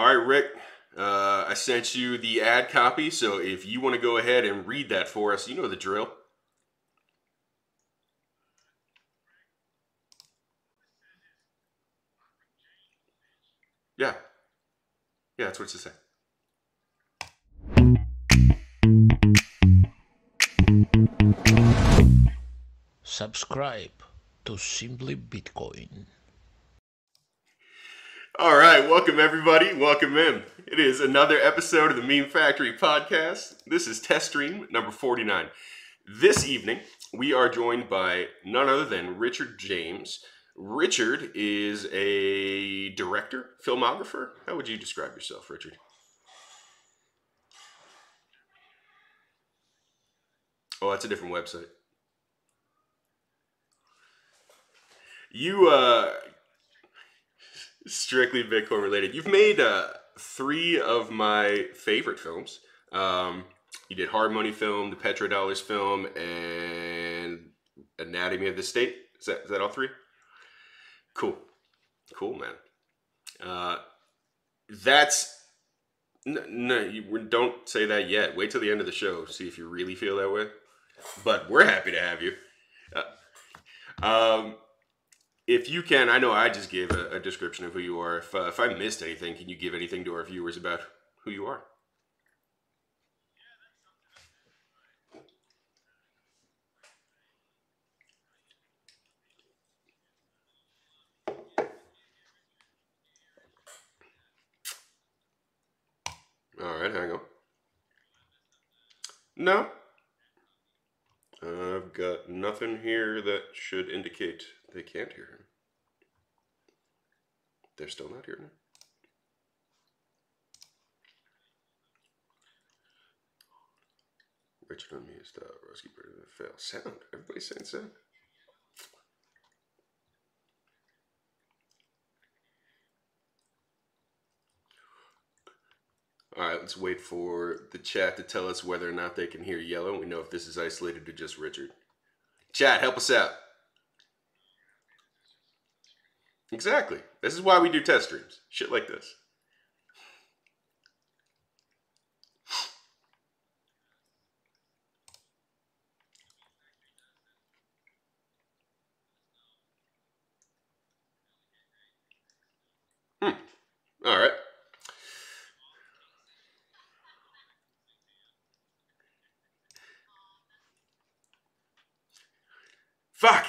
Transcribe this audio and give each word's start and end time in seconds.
All 0.00 0.06
right, 0.06 0.26
Rick. 0.26 0.46
Uh, 0.96 1.44
I 1.46 1.52
sent 1.52 1.94
you 1.94 2.16
the 2.16 2.40
ad 2.40 2.70
copy, 2.70 3.10
so 3.10 3.38
if 3.38 3.66
you 3.66 3.82
want 3.82 3.96
to 3.96 4.00
go 4.00 4.16
ahead 4.16 4.46
and 4.46 4.66
read 4.66 4.88
that 4.88 5.08
for 5.08 5.30
us, 5.34 5.46
you 5.46 5.54
know 5.54 5.68
the 5.68 5.76
drill. 5.76 6.10
Yeah. 13.98 14.14
Yeah, 15.36 15.44
that's 15.44 15.60
what 15.60 15.68
it 15.74 15.78
says. 15.78 15.92
Subscribe 23.02 23.90
to 24.46 24.56
Simply 24.56 25.14
Bitcoin. 25.14 26.06
All 28.40 28.56
right, 28.56 28.88
welcome 28.88 29.20
everybody. 29.20 29.74
Welcome 29.74 30.16
in. 30.16 30.44
It 30.66 30.80
is 30.80 30.98
another 30.98 31.38
episode 31.38 31.90
of 31.90 31.98
the 31.98 32.02
Meme 32.02 32.30
Factory 32.30 32.72
podcast. 32.72 33.56
This 33.66 33.86
is 33.86 34.00
test 34.00 34.30
stream 34.30 34.66
number 34.70 34.90
49. 34.90 35.48
This 36.08 36.46
evening, 36.48 36.80
we 37.12 37.34
are 37.34 37.50
joined 37.50 37.90
by 37.90 38.28
none 38.42 38.66
other 38.66 38.86
than 38.86 39.18
Richard 39.18 39.58
James. 39.58 40.24
Richard 40.56 41.32
is 41.34 41.86
a 41.92 42.94
director, 42.94 43.50
filmographer. 43.62 44.30
How 44.46 44.56
would 44.56 44.68
you 44.68 44.78
describe 44.78 45.12
yourself, 45.12 45.50
Richard? 45.50 45.76
Oh, 50.80 50.90
that's 50.92 51.04
a 51.04 51.08
different 51.08 51.34
website. 51.34 51.66
You 55.30 55.68
uh 55.68 56.14
strictly 57.86 58.44
Bitcoin 58.44 58.82
related. 58.82 59.14
You've 59.14 59.26
made 59.26 59.60
uh, 59.60 59.88
three 60.18 60.80
of 60.80 61.10
my 61.10 61.66
favorite 61.74 62.18
films. 62.18 62.60
Um, 62.92 63.44
you 63.88 63.96
did 63.96 64.08
Hard 64.08 64.32
Money 64.32 64.52
film, 64.52 64.90
the 64.90 64.96
Petrodollars 64.96 65.62
film, 65.62 66.06
and 66.16 67.50
Anatomy 67.98 68.48
of 68.48 68.56
the 68.56 68.62
State. 68.62 68.96
Is 69.18 69.26
that, 69.26 69.42
is 69.44 69.50
that 69.50 69.60
all 69.60 69.68
three? 69.68 69.88
Cool. 71.14 71.36
Cool, 72.14 72.34
man. 72.34 72.54
Uh, 73.42 73.76
that's. 74.68 75.36
No, 76.26 76.44
no, 76.48 76.80
you 76.80 77.18
don't 77.18 77.66
say 77.68 77.86
that 77.86 78.10
yet. 78.10 78.36
Wait 78.36 78.50
till 78.50 78.60
the 78.60 78.70
end 78.70 78.80
of 78.80 78.86
the 78.86 78.92
show. 78.92 79.24
See 79.24 79.48
if 79.48 79.56
you 79.56 79.68
really 79.68 79.94
feel 79.94 80.16
that 80.16 80.30
way. 80.30 80.48
But 81.24 81.48
we're 81.48 81.64
happy 81.64 81.92
to 81.92 82.00
have 82.00 82.20
you. 82.20 82.34
Uh, 82.94 84.06
um, 84.06 84.54
if 85.50 85.68
you 85.68 85.82
can, 85.82 86.08
I 86.08 86.18
know 86.18 86.30
I 86.30 86.48
just 86.48 86.70
gave 86.70 86.92
a, 86.92 87.16
a 87.16 87.18
description 87.18 87.64
of 87.64 87.72
who 87.72 87.80
you 87.80 87.98
are. 87.98 88.18
If, 88.18 88.32
uh, 88.36 88.44
if 88.44 88.60
I 88.60 88.72
missed 88.72 89.02
anything, 89.02 89.36
can 89.36 89.48
you 89.48 89.56
give 89.56 89.74
anything 89.74 90.04
to 90.04 90.14
our 90.14 90.24
viewers 90.24 90.56
about 90.56 90.80
who 91.24 91.32
you 91.32 91.44
are? 91.46 91.64
All 106.62 106.78
right, 106.80 106.94
hang 106.94 107.10
on. 107.10 107.20
No. 109.36 109.66
I've 111.42 111.94
got 111.94 112.28
nothing 112.28 112.80
here 112.82 113.22
that 113.22 113.42
should 113.54 113.88
indicate 113.88 114.42
they 114.74 114.82
can't 114.82 115.12
hear 115.12 115.24
him. 115.24 115.44
They're 117.76 117.88
still 117.88 118.10
not 118.10 118.26
hearing 118.26 118.42
him. 118.42 118.50
Richard 124.68 124.96
on 124.96 125.06
me 125.06 125.14
is 125.20 125.32
the 125.32 125.40
Rusky 125.40 125.88
Bird 125.96 126.26
fail. 126.30 126.52
Sound. 126.56 126.96
Everybody's 127.12 127.48
saying 127.48 127.64
sound. 127.64 127.90
All 136.40 136.48
right, 136.48 136.58
let's 136.58 136.74
wait 136.78 137.02
for 137.02 137.64
the 137.70 137.76
chat 137.76 138.16
to 138.16 138.22
tell 138.22 138.48
us 138.48 138.64
whether 138.64 138.88
or 138.88 138.94
not 138.94 139.14
they 139.14 139.26
can 139.26 139.44
hear 139.44 139.58
yellow. 139.58 140.00
We 140.00 140.06
know 140.06 140.20
if 140.20 140.30
this 140.30 140.46
is 140.46 140.56
isolated 140.56 141.04
to 141.04 141.12
just 141.12 141.36
Richard. 141.36 141.68
Chat, 142.54 142.80
help 142.80 142.96
us 142.96 143.10
out. 143.10 143.32
Exactly. 146.50 147.00
This 147.20 147.34
is 147.34 147.42
why 147.42 147.58
we 147.58 147.68
do 147.68 147.82
test 147.82 148.06
streams. 148.06 148.40
Shit 148.48 148.72
like 148.72 148.88
this. 148.88 149.16
Hmm. 163.22 163.32
All 164.06 164.18
right. 164.18 164.32
Fuck. 173.12 173.46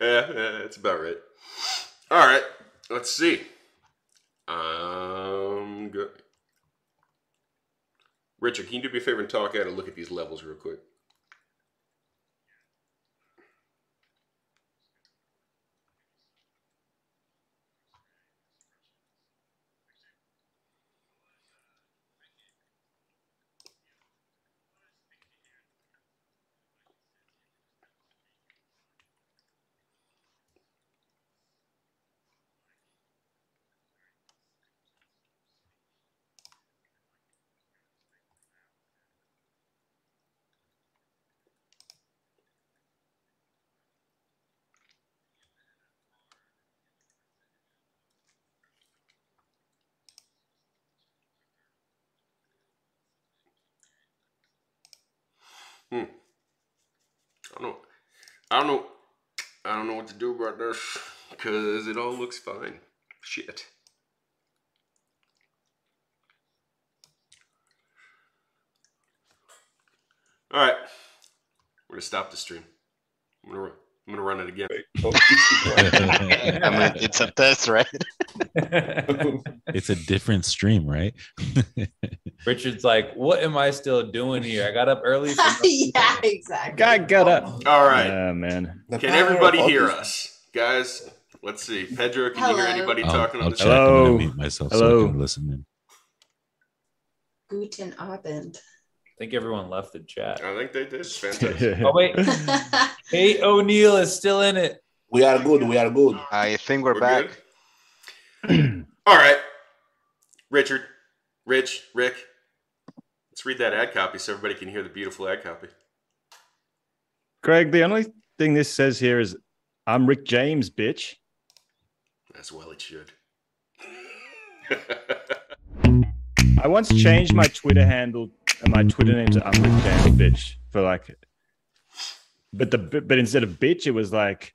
Yeah, 0.00 0.26
yeah, 0.28 0.58
that's 0.58 0.73
about 0.84 1.00
right. 1.00 1.16
All 2.10 2.26
right, 2.26 2.42
let's 2.90 3.10
see. 3.10 3.40
Um, 4.48 5.88
good. 5.90 6.10
Richard, 8.38 8.66
can 8.66 8.76
you 8.76 8.82
do 8.82 8.90
me 8.90 8.98
a 8.98 9.00
favor 9.00 9.20
and 9.20 9.28
talk 9.28 9.56
out 9.56 9.66
and 9.66 9.76
look 9.76 9.88
at 9.88 9.96
these 9.96 10.10
levels 10.10 10.44
real 10.44 10.54
quick? 10.56 10.78
Hmm. 55.90 56.04
I 57.56 57.62
don't 57.62 57.62
know. 57.62 57.76
I 58.54 58.58
don't 58.58 58.68
know. 58.68 58.86
I 59.64 59.74
don't 59.74 59.88
know 59.88 59.94
what 59.94 60.06
to 60.06 60.14
do 60.14 60.32
about 60.32 60.58
this 60.58 60.78
because 61.28 61.88
it 61.88 61.96
all 61.96 62.12
looks 62.12 62.38
fine. 62.38 62.78
Shit. 63.20 63.66
All 70.52 70.60
right. 70.60 70.76
We're 71.88 71.96
gonna 71.96 72.02
stop 72.02 72.30
the 72.30 72.36
stream. 72.36 72.62
I'm 73.44 73.50
gonna. 73.50 73.72
I'm 74.06 74.14
gonna 74.14 74.22
run 74.22 74.38
it 74.38 74.48
again. 74.48 74.68
I 76.62 76.70
mean, 76.78 76.92
it's 77.02 77.20
a 77.20 77.32
test, 77.32 77.66
right? 77.66 77.88
it's 79.66 79.90
a 79.90 79.96
different 79.96 80.44
stream, 80.44 80.86
right? 80.86 81.14
Richard's 82.46 82.84
like, 82.84 83.14
what 83.14 83.42
am 83.42 83.56
I 83.56 83.70
still 83.70 84.10
doing 84.10 84.42
here? 84.42 84.66
I 84.66 84.72
got 84.72 84.88
up 84.88 85.02
early. 85.04 85.32
Yeah, 85.62 86.16
exactly. 86.22 86.76
God 86.76 87.08
got 87.08 87.28
up. 87.28 87.44
All 87.66 87.86
right. 87.86 88.06
Yeah, 88.06 88.32
man. 88.32 88.82
Can 88.98 89.10
everybody 89.10 89.62
hear 89.62 89.86
us, 89.90 90.46
guys? 90.52 91.10
Let's 91.42 91.62
see. 91.64 91.84
Pedro, 91.84 92.30
can 92.30 92.50
you 92.50 92.56
hear 92.56 92.66
anybody 92.66 93.02
I'll, 93.02 93.12
talking 93.12 93.40
on 93.40 93.44
I'll 93.44 93.50
the 93.50 93.56
chat? 93.56 93.66
I'm 93.68 93.76
Hello. 93.86 94.04
gonna 94.04 94.18
mute 94.18 94.36
myself 94.36 94.72
so 94.72 94.78
Hello. 94.78 95.04
I 95.04 95.08
can 95.08 95.18
listen 95.18 95.50
in. 95.50 95.66
Guten 97.50 97.94
Abend. 97.98 98.56
I 98.56 99.10
think 99.18 99.34
everyone 99.34 99.68
left 99.70 99.92
the 99.92 100.00
chat. 100.00 100.42
I 100.42 100.56
think 100.56 100.72
they 100.72 100.86
did. 100.86 101.06
Fantastic. 101.06 101.78
Oh 101.84 101.92
wait, 101.92 102.16
Kate 103.10 103.42
O'Neill 103.42 103.96
is 103.96 104.14
still 104.14 104.40
in 104.40 104.56
it. 104.56 104.82
We 105.10 105.22
are 105.22 105.38
good. 105.38 105.62
We 105.62 105.76
are 105.76 105.90
good. 105.90 106.18
I 106.32 106.56
think 106.56 106.82
we're, 106.82 106.94
We're 106.94 107.00
back. 107.00 107.42
All 109.06 109.16
right. 109.16 109.36
Richard, 110.50 110.82
Rich, 111.46 111.84
Rick, 111.94 112.16
let's 113.34 113.44
read 113.44 113.58
that 113.58 113.74
ad 113.74 113.92
copy 113.92 114.16
so 114.16 114.32
everybody 114.32 114.54
can 114.54 114.68
hear 114.68 114.84
the 114.84 114.88
beautiful 114.88 115.28
ad 115.28 115.42
copy. 115.42 115.66
Greg, 117.42 117.72
the 117.72 117.82
only 117.82 118.06
thing 118.38 118.54
this 118.54 118.72
says 118.72 119.00
here 119.00 119.18
is 119.18 119.36
I'm 119.88 120.06
Rick 120.06 120.24
James, 120.24 120.70
bitch. 120.70 121.16
As 122.38 122.52
well, 122.52 122.70
it 122.70 122.80
should. 122.80 123.10
I 126.62 126.68
once 126.68 126.94
changed 126.94 127.34
my 127.34 127.48
Twitter 127.48 127.84
handle 127.84 128.30
and 128.62 128.72
my 128.72 128.84
Twitter 128.84 129.14
name 129.14 129.30
to 129.30 129.40
Rick 129.40 129.54
James, 129.54 130.16
Bitch 130.16 130.54
for 130.70 130.82
like, 130.82 131.12
but 132.52 132.70
the 132.70 132.78
but 132.78 133.18
instead 133.18 133.42
of 133.42 133.58
bitch, 133.58 133.88
it 133.88 133.90
was 133.90 134.12
like 134.12 134.54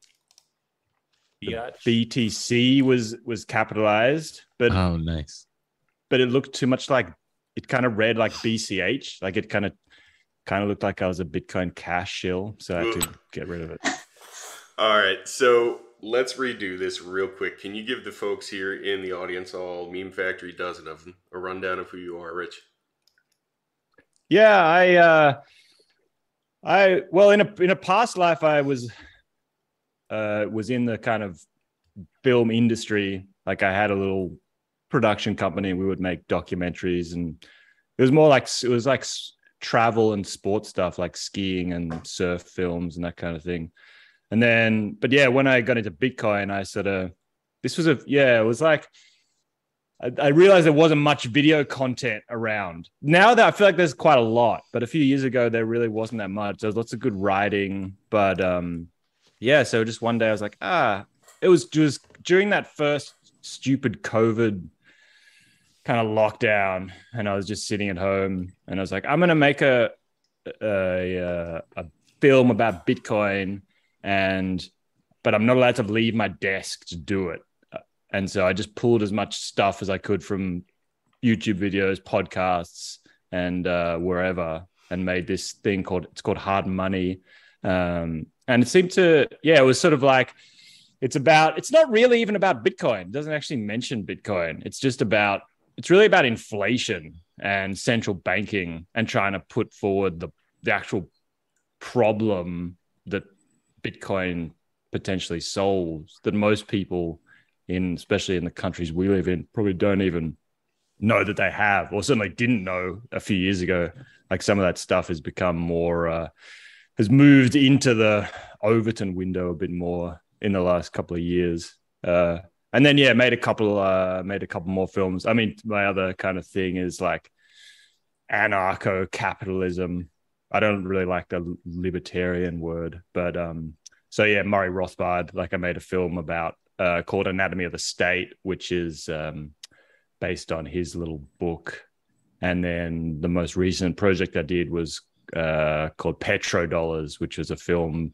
the 1.42 1.52
BTC 1.86 2.82
was 2.82 3.18
was 3.26 3.44
capitalized, 3.44 4.44
but 4.58 4.72
Oh, 4.72 4.96
nice. 4.96 5.48
but 6.10 6.22
it 6.22 6.28
looked 6.30 6.54
too 6.56 6.68
much 6.68 6.90
like 6.90 7.10
it 7.60 7.68
kind 7.68 7.86
of 7.86 7.98
read 7.98 8.18
like 8.18 8.32
BCH, 8.32 9.22
like 9.22 9.36
it 9.36 9.50
kind 9.50 9.66
of 9.66 9.74
kind 10.46 10.64
of 10.64 10.70
looked 10.70 10.82
like 10.82 11.02
I 11.02 11.08
was 11.08 11.20
a 11.20 11.26
Bitcoin 11.26 11.76
cash 11.76 12.10
shill, 12.10 12.56
so 12.58 12.80
I 12.80 12.86
had 12.86 13.02
to 13.02 13.10
get 13.34 13.50
rid 13.50 13.62
of 13.62 13.72
it. 13.72 13.82
All 14.78 14.98
right, 14.98 15.28
so 15.28 15.82
let's 16.02 16.36
redo 16.36 16.80
this 16.80 17.02
real 17.02 17.28
quick. 17.28 17.60
Can 17.60 17.76
you 17.76 17.84
give 17.84 18.06
the 18.06 18.14
folks 18.14 18.48
here 18.48 18.82
in 18.82 19.02
the 19.02 19.12
audience, 19.12 19.54
all 19.54 19.92
Meme 19.92 20.14
Factory 20.14 20.54
dozen 20.54 20.88
of 20.88 21.04
them, 21.04 21.18
a 21.34 21.38
rundown 21.38 21.80
of 21.80 21.90
who 21.90 21.98
you 21.98 22.18
are, 22.18 22.34
Rich? 22.34 22.62
Yeah, 24.30 24.64
I 24.64 24.96
uh 24.96 25.42
I 26.64 27.02
well 27.12 27.32
in 27.32 27.42
a 27.42 27.54
in 27.62 27.72
a 27.72 27.76
past 27.76 28.18
life 28.18 28.42
I 28.42 28.62
was 28.62 28.90
uh 30.10 30.46
was 30.50 30.70
in 30.70 30.86
the 30.86 30.98
kind 30.98 31.24
of 31.24 31.38
film 32.24 32.52
industry. 32.52 33.28
Like 33.46 33.64
I 33.64 33.74
had 33.74 33.92
a 33.92 33.96
little 33.96 34.38
production 34.90 35.36
company 35.36 35.74
we 35.74 35.86
would 35.86 36.00
make 36.00 36.28
documentaries 36.28 37.14
and 37.14 37.36
it 37.98 38.02
was 38.02 38.12
more 38.12 38.28
like 38.28 38.48
it 38.64 38.70
was 38.70 38.86
like 38.86 39.06
travel 39.60 40.14
and 40.14 40.26
sports 40.26 40.70
stuff 40.70 40.98
like 40.98 41.18
skiing 41.18 41.74
and 41.74 42.06
surf 42.08 42.44
films 42.44 42.96
and 42.96 43.06
that 43.06 43.18
kind 43.18 43.36
of 43.36 43.44
thing. 43.44 43.72
And 44.32 44.42
then 44.42 44.98
but 45.00 45.12
yeah, 45.12 45.28
when 45.28 45.48
I 45.48 45.62
got 45.62 45.78
into 45.78 45.92
Bitcoin 45.92 46.52
I 46.52 46.64
sort 46.64 46.88
of 46.88 47.12
this 47.62 47.78
was 47.78 47.88
a 47.88 48.00
yeah, 48.06 48.40
it 48.40 48.46
was 48.46 48.62
like 48.62 48.88
I, 50.02 50.12
I 50.18 50.28
realized 50.30 50.66
there 50.66 50.74
wasn't 50.74 51.02
much 51.02 51.26
video 51.26 51.64
content 51.64 52.24
around. 52.30 52.90
Now 53.02 53.36
that 53.36 53.46
I 53.46 53.52
feel 53.52 53.68
like 53.68 53.76
there's 53.76 53.94
quite 53.94 54.18
a 54.18 54.22
lot, 54.22 54.64
but 54.72 54.82
a 54.82 54.88
few 54.88 55.04
years 55.04 55.24
ago 55.24 55.50
there 55.50 55.66
really 55.66 55.90
wasn't 55.90 56.20
that 56.20 56.30
much. 56.30 56.60
There 56.60 56.70
was 56.70 56.78
lots 56.78 56.94
of 56.94 57.00
good 57.00 57.16
writing, 57.16 57.98
but 58.10 58.40
um, 58.44 58.88
yeah. 59.40 59.64
So 59.64 59.84
just 59.84 60.02
one 60.02 60.18
day 60.18 60.30
I 60.30 60.32
was 60.32 60.42
like, 60.42 60.58
ah, 60.62 61.06
it 61.42 61.50
was 61.50 61.66
just 61.66 62.02
during 62.24 62.52
that 62.52 62.76
first 62.76 63.14
stupid 63.42 64.04
COVID 64.04 64.68
kind 65.90 66.08
of 66.08 66.16
lockdown, 66.16 66.92
and 67.14 67.28
I 67.28 67.36
was 67.36 67.48
just 67.48 67.68
sitting 67.68 67.90
at 67.90 67.98
home, 67.98 68.54
and 68.68 68.80
I 68.80 68.82
was 68.82 68.92
like, 68.92 69.06
I'm 69.06 69.20
gonna 69.20 69.36
make 69.36 69.62
a 69.62 69.92
a, 70.62 71.16
a, 71.16 71.64
a 71.76 71.86
film 72.22 72.52
about 72.52 72.86
Bitcoin, 72.86 73.62
and 74.04 74.64
but 75.24 75.34
I'm 75.34 75.46
not 75.46 75.58
allowed 75.58 75.76
to 75.78 75.84
leave 75.84 76.16
my 76.16 76.28
desk 76.28 76.86
to 76.88 76.96
do 76.96 77.30
it 77.30 77.42
and 78.12 78.30
so 78.30 78.46
I 78.46 78.54
just 78.54 78.76
pulled 78.76 79.04
as 79.04 79.12
much 79.12 79.38
stuff 79.38 79.82
as 79.82 79.90
I 79.90 79.98
could 79.98 80.24
from 80.24 80.64
YouTube 81.24 81.60
videos, 81.60 82.02
podcasts, 82.02 82.98
and 83.32 83.68
uh, 83.68 83.98
wherever, 83.98 84.66
and 84.90 85.06
made 85.06 85.28
this 85.28 85.54
thing 85.54 85.84
called 85.84 86.08
it's 86.12 86.22
called 86.22 86.38
Hard 86.38 86.66
Money, 86.66 87.22
um, 87.64 88.28
and 88.48 88.64
it 88.64 88.68
seemed 88.68 88.92
to 88.92 89.28
yeah, 89.44 89.60
it 89.60 89.66
was 89.66 89.80
sort 89.80 89.94
of 89.94 90.02
like 90.02 90.34
it's 91.02 91.16
about 91.16 91.58
it's 91.58 91.72
not 91.72 91.92
really 91.92 92.22
even 92.22 92.36
about 92.36 92.66
Bitcoin. 92.66 93.02
It 93.02 93.12
doesn't 93.12 93.34
actually 93.34 93.58
mention 93.58 94.06
Bitcoin. 94.06 94.66
It's 94.66 94.80
just 94.80 95.02
about 95.02 95.42
it's 95.80 95.90
really 95.90 96.06
about 96.06 96.26
inflation 96.26 97.22
and 97.40 97.78
central 97.78 98.14
banking 98.14 98.86
and 98.94 99.08
trying 99.08 99.32
to 99.32 99.40
put 99.40 99.74
forward 99.74 100.20
the 100.20 100.28
the 100.62 100.74
actual 100.74 101.10
problem 101.80 102.76
that 103.06 103.24
Bitcoin 103.82 104.52
potentially 104.92 105.40
solves 105.40 106.20
that 106.24 106.34
most 106.34 106.68
people 106.68 107.22
in 107.70 107.94
especially 107.94 108.36
in 108.36 108.44
the 108.44 108.52
countries 108.52 108.92
we 108.92 109.08
live 109.08 109.30
in 109.30 109.48
probably 109.54 109.74
don't 109.74 110.02
even 110.02 110.36
know 111.00 111.24
that 111.24 111.38
they 111.38 111.50
have 111.50 111.94
or 111.94 112.04
certainly 112.04 112.28
didn't 112.28 112.66
know 112.66 113.02
a 113.14 113.22
few 113.22 113.38
years 113.38 113.62
ago. 113.62 113.90
Like 114.30 114.42
some 114.42 114.60
of 114.60 114.66
that 114.66 114.78
stuff 114.78 115.08
has 115.08 115.22
become 115.22 115.56
more 115.56 116.10
uh, 116.10 116.28
has 116.98 117.10
moved 117.10 117.56
into 117.56 117.94
the 117.94 118.30
overton 118.62 119.16
window 119.16 119.52
a 119.52 119.56
bit 119.56 119.72
more 119.72 120.22
in 120.42 120.52
the 120.52 120.62
last 120.62 120.92
couple 120.92 121.16
of 121.16 121.24
years. 121.24 121.74
Uh, 122.04 122.40
and 122.74 122.86
then 122.86 122.98
yeah 122.98 123.14
made 123.14 123.34
a 123.34 123.38
couple 123.38 123.80
uh, 123.80 124.22
made 124.24 124.44
a 124.44 124.48
couple 124.48 124.70
more 124.70 124.88
films 124.88 125.26
i 125.26 125.34
mean 125.34 125.56
my 125.66 125.86
other 125.86 126.14
kind 126.14 126.38
of 126.38 126.46
thing 126.46 126.78
is 126.78 127.02
like 127.02 127.32
anarcho 128.32 129.10
capitalism 129.12 130.10
i 130.52 130.60
don't 130.60 130.86
really 130.86 131.06
like 131.06 131.28
the 131.30 131.58
libertarian 131.66 132.60
word 132.60 133.02
but 133.14 133.36
um 133.36 133.74
so 134.10 134.24
yeah 134.24 134.44
murray 134.44 134.70
rothbard 134.70 135.34
like 135.34 135.54
i 135.54 135.58
made 135.58 135.78
a 135.78 135.82
film 135.82 136.18
about 136.18 136.56
uh, 136.80 137.02
called 137.02 137.28
Anatomy 137.28 137.66
of 137.66 137.74
the 137.74 137.78
State, 137.78 138.34
which 138.42 138.72
is 138.72 139.10
um, 139.10 139.52
based 140.22 140.52
on 140.52 140.66
his 140.66 140.96
little 140.96 141.22
book. 141.38 141.84
And 142.42 142.64
then 142.64 143.20
the 143.20 143.28
most 143.28 143.58
recent 143.58 143.98
project 143.98 144.38
I 144.38 144.44
did 144.44 144.72
was 144.72 145.02
uh, 145.36 145.90
called 145.98 146.22
Petrodollars, 146.22 147.20
which 147.20 147.38
was 147.38 147.52
a 147.52 147.58
film 147.58 148.14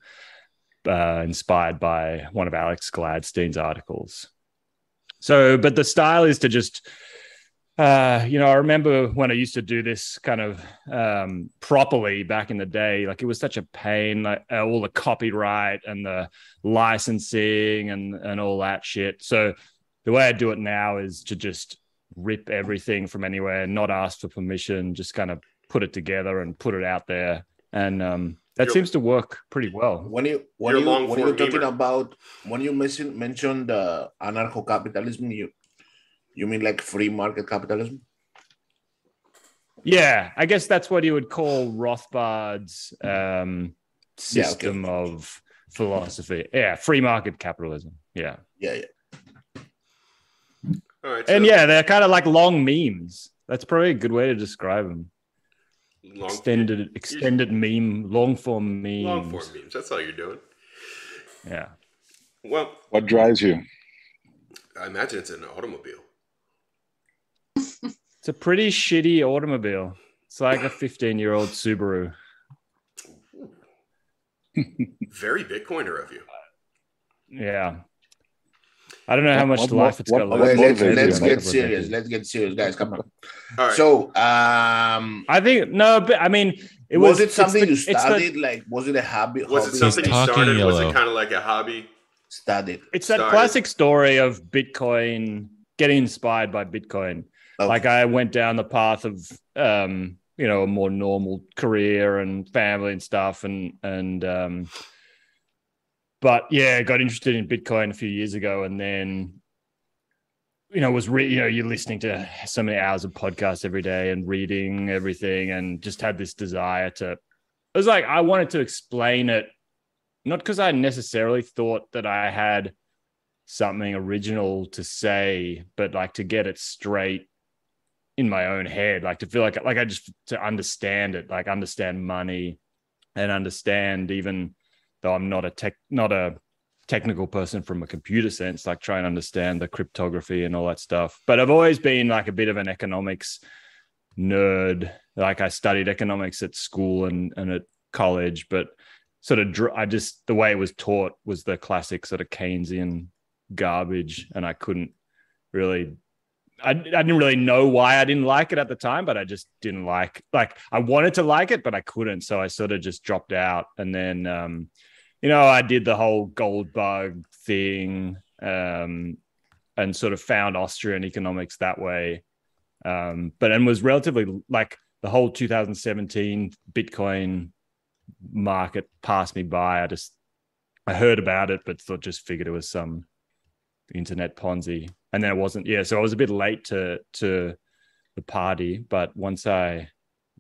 uh, 0.88 1.22
inspired 1.24 1.80
by 1.80 2.26
one 2.32 2.48
of 2.48 2.56
Alex 2.56 2.90
Gladstein's 2.90 3.58
articles. 3.58 4.28
So, 5.20 5.58
but 5.58 5.76
the 5.76 5.84
style 5.84 6.24
is 6.24 6.40
to 6.40 6.50
just, 6.50 6.88
uh, 7.78 8.26
you 8.28 8.40
know, 8.40 8.48
I 8.48 8.56
remember 8.56 9.08
when 9.08 9.32
I 9.32 9.34
used 9.34 9.56
to 9.56 9.62
do 9.62 9.84
this 9.84 10.18
kind 10.20 10.40
of 10.40 10.66
um, 10.92 11.50
properly 11.60 12.24
back 12.24 12.52
in 12.52 12.58
the 12.58 12.66
day. 12.66 13.06
Like 13.06 13.22
it 13.22 13.26
was 13.26 13.40
such 13.40 13.58
a 13.58 13.64
pain, 13.64 14.24
like 14.24 14.44
uh, 14.52 14.64
all 14.64 14.82
the 14.82 14.90
copyright 14.90 15.82
and 15.86 16.06
the 16.06 16.30
licensing 16.64 17.90
and 17.90 18.16
and 18.16 18.40
all 18.40 18.60
that 18.60 18.86
shit. 18.86 19.24
So 19.24 19.56
the 20.06 20.12
way 20.12 20.28
I 20.28 20.32
do 20.32 20.52
it 20.52 20.60
now 20.60 21.00
is 21.00 21.24
to 21.26 21.36
just 21.36 21.78
rip 22.16 22.50
everything 22.50 23.08
from 23.08 23.24
anywhere, 23.24 23.68
not 23.68 23.92
ask 23.92 24.20
for 24.20 24.30
permission, 24.30 24.94
just 24.94 25.14
kind 25.14 25.32
of 25.32 25.42
put 25.68 25.84
it 25.84 25.92
together 25.92 26.42
and 26.42 26.58
put 26.58 26.76
it 26.76 26.84
out 26.84 27.08
there, 27.08 27.46
and 27.74 28.02
um, 28.02 28.38
that 28.58 28.66
You're- 28.66 28.74
seems 28.74 28.92
to 28.92 29.00
work 29.00 29.40
pretty 29.50 29.70
well. 29.74 30.04
When 30.16 30.26
you 30.26 30.46
when 30.58 30.76
You're 30.76 30.82
you 30.84 30.90
when 30.90 31.02
you 31.02 31.08
form 31.08 31.22
were 31.22 31.36
talking 31.36 31.60
gamer. 31.62 31.66
about 31.76 32.16
when 32.48 32.62
you 32.62 32.72
mentioned 32.74 33.16
mentioned 33.16 33.70
uh, 33.72 34.08
anarcho 34.22 34.66
capitalism, 34.68 35.32
you 35.32 35.50
you 36.36 36.48
mean 36.48 36.62
like 36.62 36.82
free 36.82 37.10
market 37.10 37.48
capitalism? 37.50 38.02
Yeah, 39.84 40.32
I 40.36 40.46
guess 40.48 40.66
that's 40.68 40.90
what 40.90 41.04
you 41.04 41.14
would 41.14 41.30
call 41.30 41.72
Rothbard's 41.72 42.94
um, 43.04 43.76
Yeah, 44.32 44.44
okay. 44.44 44.44
system 44.44 44.86
of 44.86 45.42
philosophy. 45.72 46.48
Yeah, 46.52 46.76
free 46.76 47.02
market 47.02 47.38
capitalism. 47.38 47.92
Yeah. 48.16 48.38
Yeah, 48.60 48.74
yeah. 48.82 49.62
All 51.04 51.12
right, 51.12 51.30
And 51.30 51.46
so 51.46 51.52
yeah, 51.52 51.66
they're 51.68 51.84
kind 51.84 52.04
of 52.04 52.10
like 52.10 52.26
long 52.26 52.66
memes. 52.66 53.30
That's 53.48 53.64
probably 53.64 53.92
a 53.92 53.94
good 53.94 54.12
way 54.12 54.26
to 54.28 54.36
describe 54.36 54.88
them. 54.90 55.12
Long, 56.14 56.30
Extended, 56.30 56.92
extended 56.96 57.52
meme, 57.52 58.10
long 58.12 58.36
form 58.36 58.82
memes. 58.82 59.06
long 59.06 59.30
form 59.32 59.44
memes. 59.54 59.74
That's 59.74 59.92
all 59.92 60.02
you're 60.02 60.12
doing. 60.12 60.40
Yeah. 61.48 61.70
Well, 62.44 62.72
What 62.90 63.06
drives 63.06 63.42
you? 63.42 63.64
I 64.80 64.88
imagine 64.88 65.20
it's 65.20 65.30
an 65.30 65.44
automobile. 65.46 66.00
It's 68.20 68.30
a 68.30 68.34
pretty 68.34 68.70
shitty 68.70 69.22
automobile. 69.22 69.94
It's 70.26 70.42
like 70.42 70.64
a 70.64 70.70
15 70.70 71.20
year 71.20 71.34
old 71.34 71.50
Subaru. 71.50 72.12
Very 75.12 75.44
Bitcoiner 75.44 76.04
of 76.04 76.12
you. 76.12 76.22
Yeah. 77.30 77.82
I 79.08 79.16
don't 79.16 79.26
know 79.26 79.34
how 79.38 79.46
much 79.46 79.60
what- 79.60 79.72
life 79.72 80.00
it's 80.00 80.12
what- 80.12 80.20
got 80.20 80.30
what 80.30 80.40
left. 80.42 80.60
Okay, 80.60 80.94
let's 80.96 80.96
let's 80.96 81.20
get 81.20 81.42
serious. 81.42 81.90
Let's 81.90 82.08
get 82.08 82.26
serious, 82.26 82.56
guys. 82.56 82.76
Come 82.76 82.94
on. 82.94 83.00
All 83.58 83.68
right. 83.68 83.76
So, 83.76 84.08
um, 84.16 85.26
I 85.30 85.40
think, 85.44 85.72
no, 85.72 86.02
but 86.02 86.20
I 86.22 86.28
mean, 86.28 86.54
it 86.90 86.98
was, 86.98 87.12
was, 87.12 87.20
it 87.20 87.24
it's 87.26 87.34
something 87.36 87.62
the- 87.62 87.68
you 87.68 87.74
it's 87.74 87.86
the- 87.86 88.34
like, 88.42 88.64
was 88.70 88.88
it 88.88 88.96
a 88.96 89.02
hobby? 89.02 89.44
was 89.44 89.68
it 89.68 89.80
hobby 89.80 89.92
something 89.92 90.06
you 90.06 90.12
talking 90.12 90.34
started? 90.34 90.66
Was 90.66 90.80
it 90.80 90.94
kind 90.94 91.08
of 91.08 91.14
like 91.14 91.32
a 91.32 91.42
hobby? 91.42 91.90
Started. 92.30 92.82
It's 92.94 93.08
that 93.08 93.16
started? 93.18 93.32
classic 93.32 93.66
story 93.66 94.18
of 94.18 94.42
Bitcoin 94.44 95.48
getting 95.78 96.00
inspired 96.00 96.52
by 96.52 96.66
Bitcoin. 96.66 97.26
Okay. 97.60 97.68
Like 97.68 97.86
I 97.86 98.06
went 98.06 98.32
down 98.32 98.56
the 98.56 98.64
path 98.64 99.06
of 99.06 99.26
um, 99.56 100.18
you 100.38 100.48
know, 100.48 100.64
a 100.64 100.68
more 100.68 100.90
normal 100.90 101.44
career 101.56 102.20
and 102.20 102.50
family 102.50 102.92
and 102.92 103.02
stuff 103.02 103.44
and 103.46 103.74
and 103.84 104.26
um 104.26 104.68
but 106.22 106.44
yeah, 106.52 106.82
got 106.82 107.02
interested 107.02 107.36
in 107.36 107.48
Bitcoin 107.48 107.92
a 107.92 107.94
few 107.94 108.10
years 108.10 108.34
ago 108.34 108.64
and 108.64 108.80
then 108.80 109.34
you 110.72 110.82
know, 110.82 110.92
was 110.92 111.08
re- 111.08 111.28
you 111.28 111.40
know, 111.40 111.46
you're 111.46 111.66
listening 111.66 112.00
to 112.00 112.28
so 112.46 112.62
many 112.62 112.78
hours 112.78 113.06
of 113.06 113.14
podcasts 113.14 113.64
every 113.64 113.82
day 113.82 114.10
and 114.10 114.28
reading 114.28 114.90
everything 114.90 115.52
and 115.52 115.82
just 115.82 116.02
had 116.02 116.18
this 116.18 116.34
desire 116.34 116.90
to 116.90 117.12
it 117.14 117.78
was 117.78 117.88
like 117.88 118.06
I 118.06 118.22
wanted 118.22 118.50
to 118.52 118.60
explain 118.62 119.30
it 119.30 119.48
not 120.26 120.40
because 120.40 120.60
I 120.60 120.72
necessarily 120.72 121.44
thought 121.44 121.92
that 121.92 122.06
I 122.06 122.32
had 122.32 122.74
something 123.46 123.94
original 123.94 124.66
to 124.68 124.84
say, 124.84 125.66
but 125.78 125.94
like 125.94 126.14
to 126.14 126.24
get 126.24 126.48
it 126.48 126.58
straight 126.58 127.28
in 128.18 128.30
my 128.30 128.48
own 128.48 128.66
head, 128.66 129.04
like 129.04 129.20
to 129.20 129.28
feel 129.28 129.44
like 129.44 129.64
like 129.64 129.78
I 129.78 129.86
just 129.86 130.12
to 130.28 130.44
understand 130.44 131.16
it, 131.16 131.30
like 131.30 131.48
understand 131.48 132.06
money 132.06 132.60
and 133.16 133.32
understand 133.32 134.10
even 134.10 134.56
though 135.06 135.14
I'm 135.14 135.30
not 135.30 135.46
a 135.46 135.52
tech 135.52 135.76
not 135.92 136.12
a 136.12 136.36
technical 136.88 137.28
person 137.28 137.62
from 137.62 137.84
a 137.84 137.88
computer 137.88 138.30
sense, 138.30 138.66
like 138.66 138.80
try 138.80 138.98
and 138.98 139.06
understand 139.06 139.62
the 139.62 139.68
cryptography 139.68 140.46
and 140.46 140.56
all 140.56 140.68
that 140.68 140.80
stuff. 140.80 141.20
But 141.28 141.40
I've 141.40 141.52
always 141.52 141.78
been 141.80 142.08
like 142.08 142.28
a 142.28 142.32
bit 142.32 142.48
of 142.48 142.58
an 142.58 142.68
economics 142.68 143.40
nerd. 144.18 144.92
Like 145.16 145.42
I 145.42 145.50
studied 145.50 145.88
economics 145.88 146.42
at 146.42 146.56
school 146.56 147.06
and, 147.06 147.34
and 147.38 147.52
at 147.52 147.62
college, 147.94 148.48
but 148.50 148.68
sort 149.22 149.40
of 149.40 149.52
dr- 149.54 149.74
I 149.76 149.86
just 149.86 150.26
the 150.26 150.36
way 150.36 150.52
it 150.52 150.58
was 150.58 150.74
taught 150.74 151.14
was 151.24 151.44
the 151.44 151.58
classic 151.58 152.06
sort 152.06 152.22
of 152.22 152.30
Keynesian 152.30 153.08
garbage, 153.54 154.28
and 154.34 154.46
I 154.46 154.54
couldn't 154.54 154.92
really. 155.54 155.98
I, 156.64 156.70
I 156.70 156.74
didn't 156.74 157.18
really 157.18 157.36
know 157.36 157.68
why 157.68 157.98
I 157.98 158.06
didn't 158.06 158.24
like 158.24 158.54
it 158.54 158.58
at 158.58 158.70
the 158.70 158.76
time, 158.76 159.04
but 159.04 159.18
I 159.18 159.26
just 159.26 159.48
didn't 159.62 159.86
like 159.86 160.24
like 160.32 160.58
I 160.72 160.80
wanted 160.80 161.16
to 161.16 161.24
like 161.24 161.52
it, 161.52 161.64
but 161.64 161.76
I 161.76 161.82
couldn't. 161.82 162.22
So 162.22 162.40
I 162.40 162.48
sort 162.48 162.72
of 162.72 162.80
just 162.80 163.04
dropped 163.04 163.34
out. 163.34 163.66
And 163.78 163.94
then 163.94 164.26
um, 164.26 164.70
you 165.22 165.30
know, 165.30 165.42
I 165.42 165.62
did 165.62 165.86
the 165.86 165.96
whole 165.96 166.26
gold 166.26 166.74
bug 166.74 167.26
thing 167.46 168.18
um, 168.42 169.18
and 169.78 169.96
sort 169.96 170.14
of 170.14 170.22
found 170.22 170.56
Austrian 170.58 171.04
economics 171.04 171.58
that 171.58 171.80
way. 171.80 172.24
Um, 172.84 173.32
but 173.40 173.52
and 173.52 173.66
was 173.66 173.82
relatively 173.82 174.26
like 174.50 174.78
the 175.02 175.10
whole 175.10 175.32
2017 175.32 176.52
Bitcoin 176.72 177.50
market 178.32 178.90
passed 179.02 179.36
me 179.36 179.44
by. 179.44 179.84
I 179.84 179.88
just 179.88 180.14
I 180.88 180.94
heard 180.94 181.20
about 181.20 181.50
it, 181.50 181.62
but 181.66 181.82
thought 181.82 182.02
just 182.02 182.28
figured 182.28 182.48
it 182.48 182.52
was 182.52 182.70
some 182.70 183.06
internet 183.94 184.36
Ponzi. 184.36 184.90
And 185.14 185.24
then 185.24 185.32
it 185.32 185.38
wasn't. 185.38 185.66
Yeah, 185.66 185.84
so 185.84 185.98
I 185.98 186.02
was 186.02 186.14
a 186.14 186.18
bit 186.18 186.30
late 186.30 186.66
to 186.66 187.00
to 187.14 187.56
the 188.16 188.22
party, 188.22 188.78
but 188.78 189.16
once 189.16 189.48
I 189.48 189.90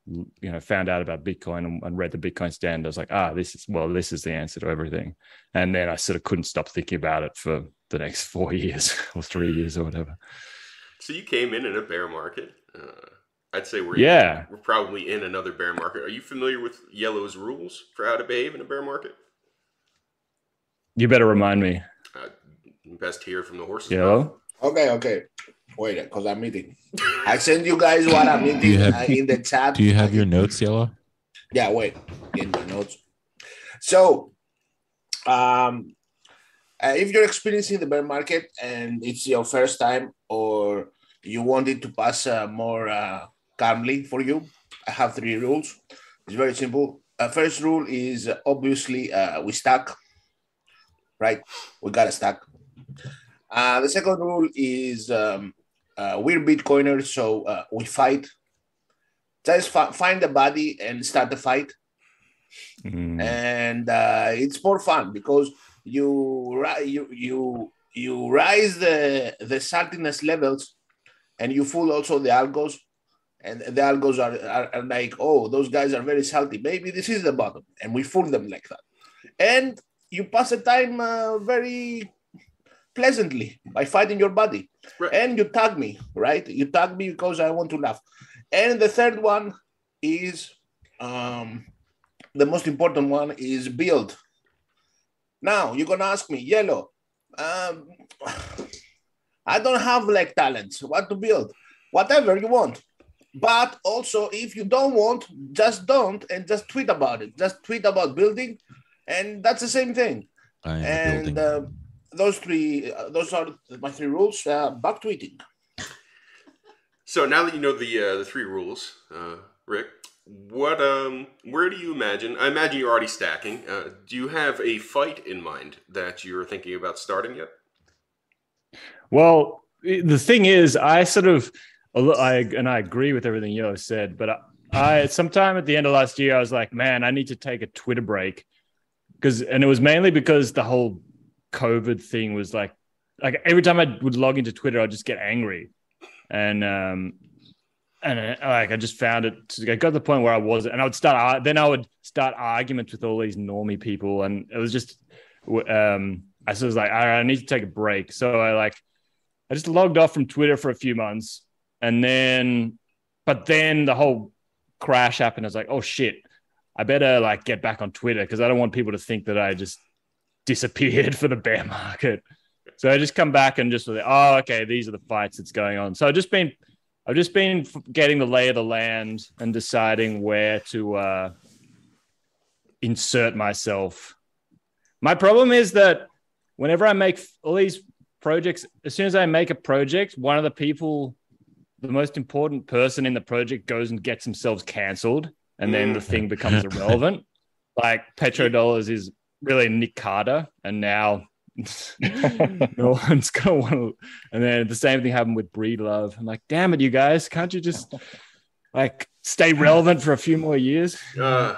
you 0.08 0.52
know 0.52 0.60
found 0.60 0.90
out 0.90 1.02
about 1.02 1.24
Bitcoin 1.24 1.66
and, 1.66 1.84
and 1.84 1.98
read 1.98 2.12
the 2.12 2.18
Bitcoin 2.18 2.54
standard, 2.54 2.88
I 2.88 2.90
was 2.90 2.98
like, 2.98 3.12
ah, 3.12 3.34
this 3.34 3.56
is 3.56 3.66
well, 3.68 3.90
this 3.90 4.12
is 4.14 4.22
the 4.24 4.32
answer 4.34 4.60
to 4.60 4.68
everything. 4.68 5.16
And 5.54 5.74
then 5.74 5.90
I 5.90 5.96
sort 5.96 6.16
of 6.16 6.24
couldn't 6.24 6.44
stop 6.44 6.70
thinking 6.70 6.98
about 6.98 7.24
it 7.24 7.36
for 7.36 7.64
the 7.90 8.00
next 8.00 8.24
four 8.28 8.54
years 8.54 8.96
or 9.16 9.22
three 9.22 9.52
years 9.54 9.78
or 9.78 9.84
whatever. 9.84 10.18
So 11.00 11.14
you 11.14 11.24
came 11.24 11.54
in 11.54 11.66
in 11.66 11.76
a 11.76 11.82
bear 11.82 12.08
market. 12.08 12.54
Uh, 12.74 13.08
I'd 13.54 13.68
say 13.68 13.82
we're 13.82 13.98
Yeah. 13.98 14.46
we're 14.50 14.58
probably 14.58 15.12
in 15.12 15.24
another 15.24 15.52
bear 15.52 15.74
market. 15.74 16.04
Are 16.04 16.10
you 16.10 16.22
familiar 16.22 16.60
with 16.60 16.80
Yellow's 16.92 17.38
rules 17.38 17.86
for 17.96 18.06
how 18.06 18.18
to 18.18 18.24
behave 18.24 18.54
in 18.56 18.62
a 18.62 18.66
bear 18.66 18.82
market? 18.82 19.14
You 20.96 21.08
better 21.08 21.26
remind 21.26 21.62
me. 21.62 21.82
Uh, 22.16 22.30
best 23.00 23.24
hear 23.24 23.44
from 23.44 23.58
the 23.58 23.66
horse's 23.66 23.92
Yellow. 23.92 24.42
Okay, 24.62 24.90
okay. 24.92 25.24
Wait, 25.78 26.02
because 26.02 26.26
I'm 26.26 26.44
eating. 26.46 26.76
I 27.26 27.38
send 27.38 27.66
you 27.66 27.78
guys 27.78 28.06
what 28.08 28.28
I'm 28.28 28.46
eating 28.46 28.80
have- 28.80 28.94
uh, 28.94 29.06
in 29.14 29.28
the 29.28 29.38
chat. 29.42 29.76
Do 29.76 29.84
you 29.84 29.94
have 29.94 30.14
your 30.14 30.26
notes, 30.26 30.62
Yellow? 30.62 30.90
Yeah, 31.54 31.72
wait. 31.72 31.96
In 32.38 32.52
my 32.52 32.66
notes. 32.66 32.98
So, 33.82 34.32
um, 35.28 35.96
uh, 36.82 36.94
if 36.96 37.12
you're 37.12 37.24
experiencing 37.26 37.80
the 37.80 37.86
bear 37.86 38.04
market 38.04 38.52
and 38.62 39.04
it's 39.04 39.28
your 39.28 39.44
first 39.44 39.80
time, 39.80 40.12
or 40.30 40.92
you 41.24 41.42
want 41.42 41.68
it 41.68 41.82
to 41.82 41.90
pass 41.90 42.28
uh, 42.28 42.48
more 42.48 42.88
uh, 42.88 43.26
calmly 43.58 44.04
for 44.04 44.22
you, 44.22 44.44
I 44.88 44.92
have 44.92 45.16
three 45.16 45.36
rules. 45.36 45.76
It's 46.28 46.36
very 46.36 46.54
simple. 46.54 47.02
Uh, 47.18 47.30
first 47.30 47.62
rule 47.62 47.86
is 47.88 48.28
uh, 48.28 48.38
obviously 48.46 49.12
uh, 49.12 49.42
we 49.42 49.52
stack, 49.52 49.90
right? 51.20 51.42
We 51.82 51.92
got 51.92 52.06
to 52.06 52.12
stack. 52.12 52.42
Uh, 53.50 53.80
the 53.80 53.90
second 53.90 54.20
rule 54.20 54.50
is 54.54 55.10
um, 55.10 55.54
uh, 55.98 56.20
we're 56.22 56.42
Bitcoiners, 56.42 57.08
so 57.08 57.44
uh, 57.44 57.64
we 57.72 57.86
fight. 57.86 58.28
Just 59.46 59.70
fi- 59.70 59.92
find 59.92 60.22
a 60.24 60.28
body 60.28 60.80
and 60.82 61.06
start 61.06 61.30
the 61.30 61.38
fight. 61.38 61.72
Mm. 62.86 63.22
and 63.22 63.90
uh, 63.90 64.30
it's 64.32 64.64
more 64.64 64.80
fun 64.80 65.12
because 65.12 65.52
you 65.84 66.66
you 66.86 67.08
you 67.12 67.72
you 67.94 68.30
rise 68.30 68.78
the 68.78 69.36
the 69.40 69.56
saltiness 69.56 70.24
levels 70.24 70.76
and 71.40 71.52
you 71.52 71.66
fool 71.66 71.92
also 71.92 72.20
the 72.20 72.30
algos. 72.30 72.78
And 73.42 73.62
the 73.62 73.82
algos 73.82 74.18
are, 74.18 74.40
are, 74.50 74.76
are 74.76 74.84
like 74.84 75.16
oh 75.20 75.48
those 75.48 75.70
guys 75.70 75.94
are 75.94 76.02
very 76.02 76.24
salty. 76.24 76.58
Maybe 76.58 76.92
this 76.92 77.10
is 77.10 77.24
the 77.24 77.34
bottom. 77.34 77.64
And 77.82 77.94
we 77.94 78.04
fool 78.04 78.30
them 78.30 78.48
like 78.48 78.68
that. 78.70 78.80
And 79.38 79.80
you 80.10 80.26
pass 80.26 80.50
the 80.50 80.62
time 80.62 81.00
uh, 81.00 81.38
very 81.40 82.12
pleasantly 82.96 83.60
by 83.74 83.84
fighting 83.86 84.20
your 84.20 84.30
body 84.42 84.70
Right. 85.00 85.14
and 85.14 85.38
you 85.38 85.46
tag 85.46 85.78
me 85.78 86.00
right 86.16 86.48
you 86.48 86.66
tag 86.66 86.96
me 86.98 87.10
because 87.10 87.40
i 87.40 87.50
want 87.52 87.70
to 87.72 87.78
laugh 87.78 88.00
and 88.52 88.80
the 88.80 88.88
third 88.88 89.22
one 89.22 89.54
is 90.02 90.52
um 91.00 91.66
the 92.34 92.46
most 92.46 92.68
important 92.68 93.08
one 93.10 93.32
is 93.38 93.70
build. 93.70 94.18
Now 95.42 95.74
you're 95.74 95.88
gonna 95.88 96.04
ask 96.16 96.30
me, 96.30 96.38
yellow. 96.40 96.92
Um, 97.38 97.88
I 99.46 99.60
don't 99.60 99.80
have 99.82 100.04
like 100.06 100.36
talents. 100.36 100.82
What 100.82 101.10
to 101.10 101.16
build? 101.16 101.52
Whatever 101.92 102.36
you 102.38 102.48
want. 102.48 102.82
But 103.34 103.78
also, 103.84 104.30
if 104.32 104.56
you 104.56 104.64
don't 104.66 104.94
want, 104.96 105.28
just 105.54 105.86
don't 105.86 106.24
and 106.30 106.48
just 106.48 106.68
tweet 106.70 106.90
about 106.90 107.22
it. 107.22 107.38
Just 107.38 107.64
tweet 107.64 107.86
about 107.86 108.16
building, 108.16 108.58
and 109.08 109.44
that's 109.44 109.62
the 109.62 109.68
same 109.68 109.94
thing. 109.94 110.28
I 110.64 110.78
am 110.80 110.86
And 110.86 111.36
building. 111.36 111.38
uh, 111.38 111.62
those 112.16 112.38
three, 112.40 112.92
uh, 112.92 113.10
those 113.10 113.34
are 113.34 113.48
my 113.80 113.92
three 113.92 114.08
rules. 114.08 114.46
Uh, 114.46 114.72
back 114.72 115.02
tweeting. 115.02 115.40
So 117.06 117.26
now 117.26 117.44
that 117.44 117.54
you 117.54 117.62
know 117.62 117.78
the 117.78 118.04
uh, 118.04 118.16
the 118.18 118.26
three 118.26 118.44
rules, 118.44 118.96
uh, 119.14 119.36
Rick, 119.68 119.88
what 120.26 120.82
um 120.82 121.28
where 121.44 121.70
do 121.70 121.78
you 121.78 121.94
imagine? 121.94 122.36
I 122.38 122.48
imagine 122.48 122.80
you're 122.80 122.90
already 122.90 123.08
stacking. 123.08 123.64
Uh, 123.70 123.90
do 124.08 124.16
you 124.16 124.28
have 124.30 124.60
a 124.60 124.80
fight 124.80 125.26
in 125.28 125.42
mind 125.42 125.78
that 125.90 126.26
you're 126.26 126.46
thinking 126.46 126.74
about 126.76 126.98
starting 126.98 127.36
yet? 127.36 127.50
Well, 129.12 129.64
the 129.84 130.18
thing 130.18 130.46
is, 130.46 130.76
I 130.76 131.04
sort 131.04 131.28
of, 131.28 131.52
I 131.96 132.38
and 132.58 132.68
I 132.68 132.80
agree 132.80 133.14
with 133.14 133.28
everything 133.28 133.52
Yo 133.52 133.76
said, 133.76 134.18
but 134.18 134.30
I, 134.30 134.38
I 134.74 135.06
sometime 135.06 135.58
at 135.58 135.68
the 135.68 135.78
end 135.78 135.86
of 135.86 135.94
last 135.94 136.18
year, 136.18 136.36
I 136.36 136.40
was 136.40 136.52
like, 136.52 136.74
man, 136.74 137.04
I 137.04 137.12
need 137.12 137.28
to 137.28 137.36
take 137.36 137.62
a 137.62 137.68
Twitter 137.68 138.02
break 138.02 138.46
because, 139.14 139.44
and 139.44 139.64
it 139.64 139.68
was 139.68 139.80
mainly 139.80 140.10
because 140.10 140.54
the 140.54 140.64
whole 140.64 141.00
COVID 141.56 142.04
thing 142.04 142.34
was 142.34 142.54
like, 142.54 142.74
like 143.22 143.42
every 143.46 143.62
time 143.62 143.80
I 143.80 143.98
would 144.02 144.16
log 144.16 144.38
into 144.38 144.52
Twitter, 144.52 144.80
I'd 144.82 144.92
just 144.92 145.06
get 145.06 145.18
angry, 145.18 145.72
and 146.30 146.64
um, 146.64 147.14
and 148.04 148.20
uh, 148.20 148.36
like 148.42 148.72
I 148.72 148.76
just 148.76 149.00
found 149.00 149.26
it. 149.26 149.56
I 149.62 149.76
got 149.76 149.88
to 149.88 149.92
the 149.92 150.02
point 150.02 150.24
where 150.24 150.34
I 150.34 150.38
was, 150.38 150.66
and 150.66 150.82
I 150.82 150.84
would 150.84 150.96
start. 150.96 151.44
Then 151.44 151.58
I 151.58 151.68
would 151.68 151.88
start 152.02 152.36
arguments 152.38 152.92
with 152.92 153.04
all 153.04 153.20
these 153.20 153.38
normie 153.38 153.80
people, 153.80 154.24
and 154.24 154.52
it 154.54 154.58
was 154.58 154.72
just, 154.72 155.00
um, 155.48 156.24
I 156.46 156.52
was 156.52 156.76
like, 156.76 156.92
I 156.92 157.24
need 157.24 157.40
to 157.40 157.46
take 157.46 157.64
a 157.64 157.68
break. 157.68 158.12
So 158.12 158.40
I 158.40 158.54
like, 158.54 158.76
I 159.50 159.54
just 159.54 159.68
logged 159.68 159.98
off 159.98 160.14
from 160.14 160.28
Twitter 160.28 160.58
for 160.58 160.70
a 160.70 160.76
few 160.76 160.94
months, 160.94 161.42
and 161.82 162.04
then, 162.04 162.78
but 163.26 163.46
then 163.46 163.86
the 163.86 163.96
whole 163.96 164.34
crash 164.80 165.18
happened. 165.20 165.46
I 165.46 165.48
was 165.48 165.56
like, 165.56 165.68
oh 165.70 165.82
shit, 165.82 166.18
I 166.76 166.84
better 166.84 167.22
like 167.22 167.46
get 167.46 167.62
back 167.62 167.82
on 167.82 167.92
Twitter 167.92 168.22
because 168.22 168.42
I 168.42 168.48
don't 168.48 168.60
want 168.60 168.74
people 168.74 168.92
to 168.92 168.98
think 168.98 169.26
that 169.26 169.40
I 169.40 169.54
just 169.54 169.80
disappeared 170.46 171.16
for 171.16 171.28
the 171.28 171.36
bear 171.36 171.64
market. 171.64 172.24
So 172.78 172.90
I 172.90 172.98
just 172.98 173.16
come 173.16 173.32
back 173.32 173.58
and 173.58 173.72
just 173.72 173.88
oh, 173.88 174.36
okay, 174.38 174.66
these 174.66 174.88
are 174.88 174.92
the 174.92 175.02
fights 175.08 175.38
that's 175.38 175.52
going 175.52 175.78
on. 175.78 175.96
So 175.96 176.08
I've 176.08 176.16
just 176.16 176.32
been, 176.32 176.52
I've 177.08 177.16
just 177.16 177.34
been 177.34 177.66
getting 177.92 178.20
the 178.20 178.28
lay 178.28 178.50
of 178.50 178.56
the 178.56 178.64
land 178.64 179.22
and 179.40 179.54
deciding 179.54 180.22
where 180.22 180.60
to 180.72 180.96
uh, 180.96 181.32
insert 182.82 183.36
myself. 183.36 184.16
My 185.02 185.16
problem 185.16 185.52
is 185.52 185.74
that 185.74 186.08
whenever 186.58 186.86
I 186.86 186.94
make 186.94 187.20
all 187.44 187.56
these 187.56 187.82
projects, 188.22 188.66
as 188.84 188.94
soon 188.94 189.06
as 189.06 189.16
I 189.16 189.26
make 189.26 189.50
a 189.50 189.56
project, 189.56 190.18
one 190.18 190.38
of 190.38 190.44
the 190.44 190.52
people, 190.52 191.16
the 191.82 191.92
most 191.92 192.18
important 192.18 192.68
person 192.68 193.06
in 193.06 193.14
the 193.14 193.22
project 193.22 193.68
goes 193.68 193.92
and 193.92 194.02
gets 194.02 194.26
themselves 194.26 194.64
canceled, 194.64 195.30
and 195.60 195.74
then 195.74 195.94
the 195.94 196.02
thing 196.02 196.28
becomes 196.28 196.64
irrelevant. 196.64 197.26
Like 197.84 198.06
Petrodollars 198.16 198.90
is 198.90 199.12
really 199.46 199.70
Nick 199.70 199.96
Carter, 199.96 200.48
and 200.64 200.82
now 200.82 201.28
no 202.78 203.00
one's 203.08 203.32
gonna 203.32 203.56
want 203.60 203.72
to. 203.74 203.96
And 204.32 204.44
then 204.44 204.68
the 204.68 204.76
same 204.76 205.02
thing 205.02 205.12
happened 205.12 205.36
with 205.36 205.52
Breedlove. 205.52 206.18
I'm 206.18 206.26
like, 206.26 206.42
damn 206.50 206.74
it, 206.74 206.82
you 206.82 206.90
guys, 206.90 207.30
can't 207.30 207.54
you 207.54 207.62
just 207.62 207.94
like 208.74 209.08
stay 209.24 209.54
relevant 209.54 210.02
for 210.02 210.12
a 210.14 210.18
few 210.18 210.38
more 210.38 210.58
years? 210.58 210.98
Uh, 211.20 211.56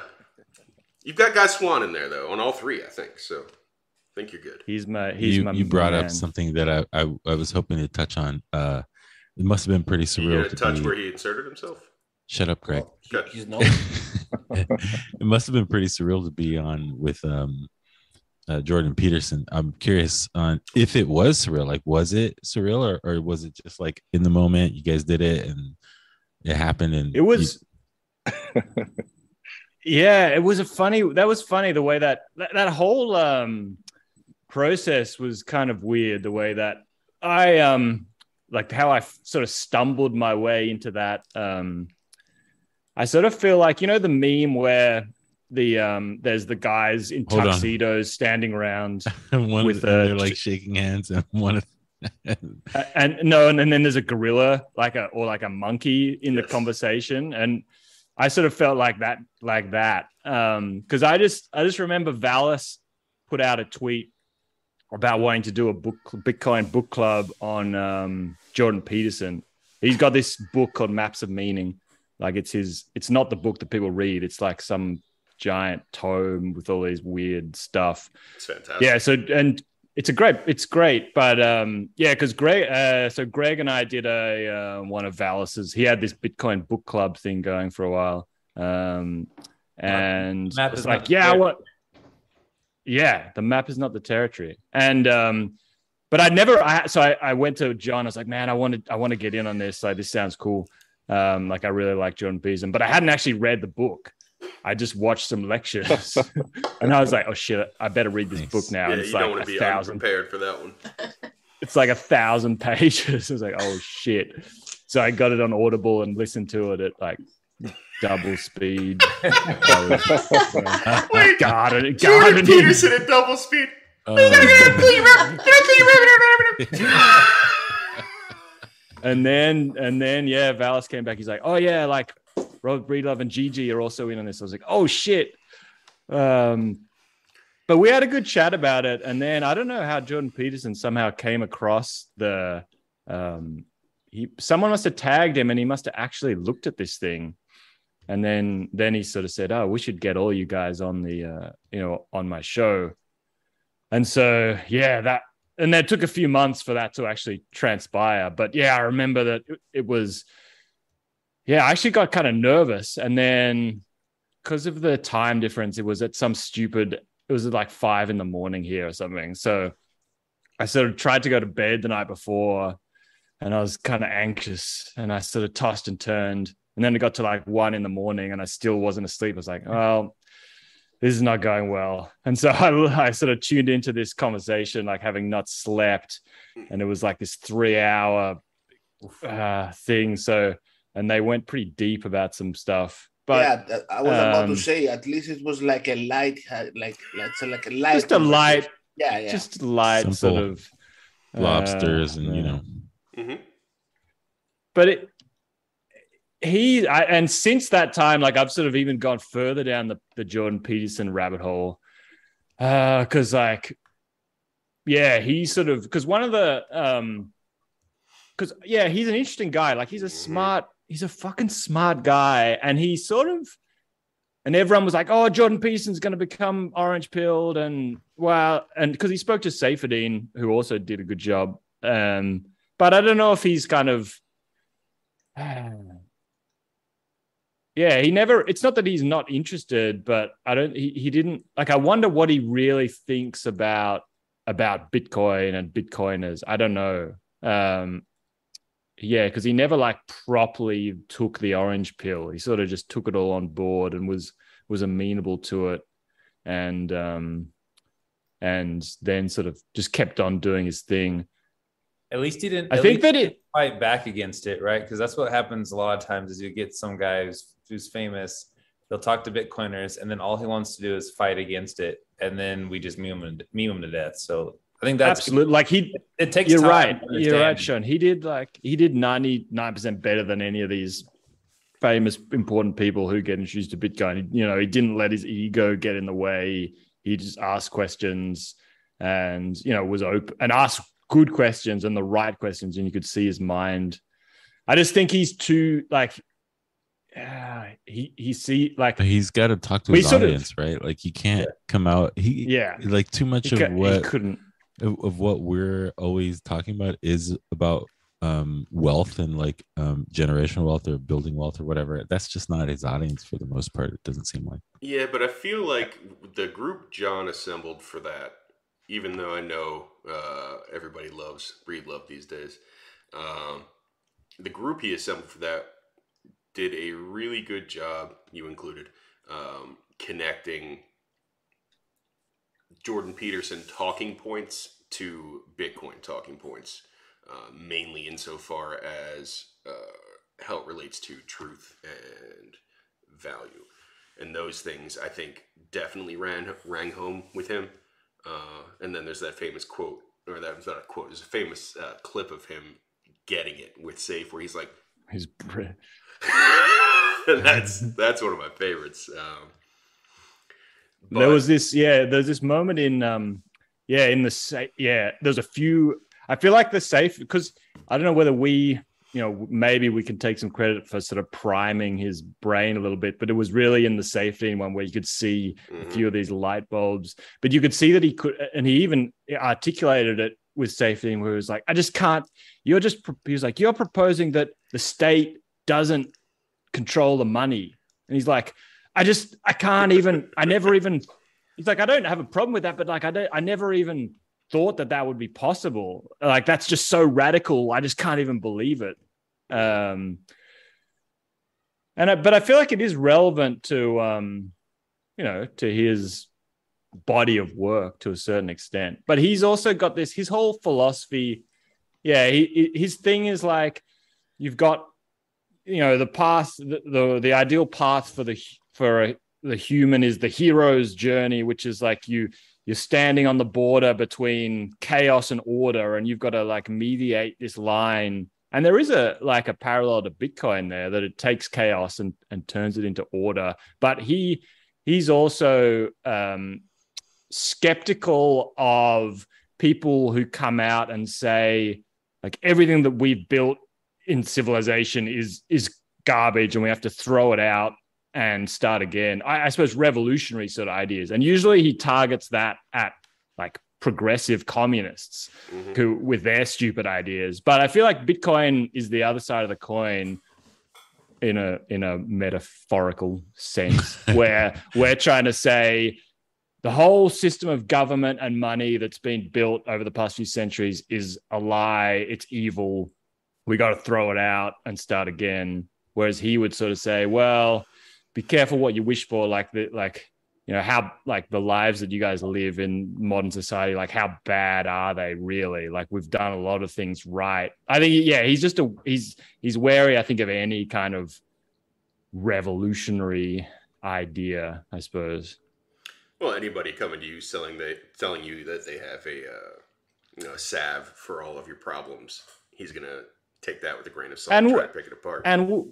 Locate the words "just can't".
381.74-382.26, 397.82-398.20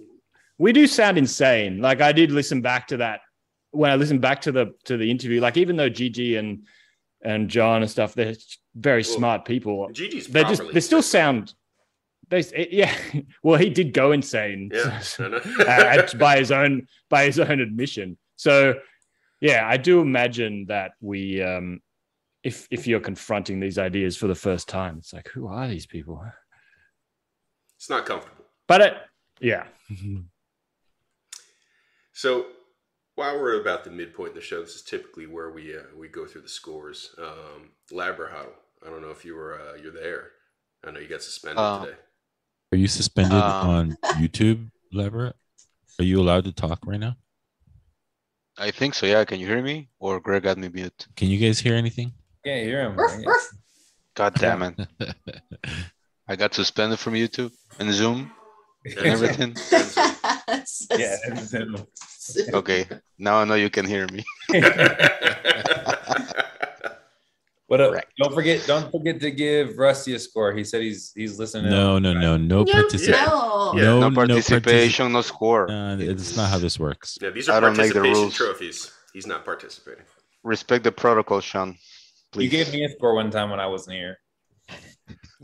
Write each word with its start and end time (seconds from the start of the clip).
we 0.58 0.72
do 0.72 0.86
sound 0.86 1.18
insane. 1.18 1.80
Like 1.80 2.00
I 2.00 2.12
did 2.12 2.30
listen 2.32 2.60
back 2.60 2.88
to 2.88 2.98
that 2.98 3.20
when 3.70 3.90
I 3.90 3.96
listened 3.96 4.20
back 4.20 4.42
to 4.42 4.52
the 4.52 4.74
to 4.84 4.96
the 4.96 5.10
interview. 5.10 5.40
Like 5.40 5.56
even 5.56 5.76
though 5.76 5.88
Gigi 5.88 6.36
and 6.36 6.64
and 7.22 7.48
John 7.48 7.82
and 7.82 7.90
stuff, 7.90 8.14
they're 8.14 8.34
very 8.74 9.02
Well, 9.02 9.16
smart 9.16 9.44
people. 9.44 9.88
Gigi's 9.92 10.26
They 10.28 10.44
just 10.44 10.62
they 10.72 10.80
still 10.80 11.02
sound. 11.02 11.54
They 12.28 12.42
yeah. 12.70 12.94
Well, 13.42 13.58
he 13.58 13.70
did 13.70 13.92
go 13.92 14.12
insane. 14.12 14.70
yeah 14.72 15.02
at- 15.66 16.18
by 16.18 16.38
his 16.38 16.50
own 16.50 16.88
by 17.08 17.24
his 17.26 17.38
own 17.38 17.60
admission. 17.60 18.16
So 18.36 18.74
yeah, 19.40 19.66
I 19.68 19.76
do 19.76 20.00
imagine 20.00 20.66
that 20.68 20.92
we 21.00 21.42
um 21.42 21.80
if 22.42 22.66
if 22.70 22.86
you're 22.86 23.00
confronting 23.00 23.60
these 23.60 23.76
ideas 23.78 24.16
for 24.16 24.26
the 24.28 24.34
first 24.34 24.68
time, 24.68 24.98
it's 24.98 25.12
like 25.12 25.28
who 25.28 25.46
are 25.48 25.68
these 25.68 25.86
people? 25.86 26.24
it's 27.76 27.90
not 27.90 28.06
comfortable. 28.06 28.44
But 28.66 28.80
it 28.80 28.94
yeah. 29.40 29.64
So 32.16 32.46
while 33.16 33.38
we're 33.38 33.60
about 33.60 33.84
the 33.84 33.90
midpoint 33.90 34.30
in 34.30 34.36
the 34.36 34.40
show, 34.40 34.62
this 34.62 34.74
is 34.74 34.82
typically 34.82 35.26
where 35.26 35.50
we 35.50 35.76
uh, 35.76 35.82
we 35.94 36.08
go 36.08 36.24
through 36.26 36.40
the 36.42 36.48
scores. 36.48 37.14
Um, 37.18 37.72
Labrahuddle. 37.92 38.56
I 38.84 38.88
don't 38.88 39.02
know 39.02 39.10
if 39.10 39.22
you 39.22 39.34
were 39.34 39.60
uh, 39.60 39.76
you're 39.82 39.92
there. 39.92 40.30
I 40.82 40.90
know 40.92 41.00
you 41.00 41.08
got 41.08 41.20
suspended 41.20 41.58
Uh, 41.58 41.84
today. 41.84 41.98
Are 42.72 42.78
you 42.78 42.88
suspended 42.88 43.34
Um, 43.34 43.68
on 43.68 43.96
YouTube, 44.22 44.70
Lever? 44.94 45.34
Are 45.98 46.04
you 46.04 46.18
allowed 46.18 46.44
to 46.44 46.52
talk 46.52 46.78
right 46.86 46.98
now? 47.00 47.16
I 48.56 48.70
think 48.70 48.94
so. 48.94 49.04
Yeah. 49.04 49.22
Can 49.26 49.38
you 49.38 49.46
hear 49.46 49.60
me? 49.62 49.90
Or 49.98 50.18
Greg 50.18 50.44
got 50.44 50.56
me 50.56 50.70
mute. 50.70 51.06
Can 51.16 51.28
you 51.28 51.38
guys 51.38 51.58
hear 51.58 51.74
anything? 51.74 52.12
Can't 52.46 52.64
hear 52.64 52.80
him. 52.80 52.96
Ruff, 52.96 53.14
ruff. 53.26 53.46
God 54.14 54.32
damn 54.36 54.62
it! 54.62 54.74
I 56.28 56.36
got 56.36 56.54
suspended 56.54 56.98
from 56.98 57.12
YouTube 57.12 57.52
and 57.78 57.92
Zoom 57.92 58.32
and 58.86 58.98
everything. 59.14 59.54
Yeah. 60.98 61.16
Okay, 62.52 62.88
now 63.18 63.36
I 63.36 63.44
know 63.44 63.54
you 63.54 63.70
can 63.70 63.86
hear 63.86 64.04
me. 64.12 64.24
What 67.68 67.80
up? 67.80 67.94
Right. 67.94 68.04
Don't 68.16 68.32
forget. 68.32 68.64
Don't 68.66 68.92
forget 68.92 69.20
to 69.20 69.30
give 69.32 69.76
Rusty 69.76 70.14
a 70.14 70.20
score. 70.20 70.52
He 70.52 70.62
said 70.62 70.82
he's 70.82 71.12
he's 71.16 71.36
listening. 71.36 71.70
No, 71.70 71.98
no, 71.98 72.12
no, 72.12 72.36
no 72.36 72.64
participation. 72.64 73.26
No. 73.26 73.72
Yeah, 73.74 73.82
no, 73.82 74.00
no 74.00 74.08
no 74.08 74.14
participation, 74.14 75.12
no 75.12 75.20
score. 75.22 75.68
Uh, 75.68 75.96
it's 75.98 76.36
not 76.36 76.48
how 76.48 76.58
this 76.58 76.78
works. 76.78 77.18
yeah, 77.20 77.30
these 77.30 77.48
I 77.48 77.56
are 77.56 77.62
don't 77.62 77.76
make 77.76 77.92
the 77.92 77.94
participation 77.94 78.22
rules. 78.22 78.34
trophies. 78.36 78.92
He's 79.12 79.26
not 79.26 79.44
participating. 79.44 80.04
Respect 80.44 80.84
the 80.84 80.92
protocol, 80.92 81.40
Sean. 81.40 81.76
Please. 82.30 82.44
You 82.44 82.50
gave 82.50 82.72
me 82.72 82.84
a 82.84 82.88
score 82.88 83.16
one 83.16 83.32
time 83.32 83.50
when 83.50 83.58
I 83.58 83.66
wasn't 83.66 83.96
here. 83.96 84.18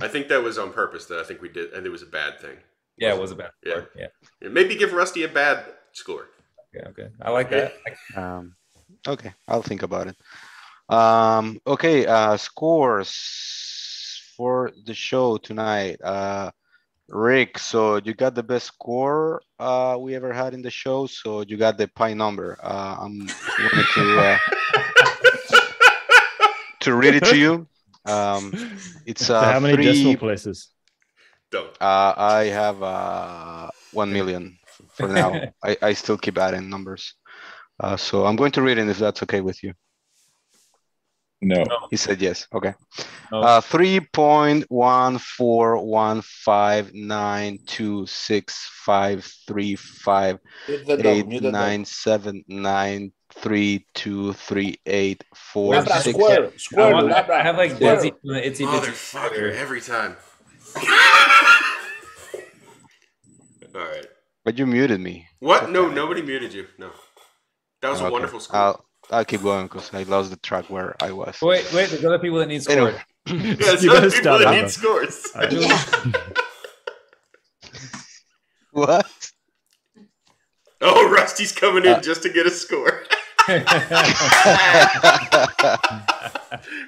I 0.01 0.07
think 0.07 0.29
that 0.29 0.43
was 0.43 0.59
on 0.59 0.73
purpose. 0.73 1.07
That 1.07 1.19
I 1.19 1.25
think 1.25 1.43
we 1.43 1.49
did, 1.49 1.73
and 1.73 1.85
it 1.85 1.91
was 1.91 2.03
a 2.03 2.07
bad 2.07 2.39
thing. 2.41 2.57
Yeah, 2.97 3.15
it 3.15 3.21
was 3.21 3.33
a 3.33 3.37
bad 3.37 3.51
Yeah. 3.65 3.73
score. 3.73 3.91
Yeah. 3.97 4.07
Yeah, 4.41 4.49
Maybe 4.49 4.77
give 4.77 4.93
Rusty 4.93 5.25
a 5.25 5.29
bad 5.29 5.65
score. 5.93 6.29
Yeah, 6.75 6.89
Okay. 6.89 7.09
I 7.21 7.31
like 7.31 7.51
that. 7.51 7.75
Um, 8.17 8.55
okay, 9.07 9.33
I'll 9.49 9.63
think 9.63 9.83
about 9.83 10.09
it. 10.09 10.17
Um, 10.89 11.61
okay, 11.67 12.07
uh, 12.07 12.37
scores 12.37 13.11
for 14.37 14.71
the 14.87 14.95
show 14.95 15.37
tonight. 15.37 16.01
Uh, 16.03 16.51
Rick, 17.09 17.59
so 17.59 17.97
you 17.97 18.15
got 18.15 18.35
the 18.35 18.43
best 18.43 18.67
score 18.67 19.43
uh, 19.59 19.97
we 20.01 20.15
ever 20.15 20.33
had 20.33 20.55
in 20.55 20.63
the 20.63 20.71
show. 20.71 21.07
So 21.07 21.43
you 21.43 21.57
got 21.57 21.77
the 21.77 21.89
pie 21.89 22.15
number. 22.15 22.59
Uh, 22.63 22.97
I'm 23.01 23.19
going 23.19 23.87
to 23.95 24.19
uh, 24.19 24.39
to 26.81 26.95
read 26.95 27.17
it 27.17 27.25
to 27.25 27.37
you. 27.37 27.67
Um, 28.05 28.53
it's 29.07 29.29
uh, 29.29 29.53
how 29.53 29.61
many 29.61 29.75
three, 29.75 29.85
decimal 29.85 30.17
places? 30.17 30.69
Don't. 31.53 31.71
Uh, 31.81 32.15
I 32.17 32.45
have 32.45 32.83
uh, 32.83 33.69
one 33.93 34.13
million 34.13 34.59
for 34.95 35.07
now. 35.07 35.53
I, 35.63 35.77
I 35.83 35.93
still 35.93 36.17
keep 36.17 36.39
adding 36.39 36.69
numbers. 36.71 37.15
Uh, 37.79 37.97
so 37.97 38.25
I'm 38.25 38.37
going 38.37 38.53
to 38.53 38.63
read 38.63 38.79
it 38.79 38.89
if 38.89 38.99
that's 38.99 39.23
okay 39.23 39.43
with 39.43 39.63
you. 39.63 39.75
No. 41.45 41.65
He 41.91 41.97
said 41.97 42.23
yes. 42.23 42.47
Okay. 42.55 42.73
No. 43.33 43.41
Uh, 43.41 43.61
three 43.61 43.99
point 44.01 44.65
one 44.69 45.19
four 45.19 45.85
one 45.85 46.23
five 46.23 46.95
nine 46.95 47.59
two 47.67 48.07
six 48.07 48.71
five 48.85 49.25
three 49.49 49.75
five 49.75 50.39
Mute 50.69 50.87
the 50.87 50.97
dog, 50.97 51.07
eight 51.07 51.27
mute 51.27 51.43
the 51.43 51.51
dog. 51.51 51.53
nine 51.53 51.85
seven 51.85 52.45
nine 52.47 53.13
three 53.35 53.85
two 53.93 54.35
three 54.35 54.79
eight 54.87 55.25
four 55.35 55.75
Labra, 55.75 56.01
six. 56.01 56.17
square, 56.17 56.47
I, 56.47 56.57
square, 56.57 56.95
want, 56.95 57.13
I 57.13 57.43
have 57.43 57.57
like 57.57 57.73
square. 57.73 57.97
Desi 57.97 58.11
from 58.21 58.35
the 58.35 58.41
Itsy 58.41 58.65
Bitsy 58.65 58.81
Motherfucker, 58.81 59.53
every 59.53 59.81
time. 59.81 60.17
All 63.75 63.81
right. 63.81 64.07
But 64.45 64.59
you 64.59 64.67
muted 64.67 65.01
me. 65.01 65.29
What? 65.41 65.71
No, 65.71 65.89
nobody 65.89 66.23
muted 66.23 66.53
you. 66.53 66.67
No. 66.79 66.91
That 67.81 67.91
was 67.91 68.01
a 68.01 68.11
wonderful 68.11 68.41
score. 68.41 68.61
I'll 68.61 68.85
I'll 69.11 69.25
keep 69.25 69.43
going 69.43 69.67
because 69.67 69.93
I 69.93 70.03
lost 70.05 70.31
the 70.31 70.37
track 70.37 70.71
where 70.71 70.95
I 71.03 71.13
was. 71.13 71.41
Wait, 71.43 71.71
wait. 71.73 71.91
There's 71.91 72.05
other 72.05 72.19
people 72.19 72.39
that 72.39 72.49
need 72.49 72.63
score. 72.63 72.77
Anyway, 72.77 72.95
yeah, 73.27 73.55
it's 73.59 73.83
You 73.83 73.93
other 73.93 74.11
people 74.11 74.39
that 74.39 74.51
need 74.55 74.71
scores. 74.71 75.27
What? 78.73 79.07
Oh, 80.81 81.11
Rusty's 81.11 81.53
coming 81.53 81.85
in 81.85 81.93
Uh, 81.93 82.01
just 82.01 82.23
to 82.23 82.31
get 82.31 82.47
a 82.47 82.51
score. 82.51 83.03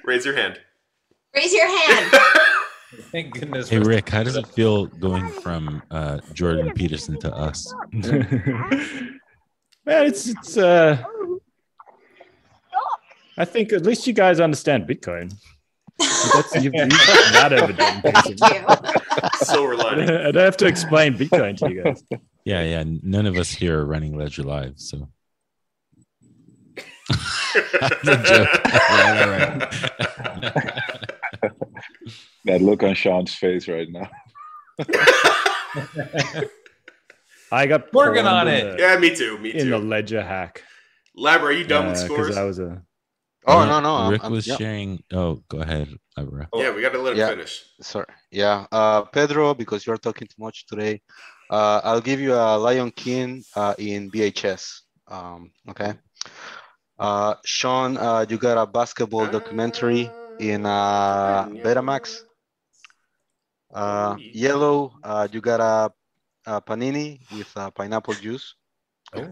Raise 0.04 0.24
your 0.24 0.34
hand. 0.34 0.58
Raise 1.34 1.52
your 1.52 1.66
hand. 1.66 2.14
Thank 3.12 3.34
goodness. 3.34 3.68
Hey 3.68 3.78
Rick, 3.78 4.08
how 4.08 4.22
does 4.22 4.36
it 4.36 4.46
feel 4.46 4.86
going 4.86 5.28
from 5.28 5.82
uh, 5.90 6.18
Jordan 6.32 6.72
Peterson 6.72 7.18
to 7.20 7.34
us? 7.34 7.72
Man, 7.92 9.20
it's 10.06 10.28
it's 10.28 10.56
uh 10.56 11.02
I 13.36 13.44
think 13.44 13.72
at 13.72 13.84
least 13.84 14.06
you 14.06 14.12
guys 14.12 14.40
understand 14.40 14.88
Bitcoin. 14.88 15.34
That's 15.98 16.54
you've, 16.56 16.74
you've 16.74 16.90
got 16.90 17.50
that 17.50 17.52
evident. 17.52 18.02
Thank 18.02 18.28
you. 18.28 19.44
Silver 19.44 19.76
lining. 19.76 20.10
I 20.10 20.30
don't 20.30 20.44
have 20.44 20.56
to 20.58 20.66
explain 20.66 21.14
Bitcoin 21.14 21.56
to 21.58 21.70
you 21.72 21.82
guys. 21.82 22.02
Yeah, 22.44 22.62
yeah. 22.62 22.84
None 23.02 23.26
of 23.26 23.36
us 23.36 23.50
here 23.50 23.80
are 23.80 23.86
running 23.86 24.16
Ledger 24.16 24.42
Live, 24.42 24.74
so. 24.76 25.08
That's 27.82 28.08
a 28.08 28.22
joke. 28.24 28.48
All 28.74 29.14
right, 29.14 29.62
all 30.42 30.50
right. 30.52 30.73
That 32.46 32.60
look 32.60 32.82
on 32.82 32.94
Sean's 32.94 33.34
face 33.34 33.68
right 33.68 33.88
now. 33.90 34.10
I 37.52 37.66
got 37.66 37.92
Working 37.92 38.26
on 38.26 38.48
it. 38.48 38.76
the- 38.76 38.82
yeah, 38.82 38.96
me 38.98 39.14
too. 39.14 39.38
Me 39.38 39.52
too. 39.52 39.58
in 39.58 39.70
the 39.70 39.78
too. 39.78 39.84
ledger 39.86 40.22
hack. 40.22 40.62
Lab, 41.16 41.42
are 41.42 41.52
you 41.52 41.64
done 41.64 41.86
with 41.88 41.96
Uh, 41.98 42.00
'cause 42.00 42.04
scores? 42.06 42.36
I 42.36 42.44
was 42.44 42.58
a 42.58 42.82
Oh 43.46 43.58
Uh, 43.58 43.66
no 43.66 43.80
no. 43.80 43.94
I'm, 43.94 44.10
Rick 44.10 44.22
I'm- 44.24 44.32
was 44.32 44.46
yeah, 44.46 44.56
sharing. 44.56 45.02
Oh, 45.12 45.42
go 45.48 45.58
ahead, 45.58 45.88
Abra. 46.16 46.48
Yeah, 46.54 46.70
we 46.74 46.80
got 46.80 46.92
to 46.92 46.98
let 46.98 47.12
him 47.12 47.18
Yeah. 47.18 47.28
finish. 47.28 47.62
sorry. 47.82 48.06
Yeah. 48.30 48.66
Uh, 48.72 49.02
Pedro, 49.02 49.52
because 49.54 49.86
you're 49.86 49.98
talking 49.98 50.26
too 50.26 50.40
much 50.42 50.66
today, 50.66 51.02
uh, 51.50 51.80
I'll 51.84 52.00
give 52.00 52.20
you 52.20 52.32
a 52.34 52.56
Lion 52.56 52.90
King 52.90 53.44
uh, 53.54 53.74
in 53.78 54.10
VHS. 54.10 54.80
Um, 55.08 55.52
okay. 55.68 55.92
Uh, 56.98 57.34
Sean, 57.44 57.98
uh, 57.98 58.24
you 58.28 58.38
got 58.38 58.56
a 58.56 58.66
basketball 58.66 59.26
documentary 59.26 60.10
in 60.40 60.64
uh, 60.64 61.44
Betamax. 61.64 62.22
Uh, 63.74 64.16
yellow, 64.32 64.92
uh, 65.02 65.26
you 65.32 65.40
got 65.40 65.60
a, 65.60 65.92
a 66.46 66.62
panini 66.62 67.20
with 67.34 67.50
uh, 67.56 67.70
pineapple 67.70 68.14
juice. 68.14 68.54
Oh. 69.12 69.28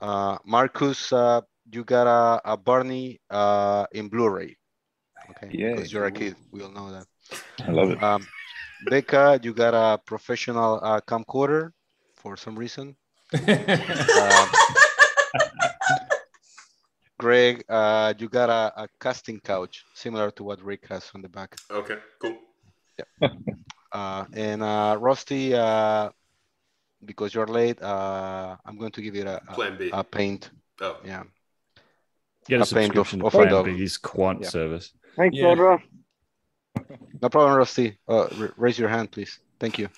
Uh, 0.00 0.36
Marcus, 0.44 1.12
uh, 1.12 1.40
you 1.72 1.84
got 1.84 2.06
a, 2.06 2.52
a 2.52 2.56
Barney 2.56 3.20
uh, 3.30 3.86
in 3.92 4.08
Blu-ray. 4.08 4.56
Okay, 5.30 5.48
Yeah, 5.50 5.74
because 5.74 5.92
you're 5.92 6.04
a 6.04 6.12
kid, 6.12 6.36
we 6.52 6.62
all 6.62 6.70
know 6.70 6.92
that. 6.92 7.06
I 7.66 7.70
love 7.70 7.90
it. 7.90 8.02
Um, 8.02 8.26
Becca, 8.88 9.40
you 9.42 9.54
got 9.54 9.74
a 9.74 9.98
professional 9.98 10.80
uh, 10.82 11.00
camcorder 11.00 11.72
for 12.16 12.36
some 12.36 12.56
reason. 12.56 12.96
Uh, 14.12 14.46
Greg, 17.18 17.62
uh, 17.68 18.14
you 18.18 18.28
got 18.28 18.48
a, 18.48 18.82
a 18.82 18.88
casting 18.98 19.38
couch 19.40 19.84
similar 19.94 20.30
to 20.32 20.42
what 20.42 20.62
Rick 20.62 20.86
has 20.88 21.10
on 21.14 21.20
the 21.22 21.28
back. 21.28 21.54
Okay, 21.70 21.96
cool. 22.20 22.36
Uh, 23.92 24.24
and 24.34 24.62
uh, 24.62 24.96
Rusty, 25.00 25.52
uh, 25.54 26.10
because 27.04 27.34
you're 27.34 27.46
late, 27.46 27.82
uh, 27.82 28.56
I'm 28.64 28.78
going 28.78 28.92
to 28.92 29.02
give 29.02 29.14
you 29.16 29.26
a, 29.26 29.40
a, 29.48 29.52
Plan 29.54 29.76
B. 29.76 29.90
a 29.92 30.04
paint. 30.04 30.50
Oh, 30.80 30.98
Yeah. 31.04 31.24
get 32.48 32.60
a 32.60 32.62
A 32.62 32.66
paint 32.66 32.96
of- 32.96 33.08
subscription 33.08 33.22
of 33.22 33.32
to 33.32 33.38
Plan. 33.46 33.64
B's 33.64 33.98
quant 33.98 34.42
Yeah. 34.42 34.48
service. 34.48 34.92
Thanks, 35.16 35.36
Yeah. 35.36 35.48
Pedro. 35.48 35.82
No 37.20 37.28
problem, 37.28 37.56
Rusty. 37.56 37.98
Uh, 38.08 38.28
r- 38.38 38.54
raise 38.56 38.78
your 38.78 38.88
hand, 38.88 39.10
please. 39.10 39.40
Thank 39.58 39.78
you. 39.78 39.88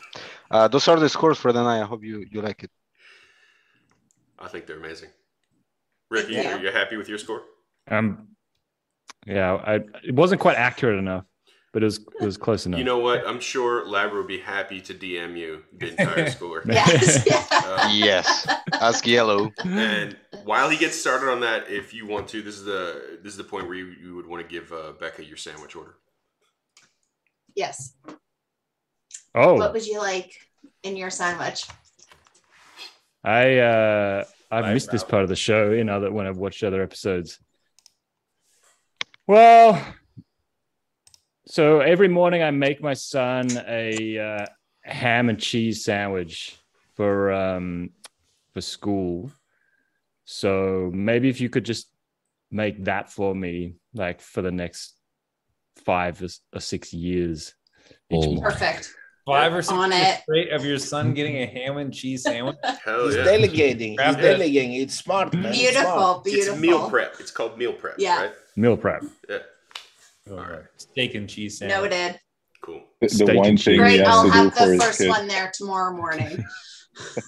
Uh, 0.51 0.69
those 0.69 0.89
are 0.89 0.99
the 0.99 1.09
scores 1.09 1.39
for 1.39 1.53
the 1.53 1.63
night. 1.63 1.83
I 1.83 1.85
hope 1.85 2.03
you, 2.03 2.25
you 2.31 2.41
like 2.41 2.65
it. 2.65 2.71
I 4.39 4.49
think 4.49 4.67
they're 4.67 4.79
amazing. 4.79 5.11
Ricky, 6.11 6.33
Yeah. 6.35 6.57
are 6.57 6.61
you 6.63 6.73
happy 6.73 6.97
with 6.97 7.09
your 7.09 7.19
score? 7.19 7.43
Um, 7.89 8.29
yeah, 9.27 9.55
I 9.55 9.75
it 10.03 10.15
wasn't 10.15 10.41
quite 10.41 10.57
accurate 10.57 10.99
enough, 10.99 11.25
but 11.73 11.83
it 11.83 11.87
was 11.87 11.99
it 12.21 12.25
was 12.25 12.37
close 12.37 12.67
enough. 12.67 12.79
You 12.79 12.85
know 12.85 12.99
what? 12.99 13.27
I'm 13.27 13.41
sure 13.41 13.85
Labra 13.87 14.15
would 14.15 14.27
be 14.27 14.39
happy 14.41 14.81
to 14.83 14.95
DM 14.95 15.37
you 15.37 15.63
the 15.77 15.89
entire 15.91 16.29
score. 16.37 16.63
Yes. 16.67 17.25
Yeah. 17.27 17.45
Uh, 17.53 17.89
Yes. 17.93 18.47
Ask 18.75 19.07
Yellow. 19.07 19.51
and 19.65 20.17
while 20.45 20.69
he 20.69 20.77
gets 20.77 20.99
started 20.99 21.31
on 21.31 21.41
that, 21.41 21.71
if 21.71 21.95
you 21.95 22.07
want 22.07 22.29
to, 22.29 22.43
this 22.43 22.57
is 22.59 22.65
the 22.65 23.19
this 23.23 23.33
is 23.33 23.37
the 23.39 23.45
point 23.45 23.67
where 23.67 23.77
you, 23.77 23.87
you 24.03 24.15
would 24.17 24.27
want 24.27 24.43
to 24.47 24.49
give 24.49 24.73
uh, 24.73 24.93
Becca 25.01 25.25
your 25.25 25.37
sandwich 25.37 25.75
order. 25.77 25.95
Yes. 27.55 27.95
oh, 29.35 29.55
What 29.55 29.73
would 29.73 29.87
you 29.87 29.99
like 29.99 30.33
in 30.83 30.97
your 30.97 31.11
sandwich? 31.11 31.67
I 33.25 33.59
uh 33.59 34.25
I've 34.51 34.65
Eyebrow. 34.65 34.75
missed 34.75 34.91
this 34.91 35.05
part 35.05 35.23
of 35.23 35.29
the 35.29 35.37
show 35.37 35.73
in 35.73 35.89
other 35.89 36.11
when 36.13 36.27
I've 36.27 36.37
watched 36.39 36.63
other 36.65 36.83
episodes. 36.83 37.39
Well, 39.27 39.83
so 41.47 41.81
every 41.81 42.09
morning 42.09 42.43
I 42.43 42.51
make 42.51 42.83
my 42.83 42.95
son 42.95 43.49
a 43.67 44.19
uh, 44.19 44.47
ham 44.83 45.29
and 45.29 45.39
cheese 45.39 45.85
sandwich 45.85 46.57
for 46.95 47.33
um 47.33 47.91
for 48.53 48.61
school. 48.61 49.31
So 50.25 50.91
maybe 50.95 51.29
if 51.29 51.41
you 51.41 51.49
could 51.49 51.65
just 51.65 51.89
make 52.51 52.85
that 52.85 53.11
for 53.11 53.35
me, 53.35 53.75
like 53.95 54.21
for 54.21 54.43
the 54.43 54.53
next 54.53 54.95
five 55.85 56.23
or, 56.53 56.61
six 56.61 56.93
years. 56.93 57.55
Oh. 58.13 58.41
Perfect. 58.41 58.95
Five 59.27 59.55
or 59.55 59.63
six 59.63 59.73
On 59.73 59.93
years 59.93 60.03
it. 60.07 60.23
straight 60.23 60.53
of 60.53 60.65
your 60.65 60.79
son 60.79 61.15
getting 61.15 61.37
a 61.37 61.47
ham 61.47 61.77
and 61.79 61.93
cheese 61.93 62.25
sandwich. 62.25 62.57
Hell 62.85 63.07
He's 63.07 63.17
yeah! 63.17 63.25
delegating. 63.25 63.93
He's 63.93 64.17
it. 64.17 64.21
delegating. 64.21 64.75
It's 64.75 64.95
smart, 64.95 65.33
man. 65.33 65.47
It's 65.47 65.59
Beautiful. 65.59 65.93
smart. 65.93 66.25
Beautiful. 66.25 66.53
It's 66.55 66.61
meal 66.61 66.91
prep. 66.91 67.17
It's 67.21 67.31
called 67.31 67.57
meal 67.57 67.73
prep. 67.73 67.95
Yeah. 67.99 68.23
Right? 68.23 68.33
Meal 68.57 68.77
prep. 68.77 69.05
Yeah. 69.29 69.39
All 70.31 70.37
right. 70.37 70.65
Steak 70.77 71.15
and 71.15 71.29
cheese 71.29 71.59
sandwich. 71.59 71.91
Noted. 71.91 72.21
Cool. 72.63 72.83
The, 73.01 73.09
the 73.09 73.15
Steak 73.15 73.37
one 73.37 73.49
and 73.49 73.61
thing 73.63 73.73
he 73.75 73.79
Great. 73.79 74.01
I'll 74.03 74.31
have 74.31 74.55
the 74.55 74.79
first 74.79 74.99
kid. 74.99 75.09
one 75.09 75.27
there 75.29 75.51
tomorrow 75.55 75.97
morning. 75.97 76.45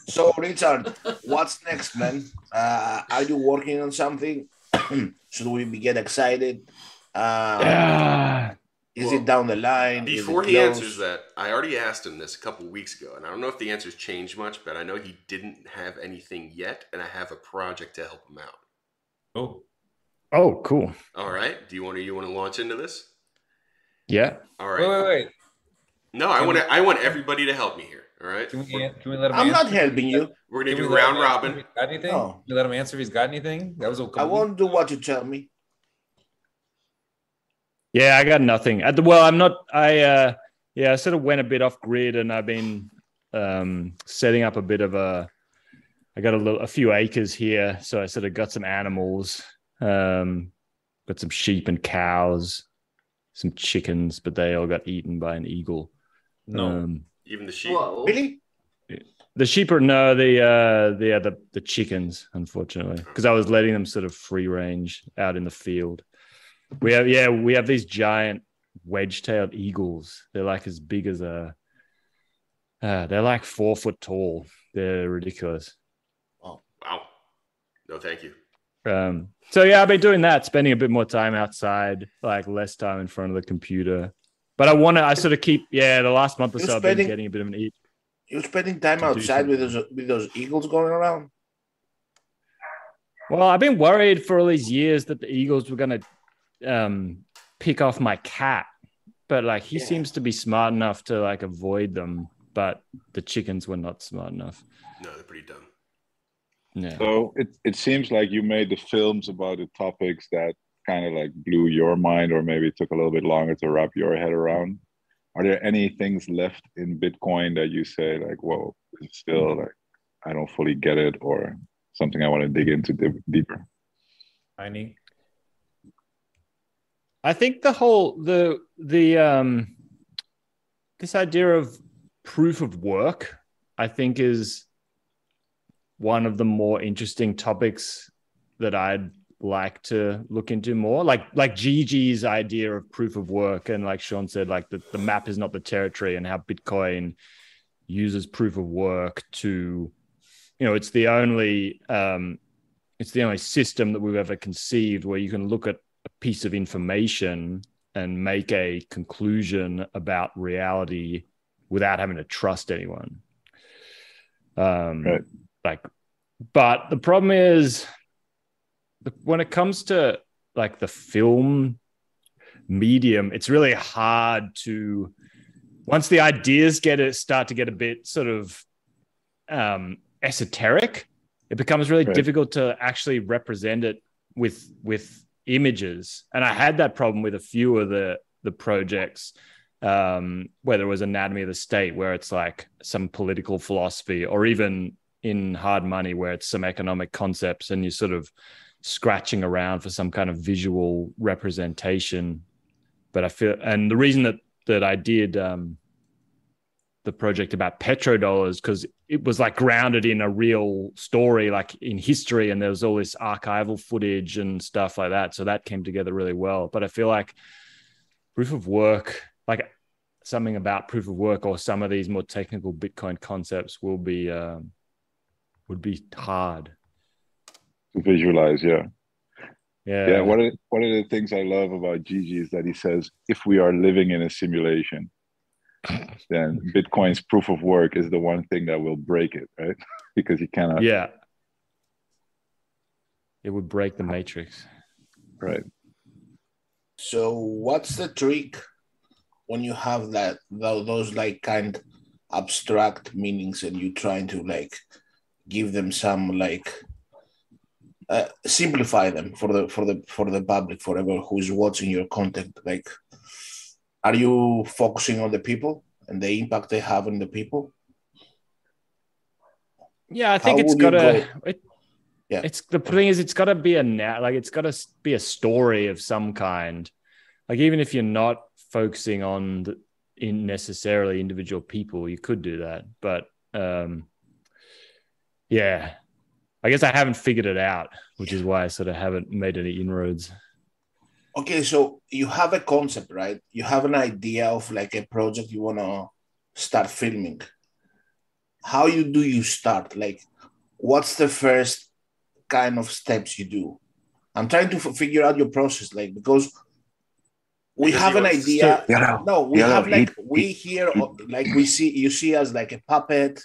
So, 0.08 0.30
Richard, 0.36 0.94
what's 1.24 1.64
next, 1.64 1.96
man? 1.96 2.26
Uh, 2.52 3.00
are 3.10 3.22
you 3.22 3.36
working 3.36 3.80
on 3.80 3.90
something? 3.92 4.46
Should 5.30 5.46
we 5.46 5.64
be 5.64 5.78
get 5.78 5.96
excited? 5.96 6.68
Uh, 7.14 7.60
Yeah. 7.62 8.54
Is 8.94 9.06
Well, 9.06 9.14
it 9.14 9.24
down 9.24 9.46
the 9.46 9.56
line? 9.56 10.04
Before 10.04 10.42
he 10.42 10.52
close? 10.52 10.76
answers 10.76 10.98
that, 10.98 11.20
I 11.38 11.50
already 11.50 11.78
asked 11.78 12.04
him 12.04 12.18
this 12.18 12.36
a 12.36 12.38
couple 12.38 12.66
weeks 12.68 13.00
ago, 13.00 13.14
and 13.16 13.24
I 13.24 13.30
don't 13.30 13.40
know 13.40 13.48
if 13.48 13.58
the 13.58 13.70
answer's 13.70 13.94
changed 13.94 14.36
much, 14.36 14.62
but 14.66 14.76
I 14.76 14.82
know 14.82 14.96
he 14.96 15.16
didn't 15.28 15.66
have 15.66 15.96
anything 15.96 16.52
yet, 16.54 16.84
and 16.92 17.00
I 17.00 17.06
have 17.06 17.32
a 17.32 17.36
project 17.36 17.96
to 17.96 18.02
help 18.04 18.28
him 18.28 18.36
out. 18.38 18.58
Oh, 19.34 19.62
Oh, 20.34 20.60
cool. 20.64 20.92
All 21.14 21.30
right. 21.30 21.68
Do 21.68 21.76
you 21.76 21.84
want 21.84 21.96
to 21.96 22.02
you 22.02 22.14
want 22.14 22.26
to 22.26 22.32
launch 22.32 22.58
into 22.58 22.74
this? 22.74 23.12
Yeah. 24.08 24.36
All 24.58 24.68
right. 24.68 24.80
wait, 24.80 24.88
wait, 24.88 25.04
wait. 25.06 25.28
No, 26.12 26.28
I 26.28 26.44
want 26.44 26.58
to. 26.58 26.70
I 26.70 26.80
want 26.80 26.98
everybody 26.98 27.46
to 27.46 27.54
help 27.54 27.76
me 27.76 27.84
here. 27.84 28.02
All 28.22 28.28
right. 28.28 28.48
Can 28.48 28.60
we, 28.60 28.66
can 28.66 29.10
we 29.12 29.16
let 29.16 29.30
him 29.30 29.36
I'm 29.36 29.48
not 29.52 29.70
helping 29.70 30.08
you. 30.08 30.28
we're 30.50 30.64
gonna 30.64 30.76
Can 30.76 30.84
do 30.84 30.90
let 30.90 31.04
round 31.04 31.16
him 31.18 31.22
answer 31.22 31.36
if 31.36 31.42
robin. 31.42 31.54
he's 31.54 31.64
Got 31.76 31.88
anything? 31.88 32.10
No. 32.10 32.32
Can 32.32 32.42
we 32.48 32.54
let 32.54 32.66
him 32.66 32.72
answer 32.72 32.96
if 32.96 32.98
he's 32.98 33.10
got 33.10 33.28
anything? 33.28 33.74
That 33.78 33.90
was 33.90 34.00
a 34.00 34.04
I 34.04 34.08
couple 34.08 34.28
won't 34.30 34.58
do 34.58 34.66
what 34.66 34.90
you 34.90 34.96
tell 34.98 35.24
me. 35.24 35.50
Yeah, 37.92 38.16
I 38.18 38.24
got 38.24 38.40
nothing. 38.40 38.82
At 38.82 38.96
the 38.96 39.02
well, 39.02 39.24
I'm 39.24 39.38
not. 39.38 39.52
I 39.72 40.00
uh, 40.00 40.34
yeah, 40.74 40.92
I 40.92 40.96
sort 40.96 41.14
of 41.14 41.22
went 41.22 41.40
a 41.40 41.44
bit 41.44 41.62
off 41.62 41.80
grid, 41.80 42.16
and 42.16 42.32
I've 42.32 42.46
been 42.46 42.90
um, 43.32 43.94
setting 44.04 44.42
up 44.42 44.56
a 44.56 44.62
bit 44.62 44.80
of 44.80 44.94
a. 44.94 45.28
I 46.16 46.20
got 46.20 46.34
a 46.34 46.38
little, 46.38 46.60
a 46.60 46.66
few 46.66 46.92
acres 46.92 47.32
here, 47.34 47.78
so 47.82 48.02
I 48.02 48.06
sort 48.06 48.24
of 48.24 48.34
got 48.34 48.50
some 48.50 48.64
animals. 48.64 49.42
Um, 49.84 50.52
got 51.06 51.20
some 51.20 51.30
sheep 51.30 51.68
and 51.68 51.82
cows, 51.82 52.64
some 53.34 53.52
chickens, 53.54 54.20
but 54.20 54.34
they 54.34 54.54
all 54.54 54.66
got 54.66 54.88
eaten 54.88 55.18
by 55.18 55.36
an 55.36 55.46
eagle. 55.46 55.90
No. 56.46 56.66
Um, 56.66 57.04
Even 57.26 57.46
the 57.46 57.52
sheep. 57.52 57.72
Whoa. 57.72 58.04
Really? 58.06 58.40
the 59.36 59.46
sheep 59.46 59.70
are 59.72 59.80
no, 59.80 60.14
the 60.14 60.40
uh, 60.40 60.90
the 60.98 61.18
the 61.22 61.38
the 61.52 61.60
chickens, 61.60 62.28
unfortunately, 62.34 62.96
because 62.96 63.24
I 63.24 63.32
was 63.32 63.50
letting 63.50 63.72
them 63.72 63.86
sort 63.86 64.04
of 64.04 64.14
free 64.14 64.46
range 64.46 65.02
out 65.18 65.36
in 65.36 65.44
the 65.44 65.50
field. 65.50 66.02
We 66.80 66.92
have 66.92 67.08
yeah, 67.08 67.28
we 67.28 67.54
have 67.54 67.66
these 67.66 67.84
giant 67.84 68.42
wedge-tailed 68.84 69.54
eagles. 69.54 70.24
They're 70.32 70.44
like 70.44 70.66
as 70.66 70.80
big 70.80 71.06
as 71.06 71.20
a. 71.20 71.54
Uh, 72.80 73.06
they're 73.06 73.22
like 73.22 73.44
four 73.44 73.76
foot 73.76 74.00
tall. 74.00 74.46
They're 74.72 75.08
ridiculous. 75.08 75.74
Oh 76.42 76.62
wow. 76.84 77.02
No, 77.88 77.98
thank 77.98 78.22
you. 78.22 78.32
Um, 78.86 79.28
so 79.50 79.62
yeah, 79.62 79.82
I've 79.82 79.88
been 79.88 80.00
doing 80.00 80.22
that, 80.22 80.44
spending 80.44 80.72
a 80.72 80.76
bit 80.76 80.90
more 80.90 81.04
time 81.04 81.34
outside, 81.34 82.08
like 82.22 82.46
less 82.46 82.76
time 82.76 83.00
in 83.00 83.06
front 83.06 83.30
of 83.30 83.36
the 83.36 83.42
computer. 83.46 84.12
But 84.56 84.68
I 84.68 84.74
want 84.74 84.96
to, 84.98 85.04
I 85.04 85.14
sort 85.14 85.32
of 85.32 85.40
keep, 85.40 85.66
yeah, 85.70 86.02
the 86.02 86.10
last 86.10 86.38
month 86.38 86.54
or 86.54 86.58
You're 86.58 86.68
so, 86.68 86.76
I've 86.76 86.82
been 86.82 86.96
getting 86.98 87.26
a 87.26 87.30
bit 87.30 87.40
of 87.40 87.48
an 87.48 87.54
eat. 87.54 87.74
You're 88.28 88.42
spending 88.42 88.80
time 88.80 89.02
outside 89.02 89.46
with 89.46 89.60
those 89.60 89.74
with 89.94 90.08
those 90.08 90.28
eagles 90.34 90.66
going 90.66 90.90
around. 90.90 91.30
Well, 93.30 93.42
I've 93.42 93.60
been 93.60 93.78
worried 93.78 94.24
for 94.24 94.38
all 94.38 94.46
these 94.46 94.70
years 94.70 95.06
that 95.06 95.20
the 95.20 95.28
Eagles 95.28 95.70
were 95.70 95.76
going 95.76 96.00
to 96.62 96.72
um, 96.72 97.24
pick 97.58 97.80
off 97.80 97.98
my 98.00 98.16
cat, 98.16 98.66
but 99.28 99.44
like 99.44 99.62
he 99.62 99.78
Yeah. 99.78 99.84
seems 99.84 100.10
to 100.12 100.20
be 100.20 100.32
smart 100.32 100.74
enough 100.74 101.04
to 101.04 101.20
like 101.20 101.42
avoid 101.42 101.94
them, 101.94 102.28
but 102.52 102.82
the 103.12 103.22
chickens 103.22 103.66
were 103.66 103.76
not 103.76 104.02
smart 104.02 104.32
enough. 104.32 104.62
No, 105.02 105.12
they're 105.14 105.22
pretty 105.24 105.46
dumb. 105.46 105.66
Yeah. 106.74 106.98
So 106.98 107.32
it, 107.36 107.56
it 107.64 107.76
seems 107.76 108.10
like 108.10 108.30
you 108.30 108.42
made 108.42 108.70
the 108.70 108.76
films 108.76 109.28
about 109.28 109.58
the 109.58 109.68
topics 109.78 110.26
that 110.32 110.54
kind 110.86 111.06
of 111.06 111.12
like 111.12 111.32
blew 111.34 111.68
your 111.68 111.96
mind 111.96 112.32
or 112.32 112.42
maybe 112.42 112.70
took 112.70 112.90
a 112.90 112.96
little 112.96 113.12
bit 113.12 113.22
longer 113.22 113.54
to 113.54 113.70
wrap 113.70 113.90
your 113.94 114.16
head 114.16 114.32
around. 114.32 114.78
Are 115.36 115.42
there 115.42 115.64
any 115.64 115.88
things 115.88 116.28
left 116.28 116.62
in 116.76 117.00
Bitcoin 117.00 117.54
that 117.56 117.70
you 117.70 117.84
say 117.84 118.18
like, 118.18 118.42
whoa, 118.42 118.74
this 118.92 119.10
is 119.10 119.16
still 119.16 119.56
like 119.56 119.72
I 120.26 120.32
don't 120.32 120.50
fully 120.50 120.74
get 120.74 120.98
it 120.98 121.16
or 121.20 121.56
something 121.92 122.22
I 122.22 122.28
want 122.28 122.42
to 122.42 122.48
dig 122.48 122.68
into 122.68 122.92
dip- 122.92 123.24
deeper? 123.30 123.66
Tiny. 124.58 124.96
I 127.22 127.32
think 127.32 127.62
the 127.62 127.72
whole 127.72 128.22
the 128.22 128.58
the 128.78 129.18
um 129.18 129.76
this 131.00 131.14
idea 131.14 131.56
of 131.56 131.78
proof 132.22 132.60
of 132.60 132.82
work, 132.82 133.36
I 133.78 133.88
think, 133.88 134.18
is 134.18 134.66
one 135.98 136.26
of 136.26 136.36
the 136.36 136.44
more 136.44 136.80
interesting 136.82 137.36
topics 137.36 138.10
that 138.58 138.74
I'd 138.74 139.10
like 139.40 139.82
to 139.82 140.24
look 140.28 140.50
into 140.50 140.74
more. 140.74 141.04
Like 141.04 141.26
like 141.34 141.54
Gigi's 141.54 142.24
idea 142.24 142.74
of 142.74 142.90
proof 142.90 143.16
of 143.16 143.30
work, 143.30 143.68
and 143.68 143.84
like 143.84 144.00
Sean 144.00 144.26
said, 144.26 144.48
like 144.48 144.68
the, 144.70 144.82
the 144.92 144.98
map 144.98 145.28
is 145.28 145.38
not 145.38 145.52
the 145.52 145.60
territory, 145.60 146.16
and 146.16 146.26
how 146.26 146.38
Bitcoin 146.38 147.14
uses 147.86 148.26
proof 148.26 148.56
of 148.56 148.64
work 148.64 149.22
to, 149.30 149.92
you 150.58 150.66
know, 150.66 150.74
it's 150.74 150.90
the 150.90 151.08
only 151.08 151.80
um 151.88 152.38
it's 152.98 153.10
the 153.10 153.22
only 153.22 153.38
system 153.38 153.92
that 153.92 154.00
we've 154.00 154.14
ever 154.14 154.36
conceived 154.36 155.04
where 155.04 155.18
you 155.18 155.30
can 155.30 155.48
look 155.48 155.66
at 155.66 155.76
a 156.06 156.10
piece 156.20 156.44
of 156.44 156.54
information 156.54 157.62
and 157.94 158.22
make 158.22 158.50
a 158.52 158.80
conclusion 158.90 159.84
about 159.94 160.30
reality 160.36 161.24
without 161.68 161.98
having 161.98 162.16
to 162.16 162.24
trust 162.24 162.70
anyone. 162.70 163.20
Um, 164.56 165.02
Right. 165.02 165.20
Like, 165.64 165.80
but 166.52 166.90
the 166.90 166.96
problem 166.96 167.30
is 167.30 167.86
when 169.22 169.40
it 169.40 169.50
comes 169.50 169.84
to 169.84 170.20
like 170.54 170.78
the 170.78 170.88
film 170.88 171.78
medium, 172.68 173.32
it's 173.32 173.48
really 173.48 173.72
hard 173.72 174.54
to 174.64 175.14
once 175.86 176.08
the 176.08 176.20
ideas 176.20 176.80
get 176.80 177.00
it 177.00 177.14
start 177.14 177.48
to 177.48 177.54
get 177.54 177.68
a 177.68 177.72
bit 177.72 178.06
sort 178.06 178.26
of 178.26 178.64
um, 179.50 179.98
esoteric, 180.22 181.06
it 181.50 181.56
becomes 181.56 181.90
really 181.90 182.04
Right. 182.04 182.14
difficult 182.14 182.52
to 182.52 182.76
actually 182.80 183.18
represent 183.18 183.84
it 183.84 184.02
with 184.34 184.66
with 184.82 185.24
images. 185.46 186.24
And 186.32 186.44
I 186.44 186.52
had 186.54 186.78
that 186.78 186.94
problem 186.94 187.22
with 187.22 187.34
a 187.34 187.40
few 187.40 187.78
of 187.78 187.88
the 187.88 188.18
the 188.42 188.52
projects, 188.52 189.32
um, 189.82 190.48
whether 190.62 190.84
it 190.84 190.86
was 190.86 191.02
Anatomy 191.02 191.42
of 191.42 191.48
the 191.48 191.54
State, 191.54 191.94
where 191.94 192.14
it's 192.14 192.32
like 192.32 192.66
some 192.82 193.08
political 193.08 193.58
philosophy, 193.58 194.24
or 194.24 194.46
even 194.46 194.96
in 195.24 195.54
Hard 195.54 195.84
Money, 195.84 196.14
where 196.14 196.32
it's 196.32 196.46
some 196.46 196.62
economic 196.62 197.10
concepts, 197.10 197.70
and 197.70 197.82
you're 197.82 197.90
sort 197.90 198.12
of 198.12 198.30
scratching 198.82 199.42
around 199.42 199.80
for 199.80 199.90
some 199.90 200.10
kind 200.10 200.28
of 200.30 200.36
visual 200.36 201.12
representation. 201.18 202.44
But 203.12 203.24
I 203.24 203.28
feel, 203.28 203.56
and 203.62 203.90
the 203.90 203.96
reason 203.96 204.22
that 204.24 204.36
that 204.66 204.84
I 204.84 204.96
did 204.96 205.36
um, 205.36 205.78
the 207.04 207.12
project 207.12 207.52
about 207.54 207.80
petrodollars 207.80 208.56
because 208.56 208.86
it 209.08 209.24
was 209.24 209.38
like 209.38 209.56
grounded 209.56 210.06
in 210.06 210.20
a 210.20 210.28
real 210.28 210.90
story, 210.94 211.50
like 211.50 211.74
in 211.76 211.98
history, 211.98 212.50
and 212.50 212.60
there 212.60 212.70
was 212.70 212.84
all 212.84 212.96
this 212.96 213.14
archival 213.16 213.80
footage 213.80 214.38
and 214.38 214.62
stuff 214.62 214.98
like 214.98 215.10
that. 215.10 215.34
So 215.34 215.44
that 215.44 215.64
came 215.64 215.84
together 215.84 216.12
really 216.12 216.32
well. 216.32 216.68
But 216.68 216.84
I 216.84 216.88
feel 216.88 217.08
like 217.08 217.34
proof 218.34 218.52
of 218.52 218.66
work, 218.66 219.22
like 219.46 219.70
something 220.24 220.56
about 220.56 220.88
proof 220.88 221.08
of 221.08 221.14
work 221.14 221.44
or 221.46 221.58
some 221.58 221.82
of 221.82 221.90
these 221.90 222.08
more 222.08 222.22
technical 222.22 222.72
Bitcoin 222.72 223.20
concepts, 223.20 223.82
will 223.82 223.98
be 223.98 224.30
um, 224.30 224.70
would 225.68 225.82
be 225.82 226.04
hard. 226.14 226.72
To 227.96 228.02
visualize, 228.02 228.62
yeah. 228.62 228.84
Yeah. 229.84 230.08
Yeah, 230.08 230.20
one 230.20 230.40
of 230.40 230.52
the, 230.52 230.58
one 230.70 230.82
of 230.82 230.90
the 230.90 231.04
things 231.10 231.32
I 231.32 231.42
love 231.42 231.72
about 231.72 232.04
Gigi 232.04 232.38
is 232.38 232.50
that 232.50 232.64
he 232.64 232.72
says 232.72 233.10
if 233.28 233.44
we 233.44 233.58
are 233.58 233.72
living 233.72 234.10
in 234.10 234.22
a 234.22 234.30
simulation, 234.30 235.10
then 236.30 236.60
Bitcoin's 236.74 237.20
proof 237.20 237.48
of 237.50 237.62
work 237.62 237.96
is 237.96 238.08
the 238.10 238.18
one 238.18 238.44
thing 238.44 238.66
that 238.66 238.80
will 238.80 238.96
break 238.96 239.34
it, 239.34 239.48
right? 239.58 239.76
because 240.16 240.40
you 240.40 240.48
cannot. 240.48 240.82
yeah. 240.82 241.08
It 243.42 243.50
would 243.50 243.68
break 243.68 243.98
the 243.98 244.04
matrix. 244.04 244.64
Right. 245.38 245.64
So 246.96 247.34
what's 247.34 247.96
the 247.96 248.08
trick 248.08 248.56
when 249.46 249.62
you 249.62 249.74
have 249.74 250.12
that 250.12 250.38
those 250.50 251.14
like 251.14 251.42
kind 251.42 251.78
abstract 252.32 253.14
meanings 253.14 253.62
and 253.62 253.76
you're 253.76 253.92
trying 253.92 254.26
to 254.28 254.42
like 254.42 254.74
give 255.48 255.72
them 255.72 255.92
some 255.92 256.38
like 256.38 256.72
uh, 258.08 258.26
simplify 258.46 259.10
them 259.10 259.32
for 259.34 259.52
the 259.52 259.68
for 259.68 259.84
the 259.84 260.02
for 260.08 260.30
the 260.30 260.42
public 260.42 260.80
forever 260.80 261.18
who's 261.20 261.50
watching 261.50 261.90
your 261.90 262.06
content 262.06 262.58
like 262.64 262.88
are 264.02 264.14
you 264.14 264.64
focusing 264.66 265.20
on 265.20 265.30
the 265.30 265.38
people 265.38 265.82
and 266.08 266.22
the 266.22 266.38
impact 266.40 266.68
they 266.68 266.80
have 266.80 267.06
on 267.06 267.18
the 267.18 267.26
people 267.26 267.72
Yeah, 270.10 270.32
I 270.34 270.38
think 270.38 270.58
How 270.58 270.64
it's 270.64 270.74
would 270.74 270.82
you 270.82 270.90
got 270.90 270.96
to. 271.02 271.20
go- 271.20 271.50
It, 271.50 271.60
Yeah. 272.28 272.42
It's 272.44 272.60
the 272.70 272.78
thing 272.78 273.08
is, 273.08 273.18
it's 273.18 273.34
got 273.34 273.46
to 273.46 273.54
be 273.54 273.76
a 273.76 273.82
net 273.82 274.22
like 274.22 274.34
it's 274.34 274.50
got 274.50 274.62
to 274.62 274.74
be 275.02 275.14
a 275.14 275.18
story 275.18 275.88
of 275.88 276.00
some 276.00 276.32
kind. 276.32 276.90
Like 277.48 277.58
even 277.58 277.80
if 277.80 277.92
you're 277.94 278.02
not 278.22 278.36
focusing 278.70 279.22
on 279.22 279.64
the, 279.64 279.74
in 280.16 280.46
necessarily 280.46 281.20
individual 281.20 281.60
people, 281.62 282.08
you 282.08 282.18
could 282.18 282.42
do 282.42 282.58
that. 282.58 282.84
But 283.00 283.26
um, 283.52 284.06
yeah, 285.48 285.94
I 286.62 286.70
guess 286.70 286.82
I 286.82 286.92
haven't 286.96 287.14
figured 287.16 287.46
it 287.46 287.58
out, 287.58 287.88
which 288.16 288.32
is 288.32 288.42
why 288.42 288.64
I 288.64 288.68
sort 288.68 288.88
of 288.88 288.96
haven't 288.96 289.30
made 289.30 289.56
any 289.58 289.80
inroads. 289.80 290.32
okay 291.36 291.62
so 291.64 292.00
you 292.10 292.26
have 292.28 292.52
a 292.54 292.60
concept 292.60 293.10
right? 293.10 293.40
You 293.52 293.64
have 293.64 293.84
an 293.84 293.94
idea 293.94 294.46
of 294.46 294.70
like 294.70 294.94
a 294.94 295.04
project 295.16 295.50
you 295.50 295.62
want 295.62 295.78
to 295.78 296.06
start 296.54 296.88
filming. 296.88 297.40
How 298.64 298.86
you 298.86 299.04
do 299.04 299.22
you 299.22 299.42
start? 299.42 299.96
Like 299.96 300.20
what's 300.76 301.16
the 301.16 301.28
first 301.28 301.90
kind 302.48 302.78
of 302.78 302.90
steps 302.90 303.38
you 303.38 303.46
do? 303.58 303.78
I'm 304.34 304.48
trying 304.48 304.70
to 304.70 304.76
f- 304.76 304.96
figure 304.96 305.22
out 305.24 305.36
your 305.36 305.48
process 305.48 305.92
like 305.92 306.14
because 306.14 306.52
we 307.76 307.86
Because 307.90 308.00
have 308.02 308.12
you 308.12 308.18
an 308.18 308.24
want- 308.24 308.36
idea. 308.36 308.84
Yeah, 308.88 309.18
no 309.26 309.42
we 309.42 309.58
Yeah, 309.58 309.68
have 309.74 309.86
he- 309.86 309.92
like 309.96 310.14
we 310.34 310.52
hear 310.52 310.92
like 311.28 311.48
we 311.54 311.66
see 311.66 311.90
you 312.02 312.10
see 312.10 312.34
us 312.36 312.52
like 312.54 312.70
a 312.72 312.80
puppet 312.88 313.40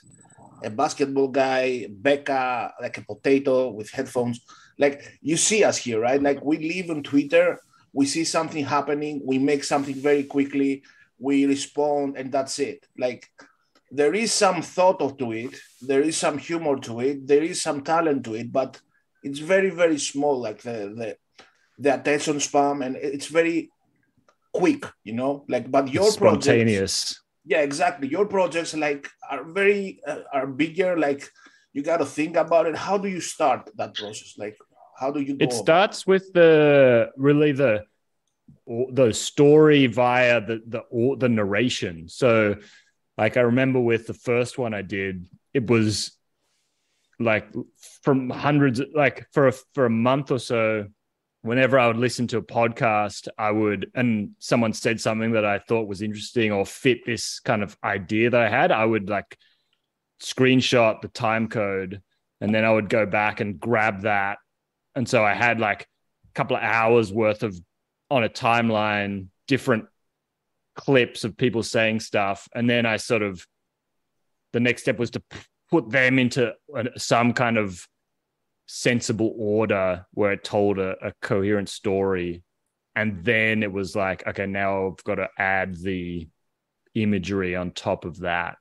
a 0.64 0.70
basketball 0.70 1.28
guy 1.28 1.88
becca 1.90 2.74
like 2.82 2.98
a 2.98 3.06
potato 3.06 3.70
with 3.70 3.90
headphones. 3.90 4.42
Like 4.78 5.20
you 5.22 5.38
see 5.38 5.64
us 5.64 5.78
here 5.78 6.00
right? 6.00 6.22
Like 6.22 6.44
we 6.44 6.58
live 6.58 6.90
on 6.90 7.04
twitter. 7.04 7.60
We 7.94 8.06
see 8.06 8.24
something 8.24 8.64
happening. 8.66 9.22
We 9.26 9.40
make 9.40 9.64
something 9.64 9.96
very 9.96 10.24
quickly. 10.24 10.84
We 11.18 11.46
respond 11.46 12.18
and 12.18 12.32
that's 12.32 12.60
it. 12.60 12.86
Like 12.98 13.28
there 13.92 14.14
is 14.14 14.32
some 14.32 14.62
thought 14.62 15.02
of 15.02 15.18
to 15.18 15.32
it. 15.32 15.60
There 15.82 16.02
is 16.02 16.18
some 16.18 16.38
humor 16.38 16.78
to 16.80 17.00
it. 17.00 17.28
There 17.28 17.44
is 17.44 17.62
some 17.62 17.82
talent 17.84 18.24
to 18.26 18.36
it 18.36 18.52
but 18.52 18.80
it's 19.24 19.40
very 19.40 19.70
very 19.70 19.98
small 19.98 20.40
like 20.40 20.62
the 20.62 20.94
the, 20.96 21.18
the 21.78 21.94
attention 21.96 22.40
span 22.40 22.82
and 22.84 22.96
it's 22.96 23.28
very 23.28 23.72
quick 24.54 24.86
you 25.04 25.14
know? 25.14 25.46
Like 25.48 25.70
but 25.70 25.90
your 25.90 26.08
It's 26.08 26.18
projects 26.18 26.46
spontaneous. 26.46 27.22
Yeah 27.50 27.62
exactly. 27.62 28.08
Your 28.08 28.26
projects 28.26 28.74
like 28.76 29.10
are 29.30 29.44
very 29.44 30.00
uh, 30.08 30.22
are 30.32 30.48
bigger 30.48 30.98
like 30.98 31.28
you 31.74 31.82
got 31.84 31.98
to 31.98 32.06
think 32.06 32.38
about 32.38 32.68
it. 32.68 32.76
How 32.76 32.98
do 32.98 33.10
you 33.10 33.20
start 33.20 33.70
that 33.76 33.96
process? 33.96 34.36
Like 34.38 34.58
how 34.98 35.12
do 35.12 35.20
you 35.20 35.36
It? 35.40 35.52
starts 35.52 36.06
with 36.06 36.32
the 36.34 37.10
really 37.18 37.52
the 37.52 37.84
the 38.94 39.12
story 39.14 39.88
via 39.88 40.42
the 40.42 40.62
the 40.68 40.82
the 41.18 41.30
narration. 41.30 42.08
So, 42.08 42.56
like 43.18 43.36
I 43.36 43.42
remember 43.42 43.80
with 43.80 44.06
the 44.06 44.14
first 44.14 44.58
one 44.58 44.74
I 44.74 44.84
did, 44.84 45.28
it 45.54 45.66
was 45.70 46.16
like 47.20 47.48
from 48.04 48.30
hundreds, 48.30 48.82
like 48.94 49.26
for 49.34 49.48
a, 49.48 49.54
for 49.74 49.86
a 49.86 49.90
month 49.90 50.32
or 50.32 50.40
so, 50.40 50.86
whenever 51.42 51.80
I 51.80 51.88
would 51.88 51.98
listen 51.98 52.28
to 52.28 52.38
a 52.38 52.42
podcast, 52.42 53.28
I 53.38 53.52
would, 53.52 53.92
and 53.96 54.32
someone 54.40 54.74
said 54.74 55.00
something 55.00 55.32
that 55.32 55.46
I 55.46 55.60
thought 55.60 55.88
was 55.88 56.02
interesting 56.02 56.52
or 56.52 56.66
fit 56.66 57.06
this 57.06 57.40
kind 57.40 57.64
of 57.64 57.78
idea 57.84 58.30
that 58.30 58.42
I 58.42 58.50
had, 58.50 58.72
I 58.72 58.86
would 58.86 59.10
like 59.10 59.38
screenshot 60.22 61.02
the 61.02 61.08
time 61.08 61.48
code 61.48 62.02
and 62.42 62.54
then 62.54 62.66
I 62.66 62.72
would 62.72 62.90
go 62.90 63.06
back 63.06 63.40
and 63.40 63.60
grab 63.60 64.02
that. 64.02 64.38
And 64.96 65.08
so 65.08 65.24
I 65.24 65.34
had 65.34 65.60
like 65.60 65.84
a 65.84 66.34
couple 66.34 66.58
of 66.58 66.64
hours 66.64 67.12
worth 67.14 67.44
of 67.44 67.58
on 68.10 68.24
a 68.24 68.30
timeline, 68.30 69.28
different 69.48 69.86
clips 70.76 71.24
of 71.24 71.38
people 71.38 71.64
saying 71.64 72.02
stuff. 72.02 72.48
And 72.54 72.70
then 72.70 72.86
I 72.86 72.98
sort 72.98 73.22
of, 73.22 73.46
the 74.52 74.60
next 74.60 74.82
step 74.82 74.98
was 74.98 75.12
to 75.12 75.22
put 75.70 75.90
them 75.90 76.20
into 76.20 76.54
some 76.98 77.34
kind 77.34 77.58
of 77.58 77.88
sensible 78.72 79.34
order 79.36 80.06
where 80.14 80.32
it 80.32 80.44
told 80.44 80.78
a, 80.78 80.96
a 81.08 81.12
coherent 81.24 81.68
story. 81.68 82.44
And 82.96 83.24
then 83.26 83.64
it 83.64 83.72
was 83.72 83.96
like, 83.96 84.28
okay, 84.28 84.46
now 84.46 84.88
I've 84.88 85.04
got 85.04 85.16
to 85.16 85.28
add 85.40 85.76
the 85.82 86.30
imagery 86.94 87.56
on 87.56 87.72
top 87.72 88.06
of 88.06 88.20
that. 88.20 88.58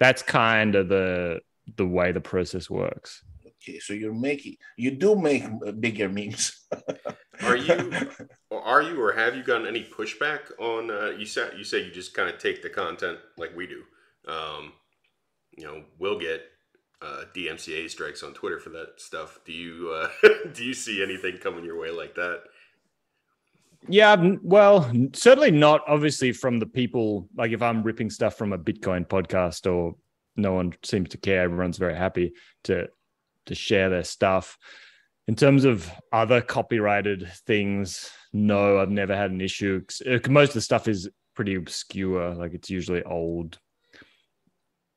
That's 0.00 0.22
kind 0.22 0.74
of 0.74 0.88
the 0.88 1.40
the 1.76 1.86
way 1.86 2.12
the 2.12 2.20
process 2.20 2.68
works. 2.68 3.22
Okay, 3.46 3.78
so 3.78 3.92
you're 3.92 4.14
making 4.14 4.56
you 4.76 4.90
do 4.92 5.14
make 5.14 5.44
bigger 5.80 6.08
memes. 6.08 6.66
Are 7.42 7.56
you, 7.56 7.92
or 8.50 8.60
are 8.60 8.82
you, 8.82 9.00
or 9.00 9.12
have 9.12 9.36
you 9.36 9.44
gotten 9.44 9.68
any 9.68 9.84
pushback 9.84 10.50
on? 10.58 10.90
Uh, 10.90 11.10
you 11.16 11.24
said 11.24 11.52
you 11.56 11.62
say 11.62 11.84
you 11.84 11.92
just 11.92 12.12
kind 12.12 12.28
of 12.28 12.38
take 12.38 12.62
the 12.62 12.68
content 12.68 13.20
like 13.36 13.54
we 13.54 13.68
do. 13.68 13.84
Um, 14.26 14.72
you 15.56 15.64
know, 15.64 15.84
we'll 16.00 16.18
get 16.18 16.42
uh, 17.00 17.24
DMCA 17.34 17.88
strikes 17.90 18.22
on 18.22 18.34
Twitter 18.34 18.58
for 18.58 18.70
that 18.70 18.94
stuff. 18.96 19.38
Do 19.44 19.52
you 19.52 19.90
uh, 19.92 20.08
do 20.52 20.64
you 20.64 20.74
see 20.74 21.02
anything 21.02 21.38
coming 21.38 21.64
your 21.64 21.80
way 21.80 21.90
like 21.90 22.14
that? 22.16 22.42
Yeah, 23.88 24.34
well, 24.42 24.90
certainly 25.14 25.52
not 25.52 25.82
obviously 25.86 26.32
from 26.32 26.58
the 26.58 26.66
people. 26.66 27.28
Like 27.36 27.52
if 27.52 27.62
I'm 27.62 27.82
ripping 27.82 28.10
stuff 28.10 28.36
from 28.36 28.52
a 28.52 28.58
Bitcoin 28.58 29.06
podcast 29.06 29.72
or 29.72 29.94
no 30.36 30.52
one 30.52 30.72
seems 30.82 31.10
to 31.10 31.18
care, 31.18 31.42
everyone's 31.42 31.78
very 31.78 31.96
happy 31.96 32.32
to 32.64 32.88
to 33.46 33.54
share 33.54 33.88
their 33.88 34.04
stuff. 34.04 34.58
In 35.26 35.36
terms 35.36 35.64
of 35.64 35.90
other 36.12 36.40
copyrighted 36.40 37.30
things, 37.46 38.10
no, 38.32 38.78
I've 38.78 38.90
never 38.90 39.14
had 39.14 39.30
an 39.30 39.40
issue. 39.40 39.82
uh, 40.06 40.18
Most 40.28 40.50
of 40.50 40.54
the 40.54 40.60
stuff 40.62 40.88
is 40.88 41.08
pretty 41.34 41.54
obscure, 41.54 42.34
like 42.34 42.54
it's 42.54 42.70
usually 42.70 43.02
old 43.04 43.58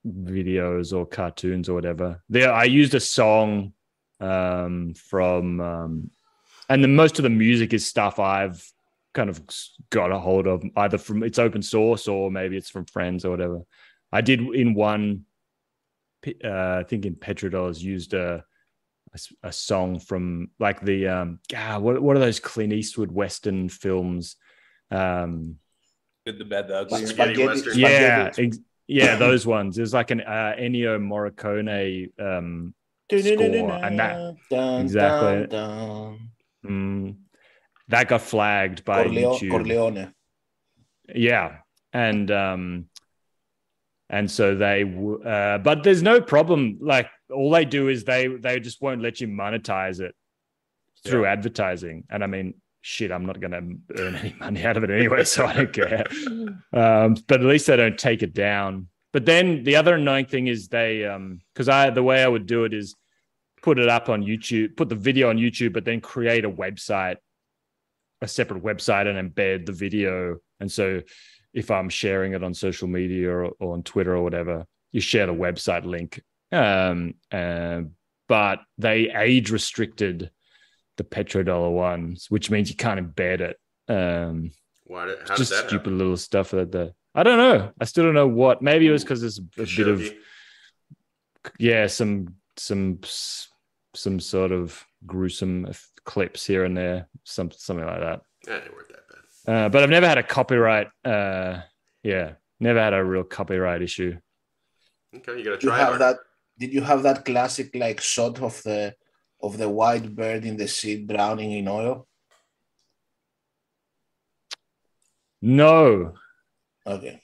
videos 0.08 0.96
or 0.96 1.06
cartoons 1.06 1.70
or 1.70 1.74
whatever. 1.76 2.22
There, 2.30 2.52
I 2.52 2.64
used 2.64 2.96
a 2.96 3.00
song 3.00 3.74
um, 4.20 4.94
from 4.94 5.60
um, 5.60 6.12
and 6.70 6.84
then 6.84 6.96
most 6.96 7.20
of 7.20 7.24
the 7.24 7.30
music 7.30 7.74
is 7.74 7.86
stuff 7.86 8.20
I've 8.20 8.66
kind 9.14 9.30
of 9.30 9.42
got 9.90 10.12
a 10.12 10.18
hold 10.18 10.48
of, 10.48 10.64
either 10.78 10.98
from 10.98 11.24
it's 11.24 11.40
open 11.40 11.62
source 11.62 12.08
or 12.08 12.32
maybe 12.32 12.56
it's 12.56 12.70
from 12.70 12.86
friends 12.86 13.26
or 13.26 13.32
whatever. 13.32 13.62
I 14.12 14.22
did 14.22 14.40
in 14.40 14.74
one, 14.74 15.26
uh, 16.26 16.78
I 16.80 16.84
think 16.88 17.06
in 17.06 17.16
Petrodollars 17.16 17.82
used 17.82 18.14
a 18.14 18.44
a 19.44 19.52
song 19.52 20.00
from 20.00 20.52
like 20.60 20.80
the 20.80 21.08
um, 21.10 21.40
ah, 21.54 21.78
what 21.80 22.02
what 22.02 22.16
are 22.16 22.22
those 22.22 22.40
Clint 22.40 22.72
Eastwood 22.72 23.12
Western 23.12 23.68
films? 23.68 24.38
Um, 24.90 25.58
Good, 26.26 26.40
the 26.40 26.46
bad, 26.46 26.68
the 26.70 26.78
ugly. 26.78 27.06
Spaghetti 27.06 27.34
Spaghetti, 27.34 27.46
Western. 27.48 27.80
yeah, 27.80 28.32
spaghetti. 28.32 28.44
ex- 28.48 28.60
yeah, 28.92 29.16
those 29.16 29.46
ones. 29.46 29.76
There's 29.76 29.94
like 29.94 30.12
an 30.12 30.22
uh, 30.22 30.54
Ennio 30.60 31.00
Morricone 31.00 32.10
um, 32.20 32.74
score, 33.10 33.72
and 33.86 34.00
that 34.00 34.36
Dun, 34.50 34.82
exactly. 34.82 35.48
dun, 35.48 36.30
dun. 36.64 36.72
mm, 36.72 37.16
that 37.88 38.08
got 38.08 38.22
flagged 38.22 38.84
by 38.86 39.06
YouTube. 39.06 39.50
Corleone. 39.52 40.14
yeah 41.14 41.58
and 41.94 42.32
um 42.32 42.86
and 44.10 44.32
so 44.32 44.56
they 44.56 44.84
w- 44.84 45.22
uh 45.24 45.58
but 45.58 45.84
there's 45.84 46.02
no 46.02 46.22
problem 46.22 46.78
like 46.82 47.10
all 47.34 47.52
they 47.52 47.66
do 47.66 47.90
is 47.90 48.06
they 48.06 48.28
they 48.28 48.60
just 48.62 48.82
won't 48.82 49.02
let 49.02 49.20
you 49.20 49.28
monetize 49.28 50.00
it 50.00 50.16
through 51.04 51.26
advertising 51.26 52.06
and 52.10 52.24
i 52.24 52.28
mean 52.28 52.54
shit 52.82 53.12
i'm 53.12 53.26
not 53.26 53.40
going 53.40 53.52
to 53.52 54.02
earn 54.02 54.16
any 54.16 54.36
money 54.40 54.64
out 54.64 54.78
of 54.78 54.84
it 54.84 54.90
anyway 54.90 55.24
so 55.24 55.46
i 55.46 55.54
don't 55.54 55.74
care 55.74 56.06
um 56.74 57.16
but 57.28 57.40
at 57.40 57.46
least 57.46 57.68
they 57.68 57.76
don't 57.76 57.98
take 57.98 58.24
it 58.24 58.34
down 58.34 58.88
but 59.14 59.26
then 59.26 59.64
the 59.64 59.76
other 59.76 59.96
annoying 59.96 60.26
thing 60.26 60.48
is 60.48 60.68
they 60.68 61.06
um 61.06 61.40
because 61.54 61.70
i 61.70 61.90
the 61.90 62.04
way 62.04 62.24
i 62.24 62.28
would 62.28 62.46
do 62.46 62.64
it 62.64 62.74
is 62.74 62.96
put 63.62 63.78
it 63.78 63.88
up 63.88 64.10
on 64.10 64.24
youtube 64.24 64.76
put 64.76 64.90
the 64.90 64.96
video 64.96 65.30
on 65.30 65.38
youtube 65.38 65.74
but 65.74 65.86
then 65.86 66.02
create 66.02 66.44
a 66.44 66.50
website 66.50 67.18
a 68.22 68.28
separate 68.28 68.64
website 68.64 69.08
and 69.08 69.34
embed 69.34 69.66
the 69.66 69.72
video. 69.72 70.38
And 70.60 70.72
so 70.72 71.02
if 71.54 71.72
I'm 71.72 71.90
sharing 71.90 72.34
it 72.34 72.44
on 72.44 72.54
social 72.54 72.88
media 72.88 73.30
or, 73.30 73.46
or 73.60 73.74
on 73.74 73.84
Twitter 73.84 74.16
or 74.16 74.24
whatever, 74.24 74.66
you 74.92 75.02
share 75.02 75.26
the 75.26 75.34
website 75.34 75.86
link. 75.86 76.22
Um, 76.52 77.16
uh, 77.32 77.82
but 78.28 78.60
they 78.78 79.10
age 79.10 79.52
restricted 79.52 80.32
the 81.02 81.16
petrodollar 81.16 81.72
ones, 81.72 82.28
which 82.30 82.52
means 82.52 82.70
you 82.70 82.76
can't 82.76 83.00
embed 83.00 83.42
it. 83.42 83.58
Um, 83.88 84.52
Why 84.86 85.08
did, 85.08 85.20
how 85.20 85.26
did 85.26 85.38
just 85.38 85.52
that 85.52 85.68
stupid 85.68 85.86
happen? 85.86 85.98
little 85.98 86.18
stuff 86.18 86.52
that 86.52 86.72
the 86.72 86.94
I 87.14 87.24
don't 87.24 87.38
know. 87.38 87.72
I 87.80 87.86
still 87.86 88.06
don't 88.06 88.14
know 88.14 88.28
what. 88.28 88.62
Maybe 88.62 88.88
it 88.88 88.92
was 88.92 89.04
because 89.04 89.20
there's 89.20 89.40
a 89.40 89.42
bit 89.42 89.88
of 89.88 90.00
Khashoggi? 90.00 90.16
yeah, 91.60 91.88
some 91.88 92.36
some 92.58 93.00
some 93.96 94.20
sort 94.20 94.52
of 94.52 94.86
gruesome 95.06 95.68
clips 96.06 96.46
here 96.46 96.64
and 96.64 96.78
there, 96.78 97.10
some 97.24 97.52
something 97.52 97.86
like 97.86 98.00
that. 98.00 98.22
Eh, 98.48 98.60
they 98.60 98.70
weren't 98.70 98.90
that 98.90 99.46
bad. 99.46 99.54
Uh, 99.54 99.70
but 99.70 99.84
I've 99.84 99.90
never 99.90 100.08
had 100.08 100.20
a 100.20 100.24
copyright. 100.24 100.88
Uh, 101.04 101.62
yeah, 102.04 102.34
never 102.60 102.80
had 102.80 102.94
a 102.94 103.04
real 103.04 103.24
copyright 103.24 103.82
issue. 103.82 104.18
Okay, 105.16 105.38
you 105.38 105.44
gotta 105.44 105.58
You 105.62 105.70
try 105.70 105.80
have 105.80 106.00
that. 106.00 106.18
Did 106.58 106.74
you 106.74 106.82
have 106.82 107.04
that 107.04 107.26
classic 107.26 107.72
like 107.76 108.00
shot 108.00 108.42
of 108.42 108.62
the 108.64 108.94
of 109.44 109.58
the 109.58 109.70
white 109.70 110.16
bird 110.16 110.46
in 110.46 110.58
the 110.58 110.68
sea 110.68 110.98
drowning 111.06 111.52
in 111.52 111.68
oil? 111.68 112.08
No, 115.42 116.14
Okay. 116.86 117.20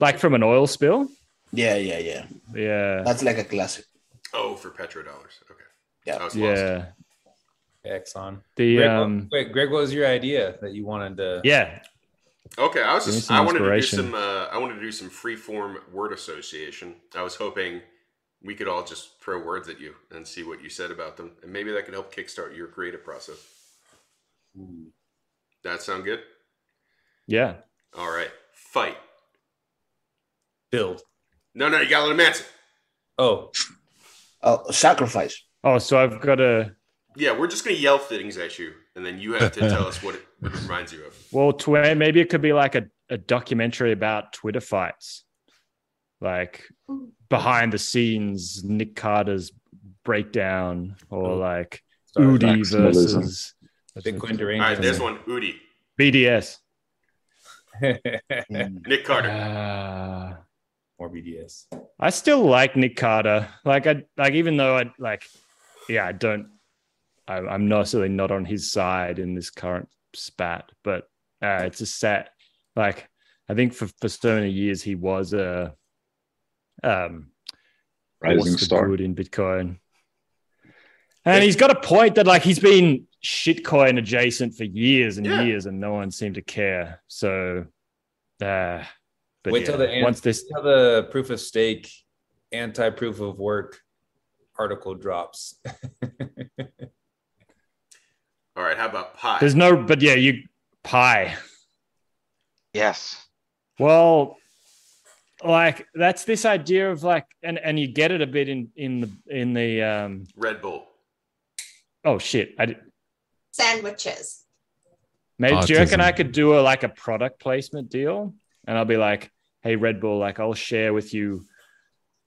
like 0.00 0.18
from 0.18 0.34
an 0.34 0.42
oil 0.42 0.66
spill. 0.66 1.08
Yeah, 1.52 1.76
yeah, 1.76 1.98
yeah. 1.98 2.26
Yeah, 2.54 3.02
That's 3.04 3.22
like 3.22 3.38
a 3.38 3.44
classic. 3.44 3.84
Oh, 4.32 4.54
for 4.56 4.70
petrodollars. 4.70 5.38
Okay. 5.50 5.64
Yeah. 6.06 6.16
I 6.18 6.24
was 6.24 6.34
lost. 6.36 6.60
yeah. 6.62 6.84
Exxon. 7.86 8.40
The 8.56 8.76
Greg, 8.76 8.88
um, 8.90 9.28
wait, 9.30 9.52
Greg, 9.52 9.70
what 9.70 9.80
was 9.82 9.92
your 9.92 10.06
idea 10.06 10.56
that 10.62 10.72
you 10.72 10.84
wanted 10.86 11.16
to? 11.18 11.40
yeah, 11.44 11.80
Okay, 12.58 12.82
I 12.82 12.94
was 12.94 13.04
just 13.06 13.30
I 13.30 13.40
wanted 13.40 13.58
to 13.60 13.64
do 13.66 13.72
inspiration. 13.72 14.12
some 14.12 14.14
uh, 14.14 14.46
I 14.52 14.58
wanted 14.58 14.74
to 14.76 14.80
do 14.80 14.92
some 14.92 15.10
free 15.10 15.34
form 15.36 15.78
word 15.92 16.12
association. 16.12 16.94
I 17.16 17.22
was 17.22 17.34
hoping 17.34 17.80
we 18.44 18.54
could 18.54 18.68
all 18.68 18.84
just 18.84 19.20
throw 19.20 19.42
words 19.44 19.68
at 19.68 19.80
you 19.80 19.94
and 20.10 20.26
see 20.26 20.42
what 20.44 20.62
you 20.62 20.68
said 20.68 20.90
about 20.90 21.16
them, 21.16 21.32
and 21.42 21.52
maybe 21.52 21.72
that 21.72 21.84
could 21.86 21.94
help 21.94 22.14
kickstart 22.14 22.56
your 22.56 22.66
creative 22.68 23.02
process. 23.04 23.38
Hmm. 24.56 24.84
That 25.62 25.82
sound 25.82 26.04
good? 26.04 26.20
yeah. 27.26 27.54
All 27.96 28.10
right, 28.10 28.30
fight. 28.52 28.96
Build. 30.70 31.00
No, 31.54 31.68
no, 31.68 31.80
you 31.80 31.88
gotta 31.88 32.06
let 32.06 32.12
him 32.12 32.20
answer. 32.20 32.44
Oh, 33.18 33.50
Oh, 34.42 34.70
sacrifice. 34.72 35.42
Oh, 35.62 35.78
so 35.78 35.98
I've 35.98 36.20
got 36.20 36.40
a 36.40 36.74
Yeah, 37.16 37.38
we're 37.38 37.46
just 37.46 37.64
gonna 37.64 37.76
yell 37.76 37.98
things 37.98 38.36
at 38.36 38.58
you, 38.58 38.72
and 38.94 39.06
then 39.06 39.18
you 39.18 39.32
have 39.34 39.52
to 39.52 39.60
tell 39.60 39.86
us 39.86 40.02
what 40.02 40.16
it, 40.16 40.22
what 40.40 40.52
it 40.52 40.60
reminds 40.62 40.92
you 40.92 41.04
of. 41.04 41.16
well, 41.32 41.52
tw- 41.52 41.96
maybe 41.96 42.20
it 42.20 42.28
could 42.28 42.42
be 42.42 42.52
like 42.52 42.74
a, 42.74 42.86
a 43.08 43.16
documentary 43.16 43.92
about 43.92 44.32
Twitter 44.32 44.60
fights, 44.60 45.24
like 46.20 46.64
behind 47.28 47.72
the 47.72 47.78
scenes, 47.78 48.62
Nick 48.64 48.96
Carter's 48.96 49.52
breakdown, 50.04 50.96
or 51.10 51.32
Ooh. 51.32 51.36
like 51.36 51.82
sorry. 52.06 52.26
Udi 52.26 52.60
Maximalism. 52.60 52.82
versus 52.82 53.54
Bitcoin 53.98 54.40
All 54.40 54.60
right, 54.60 54.80
there's 54.80 55.00
one. 55.00 55.18
Udi, 55.26 55.54
BDS. 55.98 56.58
Nick 58.50 59.04
Carter. 59.04 59.30
Uh, 59.30 60.36
More 60.98 61.10
BDS. 61.10 61.66
I 61.98 62.10
still 62.10 62.44
like 62.44 62.76
Nick 62.76 62.96
Carter. 62.96 63.48
Like 63.64 63.86
I 63.86 64.04
like 64.16 64.34
even 64.34 64.56
though 64.56 64.76
I 64.78 64.92
like, 64.98 65.24
yeah, 65.88 66.06
I 66.06 66.12
don't. 66.12 66.48
I, 67.26 67.38
I'm 67.38 67.68
not 67.68 67.78
necessarily 67.78 68.10
not 68.10 68.30
on 68.30 68.44
his 68.44 68.70
side 68.70 69.18
in 69.18 69.34
this 69.34 69.50
current 69.50 69.88
spat, 70.14 70.70
but 70.82 71.08
uh, 71.42 71.62
it's 71.64 71.80
a 71.80 71.86
set. 71.86 72.30
Like 72.76 73.08
I 73.48 73.54
think 73.54 73.72
for 73.72 73.88
for 74.00 74.08
so 74.08 74.34
many 74.34 74.50
years 74.50 74.82
he 74.82 74.94
was 74.94 75.32
a 75.32 75.74
um 76.84 77.28
Rising 78.20 78.52
force 78.52 78.62
star. 78.62 78.86
good 78.88 79.00
in 79.00 79.14
Bitcoin, 79.14 79.78
and 81.24 81.42
he's 81.44 81.56
got 81.56 81.70
a 81.70 81.80
point 81.80 82.14
that 82.16 82.26
like 82.26 82.42
he's 82.42 82.58
been 82.58 83.06
shitcoin 83.24 83.98
adjacent 83.98 84.54
for 84.54 84.64
years 84.64 85.16
and 85.18 85.26
Yeah. 85.26 85.42
years, 85.42 85.66
and 85.66 85.80
no 85.80 85.92
one 85.94 86.10
seemed 86.10 86.34
to 86.36 86.42
care. 86.42 87.02
So, 87.08 87.66
uh, 88.40 88.84
but 89.42 89.52
Wait 89.52 89.60
yeah, 89.60 89.66
till 89.66 89.78
the 89.78 89.90
an- 89.90 90.02
once 90.04 90.20
this 90.20 90.44
Till 90.46 90.62
the 90.62 91.08
proof 91.10 91.30
of 91.30 91.40
stake, 91.40 91.90
anti 92.52 92.88
proof 92.90 93.20
of 93.20 93.38
work 93.38 93.80
article 94.58 94.94
drops. 94.94 95.60
All 98.56 98.62
right, 98.62 98.76
how 98.76 98.86
about 98.88 99.16
pie? 99.16 99.38
There's 99.40 99.54
no, 99.56 99.76
but 99.76 100.00
yeah, 100.00 100.14
you 100.14 100.44
pie. 100.82 101.36
Yes. 102.72 103.20
Well, 103.78 104.36
like 105.50 105.86
that's 105.94 106.24
this 106.24 106.44
idea 106.44 106.90
of 106.90 107.02
like, 107.02 107.26
and 107.42 107.58
and 107.58 107.78
you 107.78 107.86
get 107.86 108.10
it 108.12 108.22
a 108.22 108.26
bit 108.26 108.48
in 108.48 108.68
in 108.76 109.00
the 109.00 109.10
in 109.28 109.52
the 109.52 109.82
um. 109.82 110.24
Red 110.36 110.62
Bull. 110.62 110.86
Oh 112.04 112.18
shit! 112.18 112.54
I 112.58 112.66
did, 112.66 112.76
Sandwiches. 113.52 114.44
maybe 115.38 115.60
do 115.62 115.72
you 115.72 115.78
reckon 115.78 116.00
Autism. 116.00 116.04
I 116.04 116.12
could 116.12 116.32
do 116.32 116.58
a 116.58 116.60
like 116.60 116.82
a 116.82 116.88
product 116.88 117.40
placement 117.40 117.90
deal, 117.90 118.34
and 118.66 118.76
I'll 118.76 118.84
be 118.84 118.96
like, 118.96 119.30
hey 119.62 119.76
Red 119.76 120.00
Bull, 120.00 120.18
like 120.18 120.40
I'll 120.40 120.54
share 120.54 120.92
with 120.92 121.14
you 121.14 121.46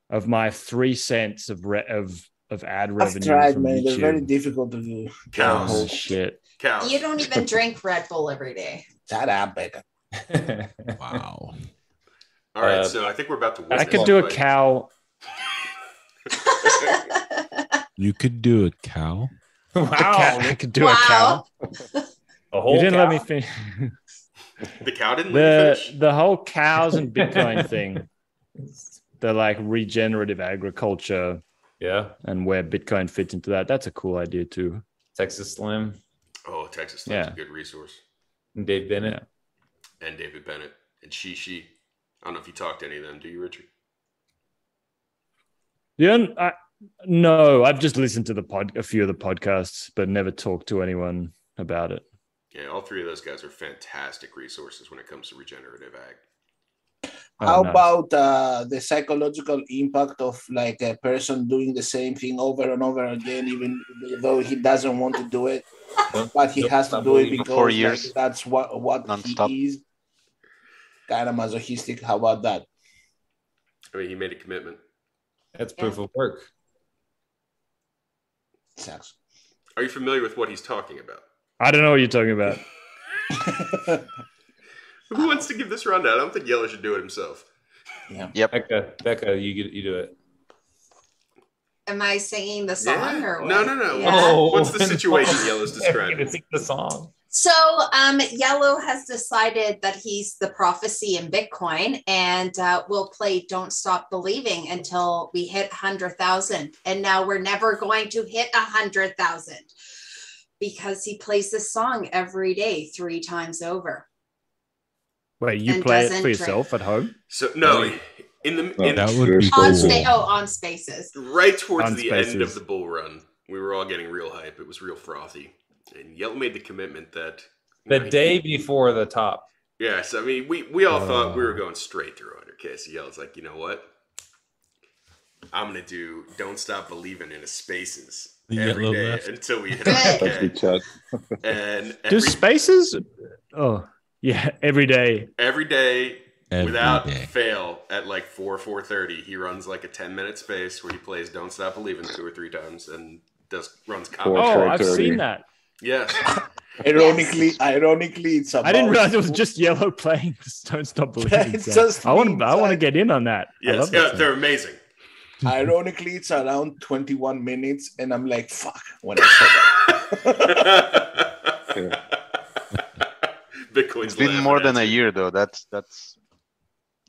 of 0.09 0.27
my 0.27 0.49
three 0.49 0.95
cents 0.95 1.49
of 1.49 1.65
re- 1.65 1.85
of 1.87 2.27
of 2.49 2.63
ad 2.63 2.89
I've 2.89 2.95
revenue 2.95 3.27
tried, 3.27 3.53
from 3.53 3.63
man. 3.63 3.83
They're 3.83 3.97
very 3.97 4.21
difficult 4.21 4.71
to 4.71 4.81
do. 4.81 5.09
Cows. 5.31 5.69
Oh 5.71 5.87
shit! 5.87 6.41
Cows. 6.59 6.91
You 6.91 6.99
don't 6.99 7.19
even 7.19 7.45
drink 7.45 7.83
Red 7.83 8.07
Bull 8.09 8.29
every 8.29 8.53
day. 8.53 8.85
Shut 9.09 9.29
up, 9.29 9.55
Becca. 9.55 9.83
Wow. 10.99 11.55
All 12.57 12.63
right, 12.63 12.79
Uh, 12.79 12.83
so 12.87 13.05
I 13.07 13.13
think 13.13 13.29
we're 13.29 13.37
about 13.37 13.55
to. 13.57 13.67
I 13.69 13.85
could 13.85 14.03
do 14.05 14.17
a 14.17 14.27
cow. 14.29 14.89
You 17.95 18.13
could 18.13 18.41
do 18.41 18.65
a 18.65 18.71
cow. 18.71 19.29
a 19.75 19.85
cow- 19.87 20.37
I 20.39 20.55
could 20.55 20.73
do 20.73 20.87
a 20.87 20.93
cow. 20.93 21.45
A 22.53 22.61
whole 22.61 22.75
You 22.75 22.81
didn't 22.81 22.93
cow? 22.93 22.99
let 22.99 23.09
me 23.09 23.19
finish. 23.19 23.47
The 24.81 24.91
cow 24.91 25.13
didn't 25.13 25.33
let 25.33 25.77
you 25.85 25.91
the 25.93 25.99
the 26.07 26.13
whole 26.13 26.43
cows 26.43 26.95
and 26.95 27.13
Bitcoin 27.17 27.67
thing, 27.69 28.09
the 29.19 29.31
like 29.31 29.57
regenerative 29.61 30.39
agriculture 30.41 31.43
Yeah. 31.79 32.09
and 32.25 32.43
where 32.43 32.63
Bitcoin 32.63 33.07
fits 33.07 33.35
into 33.35 33.51
that. 33.51 33.67
That's 33.67 33.85
a 33.85 33.91
cool 33.91 34.17
idea 34.17 34.45
too. 34.45 34.81
Texas 35.15 35.53
Slim 35.53 35.93
Oh, 36.47 36.65
Texas 36.71 37.03
Slim's 37.03 37.27
Yeah. 37.27 37.33
a 37.33 37.35
good 37.35 37.49
resource. 37.49 37.93
and 38.55 38.65
Dave 38.65 38.89
Bennett. 38.89 39.23
And 40.01 40.17
David 40.17 40.43
Bennett 40.43 40.73
and 41.03 41.11
Shishi. 41.11 41.65
I 42.27 42.29
don't 42.29 42.33
know 42.33 42.41
if 42.41 42.47
you 42.47 42.53
talked 42.53 42.81
to 42.81 42.85
any 42.87 42.97
of 42.97 43.03
them, 43.03 43.19
do 43.19 43.29
you, 43.29 43.39
Richard? 43.41 43.63
Yeah, 45.97 46.25
I, 46.37 46.51
no, 47.05 47.63
I've 47.63 47.79
just 47.79 47.95
listened 47.95 48.25
to 48.25 48.33
the 48.33 48.43
pod, 48.43 48.75
a 48.75 48.83
few 48.83 49.01
of 49.01 49.07
the 49.07 49.13
podcasts, 49.13 49.89
but 49.95 50.09
never 50.09 50.29
talked 50.29 50.67
to 50.67 50.83
anyone 50.83 51.31
about 51.57 51.93
it. 51.93 52.03
Yeah, 52.53 52.65
all 52.67 52.81
three 52.81 52.99
of 52.99 53.07
those 53.07 53.21
guys 53.21 53.45
are 53.45 53.49
fantastic 53.49 54.35
resources 54.35 54.91
when 54.91 54.99
it 54.99 55.07
comes 55.07 55.29
to 55.29 55.37
regenerative 55.37 55.93
ag. 55.95 57.11
Oh, 57.39 57.45
How 57.45 57.61
nice. 57.61 57.69
about 57.71 58.13
uh, 58.13 58.65
the 58.67 58.81
psychological 58.81 59.61
impact 59.69 60.19
of 60.19 60.43
like 60.49 60.81
a 60.81 60.97
person 61.01 61.47
doing 61.47 61.73
the 61.73 61.83
same 61.83 62.13
thing 62.15 62.41
over 62.41 62.69
and 62.73 62.83
over 62.83 63.05
again, 63.05 63.47
even 63.47 63.81
though 64.21 64.39
he 64.39 64.55
doesn't 64.57 64.99
want 64.99 65.15
to 65.15 65.29
do 65.29 65.47
it, 65.47 65.63
but 66.33 66.51
he 66.51 66.67
has 66.67 66.89
to 66.89 67.01
do 67.01 67.15
it 67.17 67.29
because 67.29 67.47
Four 67.47 67.67
like, 67.67 67.75
years. 67.77 68.11
that's 68.11 68.45
what 68.45 68.81
what 68.81 69.07
Non-stop. 69.07 69.49
he 69.49 69.67
is. 69.67 69.81
Kind 71.07 71.29
of 71.29 71.35
masochistic. 71.35 72.01
How 72.01 72.17
about 72.17 72.43
that? 72.43 72.65
I 73.93 73.97
mean, 73.97 74.09
he 74.09 74.15
made 74.15 74.31
a 74.31 74.35
commitment. 74.35 74.77
That's 75.57 75.73
proof 75.73 75.97
of 75.97 76.09
work. 76.13 76.41
Sucks. 78.75 79.13
Are 79.75 79.83
you 79.83 79.89
familiar 79.89 80.21
with 80.21 80.37
what 80.37 80.49
he's 80.49 80.61
talking 80.61 80.99
about? 80.99 81.21
I 81.59 81.71
don't 81.71 81.81
know 81.81 81.91
what 81.91 81.99
you're 81.99 82.07
talking 82.07 82.31
about. 82.31 82.57
Who 85.09 85.27
wants 85.27 85.47
to 85.47 85.53
give 85.53 85.69
this 85.69 85.85
rundown? 85.85 86.13
I 86.13 86.17
don't 86.17 86.33
think 86.33 86.47
Yellow 86.47 86.67
should 86.67 86.83
do 86.83 86.95
it 86.95 86.99
himself. 86.99 87.45
Yeah. 88.09 88.29
Yep. 88.33 88.51
Becca, 88.51 88.93
Becca, 89.03 89.37
you 89.37 89.53
get 89.53 89.73
you 89.73 89.83
do 89.83 89.95
it. 89.95 90.17
Am 91.87 92.01
I 92.01 92.17
singing 92.17 92.65
the 92.65 92.75
song 92.75 93.23
or 93.23 93.41
what? 93.41 93.47
No, 93.47 93.63
no, 93.63 93.73
no. 93.73 93.97
Yeah. 93.97 94.33
What's, 94.33 94.71
what's 94.71 94.77
the 94.77 94.83
oh. 94.83 94.87
situation 94.87 95.35
Yellow's 95.45 95.71
You're 95.75 95.85
describing? 95.85 96.17
gonna 96.17 96.29
sing 96.29 96.43
the 96.51 96.59
song. 96.59 97.13
So, 97.39 97.51
um, 97.93 98.19
Yellow 98.31 98.79
has 98.79 99.05
decided 99.05 99.79
that 99.83 99.95
he's 99.95 100.37
the 100.37 100.49
prophecy 100.49 101.17
in 101.17 101.29
Bitcoin, 101.29 102.01
and 102.07 102.57
uh, 102.57 102.81
we'll 102.89 103.09
play 103.09 103.45
"Don't 103.47 103.71
Stop 103.71 104.09
Believing" 104.09 104.71
until 104.71 105.29
we 105.35 105.45
hit 105.45 105.71
hundred 105.71 106.17
thousand. 106.17 106.73
And 106.83 107.03
now 107.03 107.27
we're 107.27 107.37
never 107.37 107.75
going 107.75 108.09
to 108.09 108.23
hit 108.23 108.49
a 108.55 108.61
hundred 108.61 109.15
thousand 109.17 109.59
because 110.59 111.03
he 111.03 111.19
plays 111.19 111.51
this 111.51 111.71
song 111.71 112.09
every 112.11 112.55
day, 112.55 112.87
three 112.87 113.19
times 113.19 113.61
over. 113.61 114.07
Wait, 115.39 115.61
you 115.61 115.83
play 115.83 115.99
it 115.99 116.09
doesn't 116.09 116.17
for 116.17 116.21
drink. 116.23 116.39
yourself 116.39 116.73
at 116.73 116.81
home? 116.81 117.13
So 117.27 117.51
no, 117.55 117.83
in 118.45 118.55
the 118.55 118.73
No, 118.79 118.83
in, 118.83 118.95
That 118.95 119.13
would 119.13 119.37
be 119.37 119.51
cool. 119.51 119.63
On 119.63 119.73
Cool. 119.73 119.91
spa- 119.91 120.03
oh, 120.07 120.21
on 120.21 120.47
Spaces. 120.47 121.11
right 121.15 121.55
towards 121.55 121.85
On 121.85 121.95
the 121.95 122.11
end 122.11 122.41
of 122.41 122.55
the 122.55 122.61
bull 122.61 122.89
run, 122.89 123.21
we 123.47 123.59
were 123.59 123.75
all 123.75 123.85
getting 123.85 124.09
real 124.09 124.31
hype. 124.31 124.59
It 124.59 124.65
was 124.65 124.81
real 124.81 124.95
frothy, 124.95 125.53
and 125.95 126.17
Yellow 126.17 126.35
made 126.35 126.53
the 126.53 126.59
commitment 126.59 127.11
that 127.13 127.43
The 127.85 127.99
day 127.99 128.39
before 128.39 128.91
the 128.93 129.05
top. 129.05 129.45
Yes, 129.79 130.13
I 130.13 130.21
mean 130.21 130.47
we 130.47 130.63
we 130.63 130.85
all 130.85 130.99
thought 130.99 131.35
we 131.35 131.43
were 131.43 131.53
uh. 131.53 131.57
going 131.57 131.75
straight 131.75 132.17
through 132.17 132.31
100k. 132.31 132.79
So 132.79 132.91
Yellow's 132.91 133.17
like, 133.17 133.37
you 133.37 133.43
know 133.43 133.57
what? 133.57 133.83
I'm 135.53 135.67
gonna 135.67 135.81
do 135.85 136.25
"Don't 136.37 136.59
Stop 136.59 136.89
Believing" 136.89 137.31
in 137.31 137.41
a 137.43 137.47
Spaces 137.47 138.37
The 138.49 138.59
every 138.59 138.89
yellow 138.89 138.91
day 138.91 139.03
left. 139.03 139.27
until 139.27 139.61
we 139.61 139.71
hit 139.73 139.87
Good. 139.87 140.19
That's 140.19 140.37
100k. 140.37 140.39
good 140.39 140.55
chat. 140.55 140.81
And 141.43 141.97
Do 142.09 142.19
every, 142.19 142.21
spaces? 142.21 142.95
Oh, 143.55 143.87
yeah, 144.21 144.51
every 144.61 144.85
day. 144.85 145.29
every 145.37 145.65
day 145.65 146.19
Every 146.51 146.63
without 146.63 147.05
day. 147.05 147.25
fail 147.25 147.81
at 147.89 148.07
like 148.07 148.25
4 148.25 148.57
4.30 148.57 149.23
he 149.23 149.35
runs 149.35 149.67
like 149.67 149.83
a 149.83 149.87
10 149.87 150.15
minute 150.15 150.37
space 150.37 150.83
where 150.83 150.93
he 150.93 150.99
plays 150.99 151.29
don't 151.29 151.51
stop 151.51 151.75
believing 151.75 152.05
two 152.07 152.25
or 152.25 152.31
three 152.31 152.49
times 152.49 152.87
and 152.87 153.21
does 153.49 153.77
runs 153.87 154.09
Four, 154.23 154.37
comedy 154.37 154.43
Oh, 154.43 154.53
four 154.53 154.67
I've 154.67 154.83
seen 154.83 155.17
that. 155.17 155.43
yes 155.81 156.13
Ironically, 156.85 157.53
ironically, 157.59 158.35
it's 158.37 158.53
about 158.53 158.67
I 158.67 158.71
didn't 158.71 158.91
realize 158.91 159.11
it 159.11 159.17
was 159.17 159.31
just 159.31 159.57
yellow 159.57 159.89
playing. 159.89 160.37
Don't 160.65 160.85
stop 160.85 161.13
believing. 161.13 161.55
It's 161.55 161.65
So 161.65 161.87
just 161.87 162.05
I 162.05 162.13
want. 162.13 162.29
memes, 162.29 162.43
I 162.43 162.53
want 162.53 162.69
to 162.69 162.77
get 162.77 162.95
in 162.95 163.09
on 163.09 163.23
that. 163.23 163.47
Yes 163.63 163.89
yeah, 163.91 164.01
that 164.01 164.17
they're 164.19 164.29
song. 164.29 164.37
amazing 164.37 164.75
Ironically, 165.45 166.13
it's 166.15 166.31
around 166.31 166.81
21 166.81 167.43
minutes, 167.43 167.93
and 167.99 168.13
I'm 168.13 168.25
like, 168.25 168.49
fuck, 168.49 168.81
when 169.01 169.17
I 169.21 169.25
saw 169.27 170.33
that. 170.33 171.13
bitcoin's 173.73 174.05
It's 174.05 174.15
been 174.15 174.41
more 174.41 174.59
than 174.59 174.77
a 174.77 174.83
year 174.83 175.11
though. 175.11 175.29
That's 175.29 175.67
that's. 175.71 176.17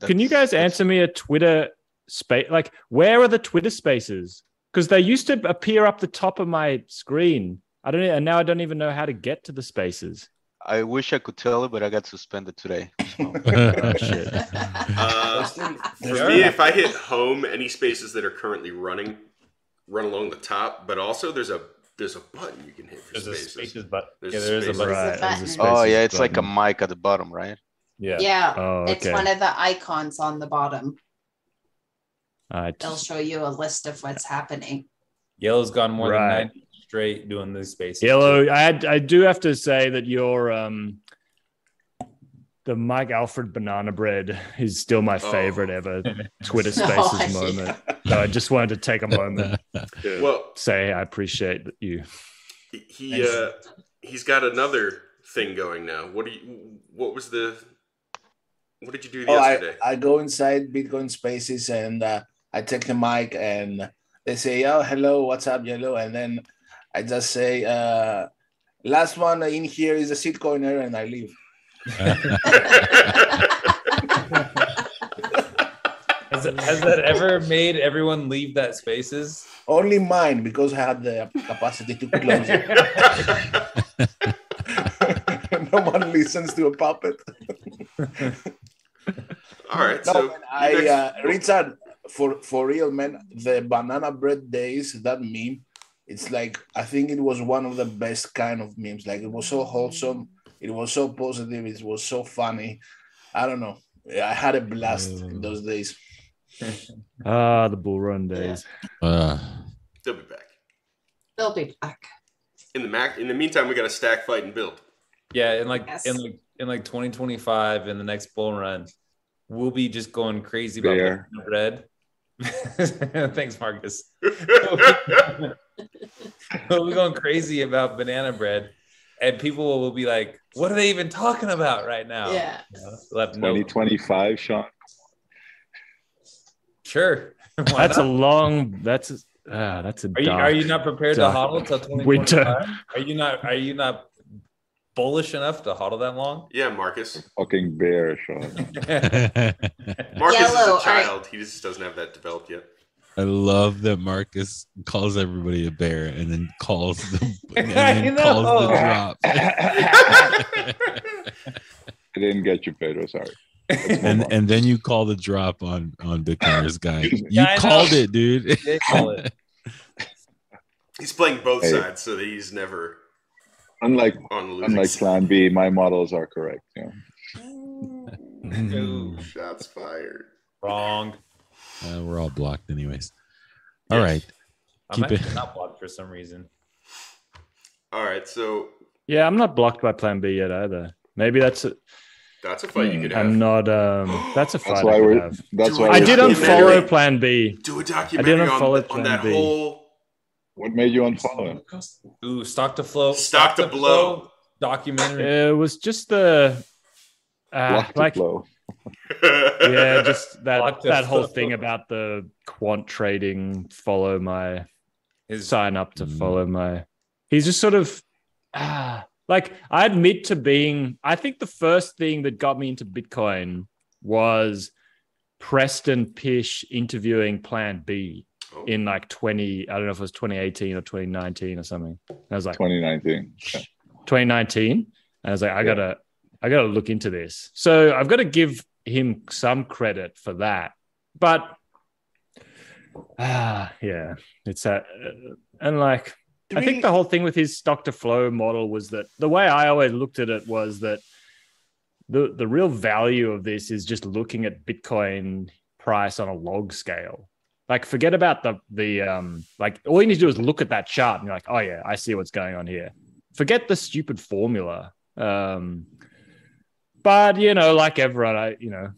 Can 0.03 0.19
you 0.19 0.29
guys 0.29 0.53
answer 0.53 0.85
me 0.85 1.01
a 1.01 1.09
Twitter 1.09 1.71
space? 2.09 2.47
Like, 2.51 2.73
where 2.91 3.21
are 3.23 3.29
the 3.29 3.39
Twitter 3.39 3.71
spaces? 3.71 4.43
Because 4.73 4.89
they 4.89 5.01
used 5.01 5.27
to 5.29 5.49
appear 5.49 5.87
up 5.87 5.99
the 6.01 6.07
top 6.07 6.39
of 6.39 6.47
my 6.47 6.85
screen. 6.87 7.63
I 7.85 7.91
don't, 7.91 8.01
know 8.03 8.15
and 8.15 8.25
now 8.25 8.39
I 8.39 8.43
don't 8.43 8.61
even 8.61 8.79
know 8.79 8.91
how 8.91 9.07
to 9.07 9.13
get 9.13 9.45
to 9.45 9.53
the 9.53 9.63
spaces. 9.63 10.29
I 10.65 10.83
wish 10.83 11.13
I 11.13 11.19
could 11.19 11.37
tell 11.37 11.63
you, 11.63 11.69
but 11.69 11.83
I 11.83 11.89
got 11.89 12.07
suspended 12.07 12.57
today. 12.57 12.91
so. 13.17 13.33
Oh 13.45 13.95
shit! 13.97 14.29
Uh, 14.99 15.45
for 15.45 16.29
me 16.29 16.43
if 16.43 16.59
i 16.61 16.71
hit 16.71 16.91
home 16.95 17.45
any 17.45 17.69
spaces 17.69 18.13
that 18.13 18.25
are 18.25 18.31
currently 18.31 18.71
running 18.73 19.17
run 19.87 20.05
along 20.07 20.31
the 20.31 20.37
top 20.37 20.87
but 20.87 20.99
also 20.99 21.31
there's 21.33 21.51
a 21.51 21.61
there's 21.97 22.17
a 22.17 22.21
button 22.21 22.63
you 22.67 22.73
can 22.73 22.87
hit 22.87 23.01
for 23.01 23.13
There's 23.15 23.27
a 23.29 23.35
spaces 23.35 23.53
spaces 23.53 23.85
but 23.85 24.11
There's 24.21 24.35
yeah, 24.35 24.41
a 24.41 24.43
there 24.43 24.59
is 24.59 24.69
a 24.69 24.75
spaces. 24.75 24.79
button. 24.79 24.95
Right. 24.95 25.21
button. 25.21 25.39
there's 25.39 25.57
a 25.57 25.61
Oh 25.63 25.83
yeah, 25.85 26.03
it's 26.03 26.19
like 26.19 26.37
a 26.37 26.43
mic 26.43 26.83
at 26.83 26.89
the 26.89 26.97
bottom, 26.97 27.33
right? 27.33 27.57
Yeah. 27.99 28.19
Yeah, 28.21 28.55
Oh, 28.57 28.85
it's 28.89 29.07
one 29.07 29.27
of 29.27 29.39
the 29.41 29.61
icons 29.61 30.19
on 30.21 30.39
the 30.39 30.47
bottom. 30.47 30.97
All 32.53 32.61
right. 32.63 32.79
They'll 32.79 32.97
show 32.97 33.19
you 33.19 33.45
a 33.45 33.49
list 33.51 33.87
of 33.87 34.03
what's 34.03 34.25
happening. 34.27 34.87
Yellow's 35.39 35.71
gone 35.71 35.91
more 35.93 36.11
Right. 36.11 36.39
than 36.39 36.39
nine 36.49 36.63
straight 36.89 37.29
doing 37.29 37.53
these 37.53 37.71
spaces. 37.71 38.03
Yellow, 38.03 38.49
I 38.49 38.59
had, 38.61 38.85
I 38.87 38.99
do 38.99 39.21
have 39.21 39.41
to 39.41 39.55
say 39.55 39.91
that 39.91 40.07
your 40.07 40.51
um 40.51 40.99
the 42.65 42.75
Mike 42.77 43.11
Alfred 43.11 43.53
banana 43.53 43.93
bread 43.93 44.39
is 44.59 44.81
still 44.81 45.01
my 45.03 45.17
Oh. 45.17 45.31
favorite 45.33 45.69
ever 45.71 46.03
Twitter 46.45 46.71
Oh, 46.71 46.73
Spaces 46.73 47.21
yeah. 47.35 47.41
moment. 47.41 47.77
So 48.07 48.19
I 48.21 48.27
just 48.27 48.51
wanted 48.51 48.71
to 48.71 48.77
take 48.79 49.03
a 49.03 49.07
moment 49.09 49.61
to 50.03 50.23
well 50.23 50.53
say 50.57 50.91
I 50.93 51.03
appreciate 51.03 51.67
that 51.67 51.75
you. 51.81 52.05
he- 52.73 52.87
he 52.89 53.23
uh 53.29 53.51
he's 54.01 54.25
got 54.25 54.43
another 54.45 55.03
thing 55.35 55.55
going 55.55 55.85
now 55.85 56.07
what 56.07 56.25
do 56.25 56.33
you 56.33 56.79
what 56.95 57.15
was 57.15 57.29
the 57.29 57.55
what 58.81 58.93
did 58.93 59.05
you 59.05 59.11
do 59.11 59.25
Oh, 59.29 59.35
yesterday 59.35 59.77
I, 59.85 59.91
I 59.93 59.97
go 59.97 60.21
inside 60.21 60.73
Bitcoin 60.73 61.11
spaces 61.11 61.69
and 61.69 62.03
uh, 62.03 62.23
I 62.53 62.63
take 62.63 62.87
the 62.87 62.95
mic 62.95 63.35
and 63.35 63.91
they 64.25 64.37
say, 64.37 64.65
oh, 64.65 64.83
hello, 64.83 65.25
what's 65.25 65.47
up, 65.47 65.65
yellow? 65.67 65.97
And 65.97 66.15
then 66.15 66.41
I 66.95 67.03
just 67.03 67.31
say, 67.31 67.65
uh, 67.65 68.27
last 68.85 69.17
one 69.19 69.43
in 69.43 69.65
here 69.65 69.95
is 69.95 70.11
a 70.11 70.15
shitcoiner 70.15 70.85
and 70.85 70.97
I 70.97 71.05
leave. 71.05 71.35
Has, 76.31 76.45
has 76.45 76.81
that 76.83 76.99
ever 77.01 77.41
made 77.49 77.77
everyone 77.77 78.29
leave 78.29 78.55
that 78.55 78.75
spaces? 78.77 79.47
Only 79.67 79.99
mine 79.99 80.43
because 80.43 80.75
I 80.75 80.77
had 80.77 81.03
the 81.03 81.31
capacity 81.47 81.95
to 81.97 82.07
close 82.07 82.47
it. 82.49 82.69
no 85.73 85.81
one 85.83 86.13
listens 86.13 86.53
to 86.55 86.67
a 86.67 86.77
puppet. 86.77 87.17
all 89.73 89.87
right 89.87 90.05
No, 90.07 90.13
so 90.13 90.35
I, 90.53 90.73
next- 90.73 90.91
uh, 90.91 91.13
Richard, 91.25 91.79
for, 92.11 92.43
for 92.43 92.67
real, 92.67 92.91
man, 92.91 93.19
the 93.35 93.63
banana 93.63 94.13
bread 94.13 94.51
days, 94.51 94.93
that 95.03 95.21
meme 95.23 95.63
It's 96.09 96.31
like 96.31 96.59
I 96.75 96.83
think 96.85 97.11
it 97.11 97.21
was 97.21 97.41
one 97.43 97.67
of 97.67 97.77
the 97.77 97.85
best 97.85 98.35
kind 98.35 98.63
of 98.63 98.77
memes. 98.79 99.07
Like 99.07 99.21
it 99.21 99.31
was 99.31 99.47
so 99.47 99.63
wholesome, 99.63 100.29
it 100.59 100.71
was 100.71 100.91
so 100.91 101.09
positive, 101.11 101.67
it 101.67 101.83
was 101.83 102.03
so 102.03 102.25
funny. 102.25 102.81
I 103.35 103.47
don't 103.47 103.61
know. 103.61 103.77
I 104.11 104.33
had 104.33 104.55
a 104.57 104.61
blast 104.63 105.11
in 105.21 105.41
those 105.41 105.63
days. 105.63 105.97
Ah, 107.25 107.69
the 107.69 107.77
bull 107.77 108.01
run 108.01 108.27
days. 108.29 108.65
Uh, 109.03 109.39
They'll 110.05 110.15
be 110.15 110.23
back. 110.23 110.47
They'll 111.37 111.55
be 111.55 111.77
back. 111.83 112.01
In 112.75 112.83
the 112.83 112.89
mac. 112.89 113.19
In 113.19 113.29
the 113.29 113.35
meantime, 113.35 113.69
we 113.69 113.75
got 113.75 113.83
to 113.83 113.91
stack, 113.91 114.25
fight, 114.25 114.45
and 114.45 114.55
build. 114.55 114.81
Yeah, 115.35 115.61
in 115.61 115.69
like 115.69 115.85
Yes. 115.87 116.07
in 116.07 116.17
like 116.17 116.41
in 116.59 116.67
like 116.69 116.85
2025 116.85 117.87
in 117.89 117.99
the 117.99 118.05
next 118.05 118.35
bull 118.35 118.53
run, 118.55 118.87
we'll 119.49 119.71
be 119.71 119.89
just 119.89 120.11
going 120.11 120.43
crazy 120.43 120.81
about 120.81 120.97
Bear. 120.97 121.29
banana 121.31 121.45
bread. 121.49 121.85
Thanks, 122.43 123.59
Marcus. 123.59 124.05
we'll 124.23 124.37
be 126.87 126.93
going 126.93 127.15
crazy 127.15 127.63
about 127.63 127.97
banana 127.99 128.33
bread, 128.33 128.71
and 129.21 129.41
people 129.41 129.81
will 129.81 129.91
be 129.91 130.07
like, 130.07 130.39
"What 130.55 130.71
are 130.71 130.77
they 130.77 130.91
even 130.91 131.09
talking 131.09 131.51
about 131.51 131.87
right 131.87 132.07
now?" 132.07 132.31
Yeah. 132.31 132.61
You 132.73 132.81
know, 132.81 132.97
we'll 133.11 133.27
have 133.27 133.37
no- 133.37 133.49
2025, 133.55 134.39
Sean. 134.39 134.65
Sure. 136.85 137.35
Why 137.57 137.87
That's 137.87 137.99
a 137.99 138.05
long. 138.05 138.81
That's 138.83 139.11
a, 139.11 139.19
ah, 139.51 139.83
that's 139.83 140.05
a. 140.05 140.09
Are 140.09 140.21
you 140.21 140.27
dark, 140.27 140.43
are 140.43 140.51
you 140.53 140.65
not 140.65 140.85
prepared 140.85 141.17
to 141.17 141.23
dark 141.23 141.35
hodl 141.35 141.67
till 141.67 141.81
2025? 141.81 142.69
Are 142.95 143.01
you 143.01 143.15
not 143.17 143.45
are 143.45 143.55
you 143.55 143.75
not 143.75 144.08
bullish 144.99 145.33
enough 145.33 145.63
to 145.63 145.75
hodl 145.75 146.01
that 146.01 146.17
long? 146.17 146.49
Yeah, 146.53 146.71
Marcus. 146.71 147.23
Fucking 147.39 147.79
bear, 147.79 148.19
Sean. 148.27 148.41
Marcus 150.19 150.41
Yellow, 150.41 150.77
is 150.77 150.83
a 150.83 150.85
child. 150.85 151.27
He 151.29 151.37
just 151.39 151.63
doesn't 151.63 151.83
have 151.83 151.95
that 151.97 152.13
developed 152.15 152.51
yet. 152.51 152.65
I 153.17 153.23
love 153.23 153.83
that 153.83 153.99
Marcus 153.99 154.67
calls 154.87 155.17
everybody 155.17 155.67
a 155.69 155.71
bear 155.71 156.07
and 156.07 156.31
then 156.33 156.49
calls 156.61 156.99
the 157.13 157.37
and 157.57 157.71
I 157.73 157.95
then 157.95 158.17
calls 158.17 158.45
the 158.45 158.69
drop. 158.77 159.17
I 159.25 160.75
didn't 162.17 162.43
get 162.43 162.67
you, 162.67 162.73
Pedro. 162.75 163.07
Sorry. 163.07 163.31
and 163.69 164.25
and 164.33 164.49
then 164.49 164.65
you 164.65 164.79
call 164.79 165.05
the 165.05 165.17
drop 165.17 165.63
on 165.63 165.95
on 166.01 166.25
Bitcoiners 166.25 166.81
guy. 166.81 167.03
You 167.03 167.27
Yeah, 167.31 167.45
I 167.45 167.55
know. 167.57 167.61
called 167.61 167.93
it, 167.93 168.11
dude. 168.13 168.59
They 168.65 168.79
call 168.79 169.11
it. 169.11 169.33
He's 170.99 171.13
playing 171.13 171.41
both 171.45 171.63
Hey. 171.63 171.71
sides, 171.73 172.03
so 172.03 172.17
that 172.17 172.25
he's 172.25 172.53
never 172.53 172.99
Unlike 173.83 174.17
on 174.31 174.49
the 174.49 174.53
losing 174.55 174.71
unlike. 174.73 174.91
Plan 174.91 175.27
B, 175.27 175.49
my 175.49 175.71
models 175.71 176.13
are 176.13 176.27
correct. 176.27 176.63
Yeah. 176.77 176.91
Ooh, 178.75 179.17
Shots 179.23 179.67
fired. 179.67 180.25
wrong. 180.63 181.15
Uh, 181.85 182.03
we're 182.03 182.21
all 182.21 182.31
blocked, 182.31 182.71
anyways. 182.71 183.13
All 183.91 183.99
Yes. 184.01 184.05
right, 184.07 184.27
I'm 184.91 184.97
Keep 185.03 185.13
it- 185.13 185.21
actually 185.21 185.35
not 185.35 185.55
blocked 185.55 185.79
for 185.79 185.89
some 185.89 186.09
reason. 186.11 186.49
All 187.93 188.05
right, 188.05 188.27
so 188.29 188.69
Yeah, 189.07 189.27
I'm 189.27 189.37
not 189.37 189.55
blocked 189.57 189.81
by 189.83 189.93
Plan 189.93 190.21
B 190.21 190.31
yet 190.37 190.51
either. 190.53 190.95
Maybe 191.17 191.41
that's. 191.41 191.65
A, 191.65 191.73
that's 192.43 192.63
a 192.65 192.69
fight 192.69 192.93
you 192.93 193.01
could 193.01 193.13
have. 193.13 193.27
I'm 193.27 193.39
not. 193.39 193.69
Um, 193.69 194.09
that's 194.35 194.55
a 194.55 194.59
That's 194.59 194.65
fight 194.65 194.85
why 194.85 194.93
I 194.93 194.99
could 194.99 195.07
we're. 195.07 195.21
have. 195.23 195.41
That's 195.53 195.77
Do 195.77 195.83
why. 195.83 195.89
I 195.91 196.01
did 196.01 196.19
unfollow. 196.19 196.87
Plan 196.87 197.19
B. 197.19 197.59
Do 197.63 197.81
a 197.81 197.85
documentary 197.85 198.49
on, 198.49 198.61
unfollow 198.61 198.83
the, 198.87 198.91
on 198.93 199.03
Plan 199.03 199.05
that 199.05 199.23
B. 199.23 199.33
whole 199.33 199.78
What 200.59 200.73
made 200.75 200.93
you 200.93 201.03
unfollow 201.03 201.47
him? 201.47 201.61
Ooh, 202.25 202.45
stock 202.45 202.77
to 202.77 202.83
flow. 202.85 203.13
Stock 203.13 203.57
to 203.57 203.67
blow. 203.69 204.31
documentary. 204.61 205.49
It 205.49 205.53
was 205.57 205.77
just 205.79 206.09
the. 206.09 206.65
Uh, 207.53 207.69
Block 207.71 207.93
to 207.95 207.99
like 207.99 208.15
flow. 208.15 208.45
yeah, 209.23 210.03
just 210.03 210.45
that 210.45 210.59
Block 210.59 210.81
to 210.83 210.89
that 210.89 211.05
whole 211.05 211.23
flow. 211.25 211.33
thing 211.33 211.53
about 211.53 211.89
the 211.89 212.29
quant 212.47 212.87
trading. 212.87 213.69
Follow 213.71 214.19
my 214.19 214.67
His 215.29 215.49
sign 215.49 215.77
up 215.77 215.95
to 215.95 216.07
Mm. 216.07 216.19
follow 216.19 216.47
my. 216.47 216.85
He's 217.31 217.45
just 217.45 217.61
sort 217.61 217.75
of 217.75 218.03
ah, 218.55 219.07
like 219.29 219.53
I 219.71 219.87
admit 219.87 220.25
to 220.25 220.37
being. 220.37 220.99
I 221.05 221.17
think 221.17 221.39
the 221.39 221.47
first 221.47 221.97
thing 221.97 222.23
that 222.23 222.39
got 222.39 222.59
me 222.59 222.69
into 222.71 222.85
Bitcoin 222.85 223.67
was 224.03 224.71
Preston 225.39 226.13
Pysh 226.13 226.65
interviewing 226.71 227.43
Plan 227.43 227.83
B 227.87 228.27
Oh. 228.55 228.65
in 228.65 228.85
like 228.85 229.09
20. 229.09 229.69
I 229.69 229.75
don't 229.75 229.85
know 229.85 229.91
if 229.91 229.99
it 229.99 230.01
was 230.01 230.13
2018 230.13 230.77
or 230.77 230.81
2019 230.81 231.59
or 231.59 231.63
something. 231.63 231.99
And 232.09 232.19
I 232.31 232.35
was 232.35 232.47
like 232.47 232.57
2019. 232.57 233.33
2019. 234.07 234.73
And 234.73 234.87
I 235.25 235.31
was 235.31 235.43
like, 235.43 235.51
I 235.51 235.65
gotta, 235.65 235.99
I 236.41 236.49
gotta 236.49 236.69
look 236.69 236.89
into 236.89 237.11
this. 237.11 237.51
So 237.55 237.95
I've 237.95 238.09
got 238.09 238.17
to 238.17 238.25
give 238.25 238.65
him 238.85 239.23
some 239.31 239.65
credit 239.65 240.17
for 240.17 240.35
that. 240.35 240.73
But 241.19 241.57
ah, 243.19 243.73
yeah, 243.83 244.15
it's 244.47 244.63
that, 244.63 244.87
and 245.61 245.79
like 245.79 246.15
I 246.55 246.65
think 246.65 246.83
the 246.83 246.91
whole 246.91 247.05
thing 247.05 247.23
with 247.23 247.35
his 247.35 247.57
stock 247.57 247.85
to 247.85 247.93
flow 247.93 248.31
model 248.31 248.71
was 248.71 248.89
that 248.89 249.07
the 249.19 249.29
way 249.29 249.47
I 249.47 249.69
always 249.69 249.93
looked 249.93 250.19
at 250.19 250.31
it 250.31 250.47
was 250.47 250.81
that 250.81 251.01
the 252.09 252.33
the 252.35 252.47
real 252.47 252.69
value 252.69 253.33
of 253.33 253.45
this 253.45 253.71
is 253.71 253.85
just 253.85 254.07
looking 254.07 254.47
at 254.47 254.65
Bitcoin 254.65 255.51
price 255.79 256.19
on 256.21 256.29
a 256.29 256.35
log 256.35 256.73
scale. 256.73 257.29
Like 257.69 257.85
forget 257.85 258.15
about 258.15 258.43
the 258.43 258.59
the 258.71 259.03
um 259.03 259.45
like 259.59 259.81
all 259.87 260.01
you 260.01 260.09
need 260.09 260.15
to 260.15 260.21
do 260.21 260.29
is 260.29 260.39
look 260.39 260.63
at 260.63 260.71
that 260.71 260.87
chart 260.87 261.21
and 261.21 261.27
you're 261.27 261.37
like, 261.37 261.49
oh 261.49 261.59
yeah, 261.59 261.83
I 261.85 261.97
see 261.97 262.15
what's 262.15 262.31
going 262.31 262.55
on 262.55 262.67
here. 262.67 262.91
Forget 263.35 263.69
the 263.69 263.77
stupid 263.77 264.19
formula. 264.19 264.93
Um 265.17 265.87
but 267.03 267.39
you 267.39 267.55
know, 267.55 267.75
like 267.75 267.99
everyone, 267.99 268.37
I 268.37 268.57
you 268.59 268.71
know, 268.71 268.93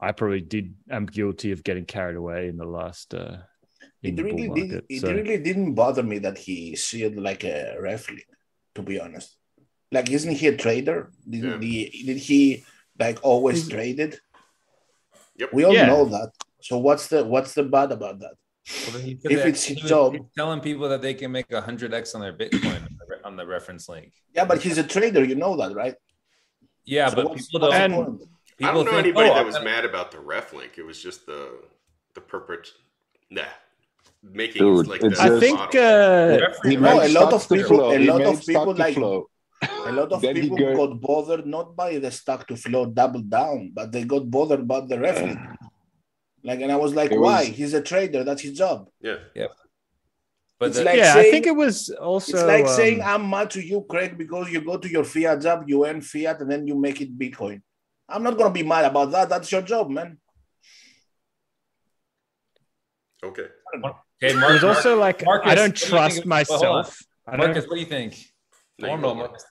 I 0.00 0.12
probably 0.12 0.40
did 0.40 0.74
am 0.90 1.06
guilty 1.06 1.52
of 1.52 1.62
getting 1.64 1.84
carried 1.84 2.16
away 2.16 2.48
in 2.48 2.56
the 2.56 2.66
last 2.66 3.14
uh 3.14 3.38
in 4.02 4.10
It 4.12 4.16
the 4.16 4.22
bull 4.22 4.32
really 4.32 4.48
market. 4.48 4.68
did. 4.68 4.84
It 4.88 5.00
So- 5.00 5.12
really 5.14 5.38
didn't 5.38 5.74
bother 5.74 6.02
me 6.02 6.18
that 6.18 6.38
he 6.38 6.74
sealed 6.76 7.16
like 7.16 7.44
a 7.44 7.76
ref 7.80 8.08
link, 8.10 8.26
to 8.74 8.82
be 8.82 8.98
honest. 9.00 9.36
Like, 9.92 10.10
isn't 10.10 10.34
he 10.34 10.48
a 10.48 10.56
trader? 10.56 11.12
Didn't 11.28 11.62
he? 11.62 12.04
Did 12.06 12.16
he 12.18 12.64
like 12.98 13.18
always 13.22 13.68
traded? 13.68 14.18
Yep. 15.36 15.52
We 15.52 15.64
all 15.64 15.74
Yeah. 15.74 15.86
know 15.86 16.04
that. 16.06 16.32
So 16.66 16.78
what's 16.86 17.06
the 17.12 17.18
what's 17.24 17.52
the 17.58 17.62
bad 17.76 17.90
about 17.98 18.16
that? 18.24 18.34
Well, 18.88 18.96
If 19.36 19.42
it's 19.50 19.62
he 19.64 19.74
his 19.74 19.88
job. 19.92 20.08
he's 20.14 20.22
telling 20.40 20.60
people 20.68 20.86
that 20.92 21.00
they 21.06 21.14
can 21.20 21.30
make 21.38 21.48
a 21.52 21.60
hundred 21.68 21.90
x 22.02 22.04
on 22.16 22.20
their 22.24 22.36
Bitcoin 22.42 22.82
on 22.90 22.94
the 23.10 23.16
on 23.28 23.34
the 23.40 23.46
reference 23.56 23.84
link. 23.94 24.08
Yeah, 24.36 24.44
but 24.50 24.58
he's 24.64 24.78
a 24.84 24.86
trader. 24.94 25.22
You 25.30 25.36
know 25.44 25.52
that, 25.60 25.70
right? 25.82 25.94
Yeah, 26.94 27.08
So 27.10 27.16
but 27.16 27.36
people 27.38 27.60
don't. 27.60 27.74
And- 27.84 27.94
point? 27.94 28.22
I 28.64 28.72
don't 28.72 28.86
know 28.86 28.92
think, 28.92 29.04
anybody 29.06 29.28
oh, 29.30 29.34
that 29.34 29.44
was 29.52 29.60
mad 29.72 29.84
about 29.84 30.08
the 30.14 30.20
ref 30.32 30.48
link. 30.58 30.72
It 30.82 30.86
was 30.90 30.98
just 31.06 31.20
the 31.30 31.42
the 32.16 32.22
purport. 32.32 32.64
Nah, 33.30 33.52
making 34.40 34.62
Dude, 34.62 34.86
like 34.92 35.02
it's 35.04 35.20
the 35.20 35.36
I 35.36 35.40
think 35.44 35.60
uh, 35.90 36.80
No, 36.88 36.94
a 37.08 37.12
lot 37.20 37.32
of 37.38 37.42
people- 37.48 37.68
flow. 37.68 37.90
a 37.98 38.02
lot 38.10 38.22
of 38.32 38.36
people 38.50 38.74
like- 38.84 38.94
flow. 39.00 39.18
A 39.90 39.92
lot 40.00 40.10
of 40.16 40.20
people 40.20 40.56
got 40.80 40.92
bothered 41.08 41.46
not 41.56 41.68
by 41.82 41.90
the 42.04 42.10
stock 42.20 42.40
to 42.48 42.56
flow 42.56 42.82
double 43.00 43.22
down, 43.38 43.58
but 43.78 43.86
they 43.92 44.02
got 44.14 44.24
bothered 44.36 44.60
about 44.68 44.84
the 44.90 44.98
ref 45.06 45.18
link. 45.26 45.38
Like, 46.46 46.60
and 46.60 46.70
I 46.70 46.76
was 46.76 46.94
like, 46.94 47.10
It 47.10 47.18
why? 47.18 47.40
was- 47.40 47.56
He's 47.58 47.74
a 47.74 47.82
trader. 47.82 48.22
That's 48.22 48.42
his 48.46 48.54
job. 48.56 48.88
Yeah, 49.00 49.18
Yeah. 49.34 49.48
but 50.60 50.66
It's 50.68 50.78
the- 50.78 50.84
like 50.84 50.96
yeah, 50.96 51.14
I 51.16 51.24
think 51.32 51.44
it 51.52 51.56
was 51.64 51.90
also 51.90 52.32
it's 52.36 52.46
like 52.54 52.66
um, 52.66 52.76
saying 52.80 53.02
I'm 53.02 53.28
mad 53.28 53.50
to 53.56 53.60
you, 53.70 53.84
Craig, 53.90 54.16
because 54.16 54.46
you 54.52 54.60
go 54.60 54.76
to 54.78 54.88
your 54.88 55.02
fiat 55.04 55.42
job, 55.42 55.64
you 55.66 55.84
earn 55.84 56.00
fiat, 56.00 56.40
and 56.40 56.48
then 56.50 56.62
you 56.68 56.76
make 56.86 57.00
it 57.00 57.18
Bitcoin. 57.18 57.62
I'm 58.08 58.22
not 58.22 58.38
gonna 58.38 58.54
be 58.54 58.62
mad 58.62 58.84
about 58.84 59.10
that. 59.10 59.28
That's 59.28 59.50
your 59.50 59.62
job, 59.62 59.90
man. 59.90 60.18
okay. 63.24 63.48
okay, 63.74 63.96
It 64.20 64.36
Mark, 64.36 64.62
also 64.62 64.96
like 65.06 65.24
Marcus, 65.24 65.50
I 65.50 65.54
don't 65.56 65.70
what 65.70 65.74
do 65.76 65.84
you 65.84 65.90
trust 65.90 66.18
well, 66.18 66.28
myself. 66.28 66.98
I 67.26 67.36
don't, 67.36 67.46
Marcus, 67.46 67.66
what 67.66 67.74
do 67.74 67.80
you 67.80 67.86
think? 67.86 68.14
No, 68.78 68.86
you 68.86 68.92
don't 68.92 69.00
know, 69.02 69.08
go, 69.14 69.20
Marcus. 69.22 69.44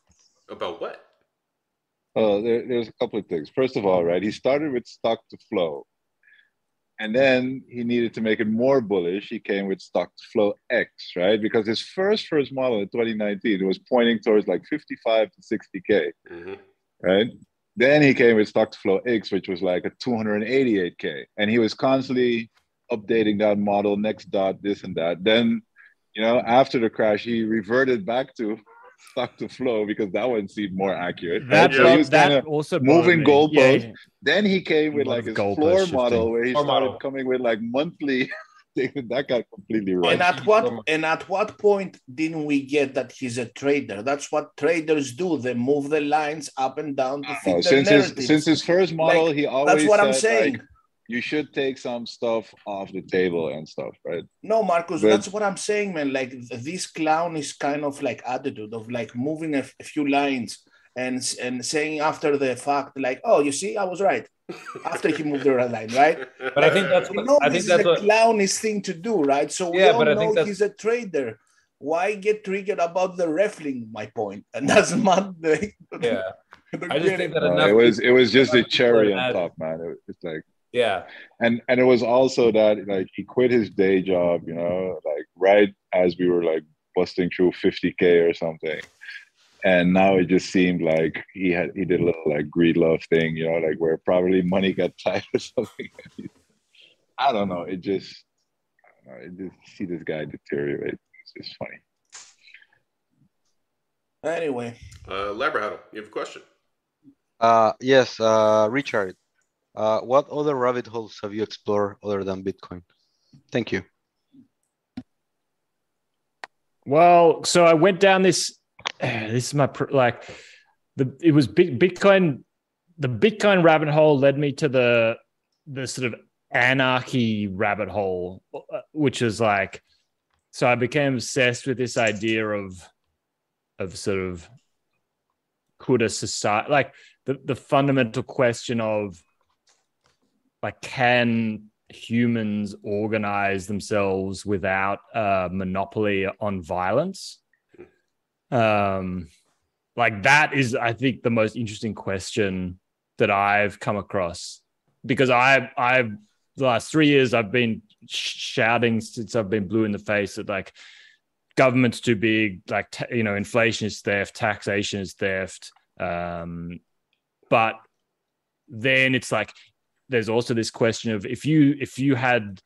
About 0.49 0.79
what? 0.79 1.01
Oh, 2.15 2.41
there, 2.41 2.65
there's 2.65 2.87
a 2.87 2.93
couple 2.93 3.19
of 3.19 3.25
things. 3.27 3.49
First 3.53 3.75
of 3.75 3.85
all, 3.85 4.01
right, 4.05 4.23
he 4.23 4.31
started 4.31 4.71
with 4.71 4.87
stock 4.87 5.19
to 5.31 5.37
flow. 5.49 5.85
And 6.99 7.13
then 7.13 7.63
he 7.67 7.83
needed 7.83 8.13
to 8.13 8.21
make 8.21 8.39
it 8.39 8.47
more 8.47 8.79
bullish. 8.79 9.27
He 9.27 9.39
came 9.39 9.67
with 9.67 9.81
stock 9.81 10.15
to 10.15 10.23
flow 10.31 10.53
X, 10.69 10.89
right? 11.15 11.41
Because 11.41 11.67
his 11.67 11.81
first 11.81 12.27
first 12.27 12.53
model 12.53 12.79
in 12.79 12.87
2019 12.87 13.67
was 13.67 13.79
pointing 13.79 14.19
towards 14.19 14.47
like 14.47 14.63
55 14.69 15.29
to 15.31 15.41
60k, 15.41 16.11
hmm 16.27 16.53
right? 17.03 17.27
Then 17.75 18.01
he 18.01 18.13
came 18.13 18.37
with 18.37 18.47
stock 18.47 18.71
to 18.71 18.79
flow 18.79 18.99
X, 19.05 19.31
which 19.31 19.49
was 19.49 19.61
like 19.61 19.85
a 19.85 19.91
288k, 19.91 21.25
and 21.37 21.49
he 21.49 21.59
was 21.59 21.73
constantly 21.73 22.49
updating 22.91 23.39
that 23.39 23.57
model, 23.57 23.97
next 23.97 24.31
dot, 24.31 24.61
this 24.61 24.83
and 24.83 24.95
that. 24.95 25.23
Then, 25.23 25.61
you 26.15 26.21
know, 26.21 26.39
after 26.39 26.79
the 26.79 26.89
crash, 26.89 27.23
he 27.23 27.43
reverted 27.43 28.05
back 28.05 28.33
to 28.35 28.57
stock 29.11 29.37
to 29.37 29.47
flow 29.49 29.85
because 29.85 30.11
that 30.11 30.29
one 30.29 30.47
seemed 30.47 30.75
more 30.75 30.93
accurate. 30.93 31.47
that. 31.49 31.73
So 31.73 31.87
he 31.87 31.97
was 31.97 32.09
that 32.09 32.45
also 32.45 32.79
moving 32.79 33.23
bothered 33.23 33.51
me. 33.53 33.77
Yeah, 33.87 33.91
then 34.21 34.45
he 34.45 34.61
came 34.61 34.93
with 34.93 35.07
like 35.07 35.19
of 35.19 35.25
his 35.27 35.35
goalpost 35.37 35.55
floor 35.55 35.79
shifting. 35.79 35.95
model 35.95 36.31
where 36.31 36.43
he 36.43 36.51
Floor 36.53 36.65
started 36.65 36.85
model. 36.85 36.99
coming 36.99 37.25
with 37.27 37.41
like 37.41 37.59
monthly. 37.61 38.29
that 38.75 39.25
got 39.29 39.43
completely 39.53 39.95
wrong. 39.95 40.11
And 40.13 40.21
at 40.21 40.45
what 40.45 40.69
and 40.87 41.05
at 41.05 41.29
what 41.29 41.57
point 41.57 41.97
didn't 42.13 42.43
we 42.43 42.61
get 42.65 42.93
that 42.95 43.13
he's 43.13 43.37
a 43.37 43.45
trader? 43.45 44.01
That's 44.01 44.29
what 44.33 44.57
traders 44.57 45.13
do. 45.13 45.37
They 45.37 45.53
move 45.53 45.89
the 45.89 46.01
lines 46.01 46.49
up 46.57 46.77
and 46.77 46.93
down 46.95 47.23
to 47.23 47.35
fit 47.35 47.55
No, 47.55 47.61
their 47.61 47.85
since 47.85 47.89
his 47.89 48.27
since 48.27 48.45
his 48.45 48.61
first 48.61 48.93
model, 48.93 49.27
Like, 49.27 49.35
he 49.37 49.45
always 49.45 49.75
That's 49.75 49.87
what 49.87 50.01
I'm 50.01 50.11
saying. 50.11 50.53
like, 50.55 50.61
you 51.07 51.21
should 51.21 51.53
take 51.53 51.77
some 51.77 52.05
stuff 52.05 52.53
off 52.65 52.91
the 52.91 53.01
table 53.01 53.49
and 53.49 53.67
stuff, 53.67 53.95
right? 54.05 54.23
No, 54.41 54.63
Marcus, 54.63 55.01
But- 55.01 55.09
that's 55.09 55.27
what 55.27 55.43
I'm 55.43 55.57
saying, 55.57 55.93
man. 55.93 56.11
Like 56.13 56.31
this 56.49 56.87
clown 56.87 57.37
is 57.37 57.53
kind 57.53 57.83
of 57.85 58.01
like 58.01 58.21
attitude 58.25 58.73
of 58.73 58.89
like 58.89 59.15
moving 59.15 59.53
a, 59.55 59.59
f- 59.59 59.75
a 59.79 59.83
few 59.83 60.07
lines 60.07 60.63
and 60.95 61.21
and 61.41 61.63
saying 61.65 61.99
after 61.99 62.37
the 62.37 62.55
fact, 62.55 62.97
like, 62.99 63.21
oh, 63.23 63.41
you 63.41 63.51
see, 63.51 63.77
I 63.77 63.83
was 63.83 64.01
right. 64.01 64.27
After 64.85 65.09
he 65.09 65.23
moved 65.23 65.43
the 65.43 65.53
red 65.55 65.71
line, 65.71 65.89
right? 65.93 66.19
But 66.53 66.63
I 66.63 66.69
think 66.69 66.87
that's 66.89 67.09
We 67.09 67.17
what 67.17 67.25
know 67.25 67.39
I 67.41 67.49
this 67.49 67.67
think 67.67 67.69
that's 67.69 67.81
is 67.81 67.85
a 67.85 67.89
what 67.89 67.99
clownish 68.01 68.53
thing 68.53 68.81
to 68.83 68.93
do, 68.93 69.21
right? 69.23 69.51
So 69.51 69.71
we 69.71 69.79
Yeah, 69.79 69.91
all 69.91 69.99
but 69.99 70.09
I 70.09 70.13
know 70.13 70.19
think 70.21 70.35
that's- 70.35 70.47
he's 70.47 70.61
a 70.61 70.69
trader. 70.69 71.39
Why 71.79 72.15
get 72.15 72.43
triggered 72.45 72.79
about 72.79 73.17
the 73.17 73.27
ref 73.27 73.59
link? 73.59 73.87
My 73.91 74.05
point, 74.07 74.45
and 74.55 74.67
that's 74.69 74.93
not 74.95 75.39
the. 75.41 75.71
yeah. 76.01 76.21
I 76.89 76.99
just 76.99 77.15
think 77.17 77.31
it. 77.31 77.33
that 77.33 77.43
No, 77.43 77.53
enough 77.53 77.69
it 77.69 77.73
was 77.73 77.99
it 77.99 78.11
was 78.11 78.31
just 78.31 78.53
a 78.53 78.63
cherry 78.63 79.13
on 79.13 79.33
top, 79.33 79.51
man. 79.57 79.81
It, 79.81 79.97
it's 80.07 80.23
like 80.23 80.43
Yeah. 80.75 81.03
and 81.39 81.61
and 81.69 81.79
it 81.79 81.85
was 81.85 82.03
also 82.03 82.51
that 82.51 82.85
like 82.85 83.07
he 83.15 83.23
quit 83.23 83.49
his 83.49 83.69
day 83.69 84.01
job, 84.01 84.41
you 84.45 84.55
know, 84.55 84.99
like 85.05 85.25
right 85.37 85.73
as 85.93 86.17
we 86.19 86.27
were 86.27 86.43
like 86.43 86.63
busting 86.97 87.29
through 87.29 87.51
50k 87.63 88.29
or 88.29 88.33
something. 88.33 88.81
And 89.63 89.93
now 89.93 90.17
it 90.17 90.27
just 90.27 90.51
seemed 90.51 90.81
like 90.81 91.23
he 91.33 91.49
had 91.51 91.71
he 91.75 91.85
did 91.85 92.01
a 92.01 92.03
little 92.03 92.23
like 92.27 92.49
greed 92.49 92.75
love 92.75 93.01
thing, 93.09 93.37
you 93.37 93.45
know, 93.49 93.57
like 93.65 93.77
where 93.77 93.97
probably 94.05 94.41
money 94.41 94.73
got 94.73 94.91
tight 95.03 95.23
or 95.33 95.39
something. 95.39 95.89
I 97.17 97.31
don't 97.31 97.47
know. 97.47 97.61
It 97.61 97.79
just 97.79 98.25
I 98.83 98.89
don't 98.89 99.05
know, 99.07 99.25
it 99.25 99.37
just 99.37 99.77
see 99.77 99.85
this 99.85 100.03
guy 100.03 100.25
deteriorate. 100.25 100.99
It's 101.21 101.33
just 101.37 101.55
funny. 101.57 101.79
Anyway, 104.25 104.77
Uh, 105.07 105.31
Labrahattle, 105.41 105.79
you 105.93 105.99
have 106.01 106.09
a 106.09 106.11
question? 106.11 106.41
Uh, 107.39 107.71
yes, 107.79 108.19
uh, 108.19 108.67
Richard. 108.69 109.15
Uh, 109.75 109.99
what 109.99 110.29
other 110.29 110.55
rabbit 110.55 110.87
holes 110.87 111.19
have 111.21 111.33
you 111.33 111.43
explored 111.43 111.97
other 112.03 112.23
than 112.23 112.43
Bitcoin? 112.43 112.81
Thank 113.51 113.71
you. 113.71 113.83
Well, 116.85 117.43
so 117.43 117.65
I 117.65 117.73
went 117.73 117.99
down 117.99 118.21
this. 118.21 118.57
This 118.99 119.47
is 119.47 119.53
my 119.53 119.69
like 119.91 120.23
the. 120.95 121.17
It 121.21 121.31
was 121.31 121.47
Bitcoin. 121.47 122.43
The 122.97 123.09
Bitcoin 123.09 123.63
rabbit 123.63 123.89
hole 123.89 124.17
led 124.17 124.37
me 124.37 124.53
to 124.53 124.69
the 124.69 125.17
the 125.67 125.87
sort 125.87 126.13
of 126.13 126.19
anarchy 126.51 127.47
rabbit 127.47 127.89
hole, 127.89 128.41
uh, 128.53 128.81
which 128.91 129.21
is 129.21 129.41
like. 129.41 129.81
So 130.51 130.67
I 130.67 130.75
became 130.75 131.15
obsessed 131.15 131.67
with 131.67 131.77
this 131.77 131.97
idea 131.97 132.47
of, 132.47 132.81
of 133.77 133.97
sort 133.97 134.19
of, 134.19 134.49
could 135.79 136.01
a 136.01 136.07
society 136.07 136.71
like 136.71 136.93
the 137.25 137.37
the 137.43 137.55
fundamental 137.57 138.23
question 138.23 138.79
of, 138.79 139.21
like, 140.65 140.81
can 140.81 141.65
humans 141.89 142.73
organize 142.81 143.67
themselves 143.67 144.43
without 144.43 144.97
a 145.13 145.47
monopoly 145.51 146.25
on 146.39 146.63
violence? 146.63 147.39
Um 148.49 149.27
like 149.95 150.23
that 150.23 150.53
is 150.53 150.75
i 150.75 150.91
think 150.91 151.21
the 151.21 151.29
most 151.29 151.55
interesting 151.55 151.93
question 151.93 152.79
that 153.19 153.29
i've 153.29 153.79
come 153.79 153.97
across. 153.97 154.61
Because 155.05 155.29
i 155.29 155.69
i've 155.77 156.11
the 156.57 156.65
last 156.65 156.91
three 156.91 157.07
years 157.07 157.35
i've 157.35 157.51
been 157.51 157.83
shouting 158.07 158.99
since 159.01 159.35
i've 159.35 159.51
been 159.51 159.67
blue 159.67 159.83
in 159.83 159.91
the 159.91 159.99
face 159.99 160.35
that 160.35 160.49
like 160.49 160.73
government's 161.55 162.01
too 162.01 162.15
big 162.15 162.61
like 162.69 162.89
ta- 162.89 163.11
you 163.11 163.23
know 163.23 163.35
inflation 163.35 163.85
is 163.85 164.01
theft 164.01 164.35
taxation 164.35 164.99
is 164.99 165.13
theft. 165.13 165.71
Um 165.99 166.79
but 167.51 167.75
then 168.67 169.13
it's 169.13 169.31
like 169.31 169.51
there's 170.09 170.29
also 170.29 170.53
this 170.53 170.71
question 170.71 171.11
of 171.11 171.25
if 171.25 171.45
you 171.45 171.75
if 171.79 171.97
you 171.99 172.15
had 172.15 172.61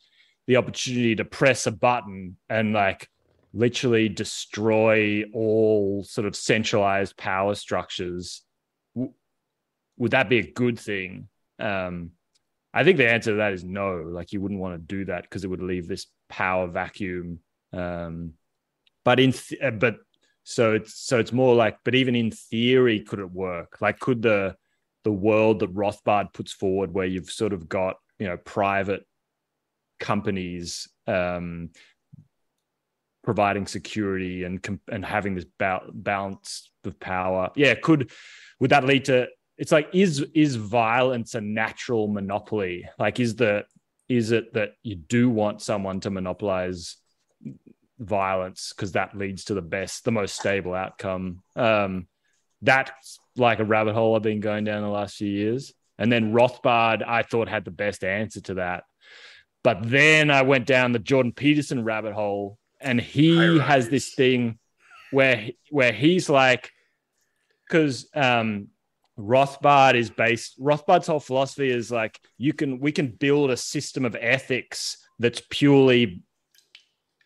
the 0.48 0.58
opportunity 0.58 1.16
to 1.16 1.26
press 1.26 1.68
a 1.68 1.72
button 1.72 2.38
and 2.50 2.74
like 2.74 3.08
literally 3.54 4.10
destroy 4.10 5.24
all 5.34 6.04
sort 6.04 6.28
of 6.28 6.36
centralized 6.36 7.18
power 7.18 7.56
structures 7.56 8.44
w- 8.96 9.14
would 9.98 10.12
that 10.12 10.30
be 10.30 10.40
a 10.40 10.52
good 10.52 10.80
thing? 10.80 11.28
Um 11.60 12.12
i 12.74 12.84
think 12.84 12.98
the 12.98 13.10
answer 13.10 13.32
to 13.32 13.38
that 13.38 13.54
is 13.54 13.64
no. 13.64 14.04
Like 14.08 14.32
you 14.32 14.42
wouldn't 14.42 14.60
want 14.60 14.76
to 14.76 14.96
do 14.96 15.06
that 15.06 15.24
because 15.24 15.44
it 15.44 15.50
would 15.50 15.62
leave 15.62 15.88
this 15.88 16.08
power 16.30 16.68
vacuum. 16.68 17.40
Um 17.74 18.34
but 19.04 19.20
in 19.20 19.32
th- 19.32 19.62
uh, 19.62 19.72
but 19.72 19.98
so 20.44 20.74
it's 20.74 21.00
so 21.00 21.20
it's 21.20 21.32
more 21.32 21.56
like 21.56 21.78
but 21.84 21.96
even 21.96 22.16
in 22.16 22.32
theory 22.32 23.02
could 23.02 23.20
it 23.20 23.32
work? 23.32 23.78
Like 23.82 24.00
could 24.00 24.22
the 24.22 24.56
the 25.04 25.12
world 25.12 25.60
that 25.60 25.74
Rothbard 25.74 26.34
puts 26.34 26.52
forward, 26.52 26.94
where 26.94 27.06
you've 27.06 27.30
sort 27.30 27.54
of 27.54 27.70
got 27.70 27.98
you 28.18 28.28
know 28.28 28.38
private 28.38 29.06
companies 30.00 30.88
um, 31.08 31.70
providing 33.24 33.68
security 33.68 34.44
and 34.44 34.80
and 34.88 35.06
having 35.06 35.36
this 35.36 35.46
ba- 35.58 35.84
balance 35.94 36.72
of 36.84 37.00
power. 37.00 37.50
Yeah, 37.56 37.76
could 37.76 38.12
would 38.60 38.72
that 38.72 38.86
lead 38.86 39.06
to? 39.06 39.28
It's 39.58 39.72
like 39.72 39.90
is 39.94 40.26
is 40.34 40.56
violence 40.56 41.36
a 41.36 41.42
natural 41.42 42.08
monopoly? 42.08 42.88
Like 42.98 43.20
is 43.20 43.36
the 43.36 43.66
is 44.08 44.32
it 44.32 44.54
that 44.54 44.72
you 44.82 44.96
do 44.96 45.30
want 45.30 45.62
someone 45.62 46.00
to 46.00 46.10
monopolize 46.10 46.98
violence 48.00 48.74
because 48.76 48.94
that 48.94 49.16
leads 49.16 49.46
to 49.46 49.54
the 49.54 49.62
best, 49.62 50.04
the 50.04 50.12
most 50.12 50.36
stable 50.36 50.74
outcome? 50.74 51.44
Um, 51.56 52.08
that's 52.62 53.20
like 53.40 53.60
a 53.60 53.66
rabbit 53.66 53.94
hole 53.94 54.16
I've 54.16 54.22
been 54.22 54.40
going 54.40 54.64
down 54.64 54.84
the 54.84 54.90
last 54.90 55.18
few 55.18 55.30
years. 55.30 55.74
And 55.98 56.12
then 56.12 56.34
Rothbard, 56.34 57.04
I 57.06 57.24
thought 57.24 57.50
had 57.50 57.66
the 57.66 57.72
best 57.72 58.04
answer 58.04 58.42
to 58.42 58.54
that. 58.56 58.84
But 59.64 59.90
then 59.90 60.32
I 60.32 60.44
went 60.44 60.66
down 60.66 60.94
the 60.94 61.00
Jordan 61.00 61.34
Peterson 61.34 61.84
rabbit 61.84 62.14
hole, 62.14 62.58
and 62.80 63.00
he 63.00 63.60
has 63.60 63.90
this 63.90 64.14
thing 64.14 64.58
where 65.12 65.50
where 65.70 65.92
he's 65.92 66.30
like, 66.30 66.72
because 67.68 68.08
um, 68.16 68.70
Rothbard 69.18 69.96
is 69.96 70.10
based. 70.10 70.58
Rothbard's 70.60 71.08
whole 71.08 71.20
philosophy 71.20 71.70
is 71.70 71.92
like 71.92 72.20
you 72.38 72.54
can 72.54 72.80
we 72.80 72.94
can 72.94 73.08
build 73.08 73.52
a 73.52 73.58
system 73.58 74.06
of 74.06 74.16
ethics 74.20 74.98
that's 75.20 75.42
purely 75.50 76.24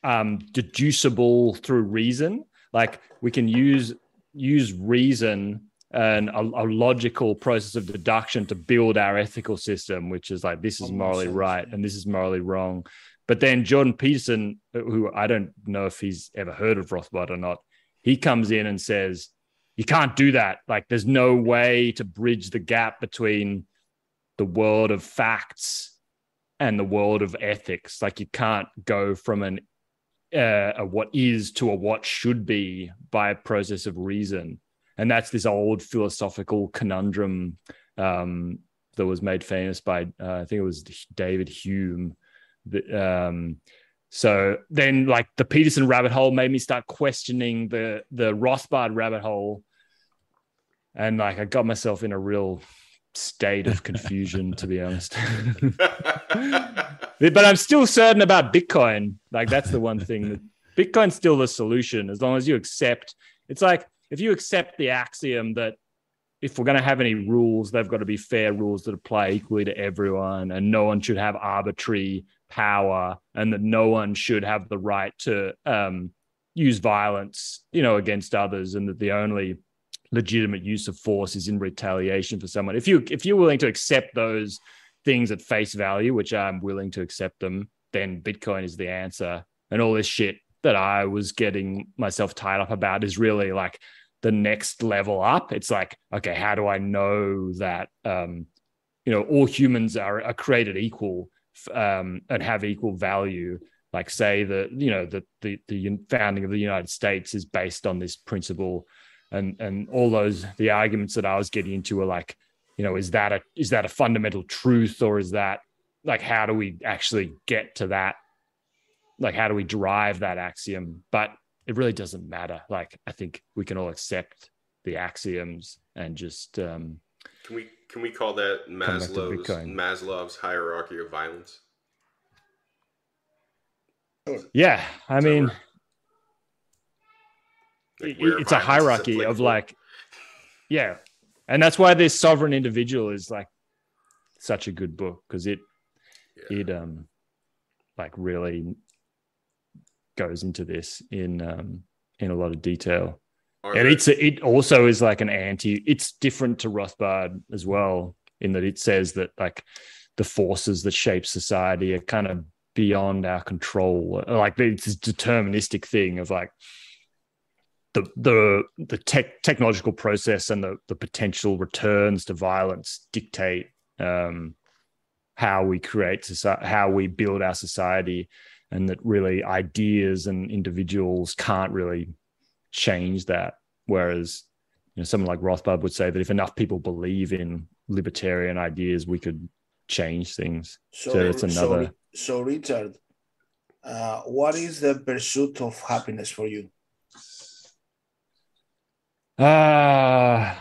um, 0.03 0.39
deducible 0.51 1.53
through 1.53 1.83
reason. 1.83 2.45
Like 2.73 2.99
we 3.21 3.29
can 3.29 3.47
use 3.47 3.93
use 4.33 4.73
reason 4.73 5.69
and 5.93 6.29
a, 6.29 6.39
a 6.39 6.65
logical 6.65 7.35
process 7.35 7.75
of 7.75 7.85
deduction 7.85 8.45
to 8.47 8.55
build 8.55 8.97
our 8.97 9.17
ethical 9.17 9.57
system, 9.57 10.09
which 10.09 10.31
is 10.31 10.43
like 10.43 10.61
this 10.61 10.81
is 10.81 10.91
morally 10.91 11.27
right 11.27 11.67
and 11.71 11.83
this 11.83 11.95
is 11.95 12.07
morally 12.07 12.39
wrong. 12.39 12.85
But 13.27 13.39
then 13.39 13.63
Jordan 13.63 13.93
Peterson, 13.93 14.59
who 14.73 15.11
I 15.13 15.27
don't 15.27 15.51
know 15.65 15.85
if 15.85 15.99
he's 15.99 16.31
ever 16.35 16.51
heard 16.51 16.77
of 16.77 16.89
Rothbard 16.89 17.29
or 17.29 17.37
not, 17.37 17.59
he 18.01 18.17
comes 18.17 18.51
in 18.51 18.65
and 18.65 18.81
says, 18.81 19.29
you 19.75 19.85
can't 19.85 20.15
do 20.15 20.33
that. 20.33 20.59
Like 20.67 20.87
there's 20.87 21.05
no 21.05 21.35
way 21.35 21.91
to 21.93 22.03
bridge 22.03 22.49
the 22.49 22.59
gap 22.59 22.99
between 22.99 23.65
the 24.37 24.45
world 24.45 24.91
of 24.91 25.03
facts 25.03 25.97
and 26.59 26.77
the 26.77 26.83
world 26.83 27.21
of 27.21 27.35
ethics. 27.39 28.01
Like 28.01 28.19
you 28.19 28.27
can't 28.27 28.67
go 28.83 29.15
from 29.15 29.43
an 29.43 29.59
uh, 30.35 30.73
a 30.77 30.85
what 30.85 31.09
is 31.13 31.51
to 31.51 31.69
a 31.69 31.75
what 31.75 32.05
should 32.05 32.45
be 32.45 32.91
by 33.11 33.29
a 33.29 33.35
process 33.35 33.85
of 33.85 33.97
reason. 33.97 34.59
And 34.97 35.09
that's 35.09 35.29
this 35.29 35.45
old 35.45 35.81
philosophical 35.81 36.67
conundrum 36.69 37.57
um, 37.97 38.59
that 38.95 39.05
was 39.05 39.21
made 39.21 39.43
famous 39.43 39.81
by, 39.81 40.03
uh, 40.21 40.33
I 40.33 40.45
think 40.45 40.59
it 40.59 40.63
was 40.63 40.83
David 41.15 41.49
Hume. 41.49 42.15
Um, 42.93 43.57
so 44.09 44.57
then, 44.69 45.07
like 45.07 45.27
the 45.37 45.45
Peterson 45.45 45.87
rabbit 45.87 46.11
hole 46.11 46.29
made 46.29 46.51
me 46.51 46.59
start 46.59 46.85
questioning 46.85 47.67
the 47.67 48.03
the 48.11 48.31
Rothbard 48.31 48.93
rabbit 48.93 49.23
hole, 49.23 49.63
and 50.93 51.17
like 51.17 51.39
I 51.39 51.45
got 51.45 51.65
myself 51.65 52.03
in 52.03 52.11
a 52.11 52.19
real 52.19 52.61
state 53.15 53.65
of 53.65 53.81
confusion, 53.81 54.53
to 54.53 54.67
be 54.67 54.79
honest. 54.81 55.17
but 56.29 57.45
I'm 57.45 57.55
still 57.55 57.87
certain 57.87 58.21
about 58.21 58.53
Bitcoin. 58.53 59.15
Like 59.31 59.49
that's 59.49 59.71
the 59.71 59.79
one 59.79 59.99
thing 59.99 60.29
that 60.29 60.39
Bitcoin's 60.77 61.15
still 61.15 61.37
the 61.37 61.47
solution 61.47 62.11
as 62.11 62.21
long 62.21 62.37
as 62.37 62.47
you 62.47 62.55
accept. 62.55 63.15
It's 63.49 63.63
like 63.63 63.87
if 64.13 64.19
you 64.19 64.31
accept 64.31 64.77
the 64.77 64.91
axiom 64.91 65.55
that 65.55 65.73
if 66.39 66.59
we're 66.59 66.65
going 66.65 66.77
to 66.77 66.83
have 66.83 67.01
any 67.01 67.15
rules, 67.15 67.71
they've 67.71 67.87
got 67.87 67.97
to 67.97 68.05
be 68.05 68.15
fair 68.15 68.53
rules 68.53 68.83
that 68.83 68.93
apply 68.93 69.31
equally 69.31 69.65
to 69.65 69.75
everyone, 69.75 70.51
and 70.51 70.69
no 70.69 70.83
one 70.83 71.01
should 71.01 71.17
have 71.17 71.35
arbitrary 71.35 72.25
power, 72.47 73.17
and 73.33 73.51
that 73.51 73.61
no 73.61 73.87
one 73.87 74.13
should 74.13 74.43
have 74.43 74.69
the 74.69 74.77
right 74.77 75.13
to 75.19 75.53
um, 75.65 76.11
use 76.53 76.77
violence, 76.77 77.63
you 77.71 77.81
know, 77.81 77.95
against 77.95 78.35
others, 78.35 78.75
and 78.75 78.87
that 78.87 78.99
the 78.99 79.13
only 79.13 79.55
legitimate 80.11 80.63
use 80.63 80.87
of 80.87 80.95
force 80.99 81.35
is 81.35 81.47
in 81.47 81.57
retaliation 81.57 82.39
for 82.39 82.47
someone. 82.47 82.75
If 82.75 82.87
you 82.87 83.03
if 83.09 83.25
you're 83.25 83.35
willing 83.35 83.59
to 83.59 83.67
accept 83.67 84.13
those 84.13 84.59
things 85.05 85.31
at 85.31 85.41
face 85.41 85.73
value, 85.73 86.13
which 86.13 86.35
I'm 86.35 86.61
willing 86.61 86.91
to 86.91 87.01
accept 87.01 87.39
them, 87.39 87.67
then 87.93 88.21
Bitcoin 88.21 88.63
is 88.63 88.77
the 88.77 88.89
answer. 88.89 89.43
And 89.71 89.81
all 89.81 89.93
this 89.93 90.05
shit 90.05 90.35
that 90.61 90.75
I 90.75 91.05
was 91.05 91.31
getting 91.31 91.87
myself 91.97 92.33
tied 92.33 92.61
up 92.61 92.71
about 92.71 93.03
is 93.03 93.17
really 93.17 93.51
like 93.51 93.79
the 94.23 94.31
next 94.31 94.81
level 94.81 95.21
up. 95.21 95.51
It's 95.51 95.69
like, 95.69 95.95
okay, 96.11 96.33
how 96.33 96.55
do 96.55 96.67
I 96.67 96.79
know 96.79 97.53
that 97.53 97.89
um 98.03 98.47
you 99.05 99.13
know 99.13 99.21
all 99.21 99.45
humans 99.45 99.95
are, 99.97 100.21
are 100.21 100.33
created 100.33 100.77
equal 100.77 101.29
um, 101.71 102.21
and 102.29 102.41
have 102.41 102.63
equal 102.63 102.95
value? 102.95 103.59
Like 103.91 104.09
say 104.09 104.43
that 104.43 104.71
you 104.71 104.89
know 104.89 105.05
that 105.05 105.23
the 105.41 105.59
the 105.67 105.99
founding 106.09 106.43
of 106.43 106.49
the 106.49 106.57
united 106.57 106.89
states 106.89 107.35
is 107.35 107.45
based 107.45 107.85
on 107.85 107.99
this 107.99 108.15
principle 108.15 108.87
and 109.31 109.55
and 109.59 109.87
all 109.89 110.09
those 110.09 110.47
the 110.57 110.71
arguments 110.71 111.13
that 111.13 111.27
i 111.27 111.37
was 111.37 111.51
getting 111.51 111.73
into 111.73 112.01
are 112.01 112.05
like 112.07 112.35
you 112.75 112.83
know 112.83 112.95
is 112.95 113.11
that 113.11 113.31
a 113.31 113.41
is 113.55 113.69
that 113.69 113.85
a 113.85 113.87
fundamental 113.87 114.41
truth 114.45 115.03
or 115.03 115.19
is 115.19 115.29
that 115.29 115.59
like 116.03 116.21
how 116.21 116.45
do 116.45 116.53
we 116.53 116.77
actually 116.83 117.33
get 117.45 117.75
to 117.75 117.87
that? 117.87 118.15
Like 119.19 119.35
how 119.35 119.47
do 119.47 119.55
we 119.55 119.63
drive 119.63 120.19
that 120.19 120.37
axiom? 120.37 121.03
But 121.11 121.31
it 121.67 121.77
really 121.77 121.93
doesn't 121.93 122.27
matter 122.27 122.61
like 122.69 122.99
i 123.07 123.11
think 123.11 123.41
we 123.55 123.65
can 123.65 123.77
all 123.77 123.89
accept 123.89 124.49
the 124.83 124.97
axioms 124.97 125.79
and 125.95 126.15
just 126.15 126.59
um 126.59 126.99
Can 127.43 127.55
we 127.55 127.67
can 127.89 128.01
we 128.01 128.11
call 128.11 128.33
that 128.33 128.61
back 128.67 129.01
Maslow's 129.01 129.47
Maslow's 129.67 130.35
hierarchy 130.35 130.97
of 130.99 131.09
violence? 131.09 131.59
yeah 134.53 134.83
i 135.09 135.15
Does 135.15 135.25
mean? 135.25 135.43
Like 138.01 138.17
it's 138.19 138.51
a 138.51 138.59
hierarchy 138.59 139.23
of 139.23 139.39
like 139.39 139.75
yeah 140.69 140.95
and 141.47 141.61
that's 141.61 141.77
why 141.77 141.93
this 141.93 142.19
sovereign 142.19 142.53
individual 142.53 143.09
is 143.09 143.29
like 143.29 143.47
such 144.39 144.67
a 144.67 144.71
good 144.71 144.97
book 144.97 145.23
because 145.27 145.47
it 145.47 145.59
Yeah. 146.49 146.57
it 146.59 146.69
um 146.69 147.07
like 147.97 148.13
really 148.17 148.65
goes 150.15 150.43
into 150.43 150.65
this 150.65 151.01
in 151.11 151.41
um 151.41 151.81
in 152.19 152.31
a 152.31 152.35
lot 152.35 152.53
of 152.53 152.61
detail. 152.61 153.19
Are 153.63 153.75
and 153.75 153.87
it's 153.87 154.07
it 154.07 154.41
also 154.41 154.87
is 154.87 155.01
like 155.01 155.21
an 155.21 155.29
anti 155.29 155.83
it's 155.85 156.13
different 156.13 156.59
to 156.59 156.69
rothbard 156.69 157.41
as 157.51 157.65
well 157.65 158.15
in 158.41 158.51
that 158.53 158.63
it 158.63 158.77
says 158.77 159.13
that 159.13 159.31
like 159.39 159.63
the 160.17 160.23
forces 160.23 160.83
that 160.83 160.93
shape 160.93 161.25
society 161.25 161.93
are 161.93 162.01
kind 162.01 162.27
of 162.27 162.45
beyond 162.75 163.25
our 163.25 163.41
control. 163.41 164.23
Like 164.27 164.59
it's 164.59 164.85
this 164.85 164.95
deterministic 164.95 165.85
thing 165.85 166.19
of 166.19 166.29
like 166.29 166.51
the 167.93 168.07
the 168.17 168.63
the 168.77 168.97
tech 168.97 169.41
technological 169.43 169.93
process 169.93 170.49
and 170.49 170.63
the 170.63 170.77
the 170.87 170.95
potential 170.95 171.57
returns 171.57 172.25
to 172.25 172.33
violence 172.33 173.07
dictate 173.11 173.67
um 173.99 174.55
how 175.35 175.63
we 175.63 175.79
create 175.79 176.25
society 176.25 176.65
how 176.65 176.89
we 176.89 177.07
build 177.07 177.41
our 177.41 177.53
society 177.53 178.29
and 178.73 178.89
that 178.89 178.97
really 179.05 179.43
ideas 179.43 180.25
and 180.25 180.49
individuals 180.49 181.35
can't 181.35 181.71
really 181.71 182.09
change 182.71 183.27
that. 183.27 183.53
Whereas, 183.85 184.43
you 184.95 185.01
know, 185.01 185.03
someone 185.05 185.27
like 185.27 185.41
Rothbard 185.41 185.81
would 185.81 185.93
say 185.93 186.09
that 186.09 186.19
if 186.19 186.31
enough 186.31 186.55
people 186.55 186.79
believe 186.79 187.33
in 187.33 187.67
libertarian 187.87 188.57
ideas, 188.57 189.05
we 189.05 189.19
could 189.19 189.47
change 189.87 190.35
things. 190.35 190.79
So 190.91 191.19
it's 191.19 191.43
another. 191.43 191.91
So, 192.15 192.41
Richard, 192.41 192.97
uh, 193.83 194.21
what 194.21 194.55
is 194.55 194.79
the 194.79 194.95
pursuit 194.95 195.61
of 195.61 195.79
happiness 195.79 196.31
for 196.31 196.47
you? 196.47 196.71
Uh, 199.37 200.55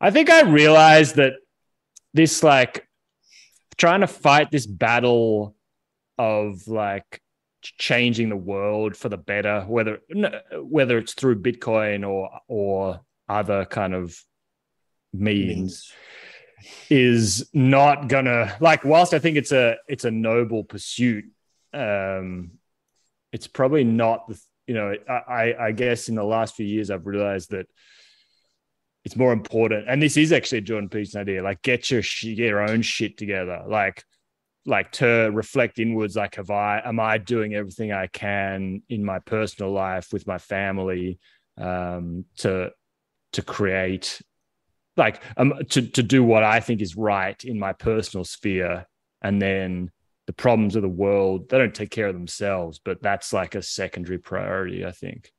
I 0.00 0.10
think 0.10 0.28
I 0.28 0.42
realized 0.42 1.16
that 1.16 1.34
this, 2.14 2.42
like, 2.42 2.88
trying 3.76 4.00
to 4.00 4.08
fight 4.08 4.50
this 4.50 4.66
battle 4.66 5.54
of 6.18 6.66
like 6.68 7.20
changing 7.62 8.28
the 8.28 8.36
world 8.36 8.96
for 8.96 9.08
the 9.08 9.16
better, 9.16 9.62
whether 9.62 10.00
whether 10.54 10.98
it's 10.98 11.14
through 11.14 11.42
Bitcoin 11.42 12.08
or 12.08 12.30
or 12.48 13.00
other 13.28 13.64
kind 13.64 13.94
of 13.94 14.18
means, 15.12 15.92
is 16.90 17.48
not 17.52 18.08
gonna 18.08 18.56
like. 18.60 18.84
Whilst 18.84 19.14
I 19.14 19.18
think 19.18 19.36
it's 19.36 19.52
a 19.52 19.76
it's 19.88 20.04
a 20.04 20.10
noble 20.10 20.64
pursuit, 20.64 21.24
um, 21.72 22.52
it's 23.32 23.46
probably 23.46 23.84
not 23.84 24.28
the 24.28 24.40
you 24.66 24.74
know 24.74 24.94
I 25.08 25.54
I 25.58 25.72
guess 25.72 26.08
in 26.08 26.14
the 26.14 26.24
last 26.24 26.54
few 26.54 26.66
years 26.66 26.90
I've 26.90 27.06
realized 27.06 27.50
that 27.50 27.66
it's 29.04 29.16
more 29.16 29.32
important 29.32 29.88
and 29.88 30.02
this 30.02 30.18
is 30.18 30.32
actually 30.32 30.58
a 30.58 30.60
jordan 30.60 30.88
peterson 30.88 31.22
idea 31.22 31.42
like 31.42 31.62
get 31.62 31.90
your 31.90 32.02
sh- 32.02 32.24
get 32.24 32.38
your 32.38 32.60
own 32.60 32.82
shit 32.82 33.16
together 33.16 33.62
like 33.66 34.04
like 34.68 34.92
to 34.92 35.30
reflect 35.32 35.78
inwards 35.78 36.14
like 36.14 36.34
have 36.34 36.50
i 36.50 36.80
am 36.84 37.00
i 37.00 37.16
doing 37.16 37.54
everything 37.54 37.90
i 37.90 38.06
can 38.06 38.82
in 38.88 39.02
my 39.02 39.18
personal 39.20 39.72
life 39.72 40.12
with 40.12 40.26
my 40.26 40.36
family 40.36 41.18
um 41.56 42.24
to 42.36 42.70
to 43.32 43.42
create 43.42 44.20
like 44.96 45.22
um 45.36 45.54
to 45.70 45.82
to 45.82 46.02
do 46.02 46.22
what 46.22 46.44
i 46.44 46.60
think 46.60 46.82
is 46.82 46.96
right 46.96 47.42
in 47.44 47.58
my 47.58 47.72
personal 47.72 48.24
sphere? 48.24 48.86
And 49.22 49.42
then 49.42 49.90
the 50.26 50.32
problems 50.32 50.76
of 50.76 50.82
the 50.82 50.88
world 50.88 51.48
they 51.48 51.58
don't 51.58 51.74
take 51.74 51.90
care 51.90 52.06
of 52.06 52.14
themselves 52.14 52.78
but 52.84 53.02
that's 53.02 53.32
like 53.32 53.54
a 53.54 53.62
secondary 53.62 54.18
priority 54.18 54.84
i 54.84 54.92
think. 54.92 55.32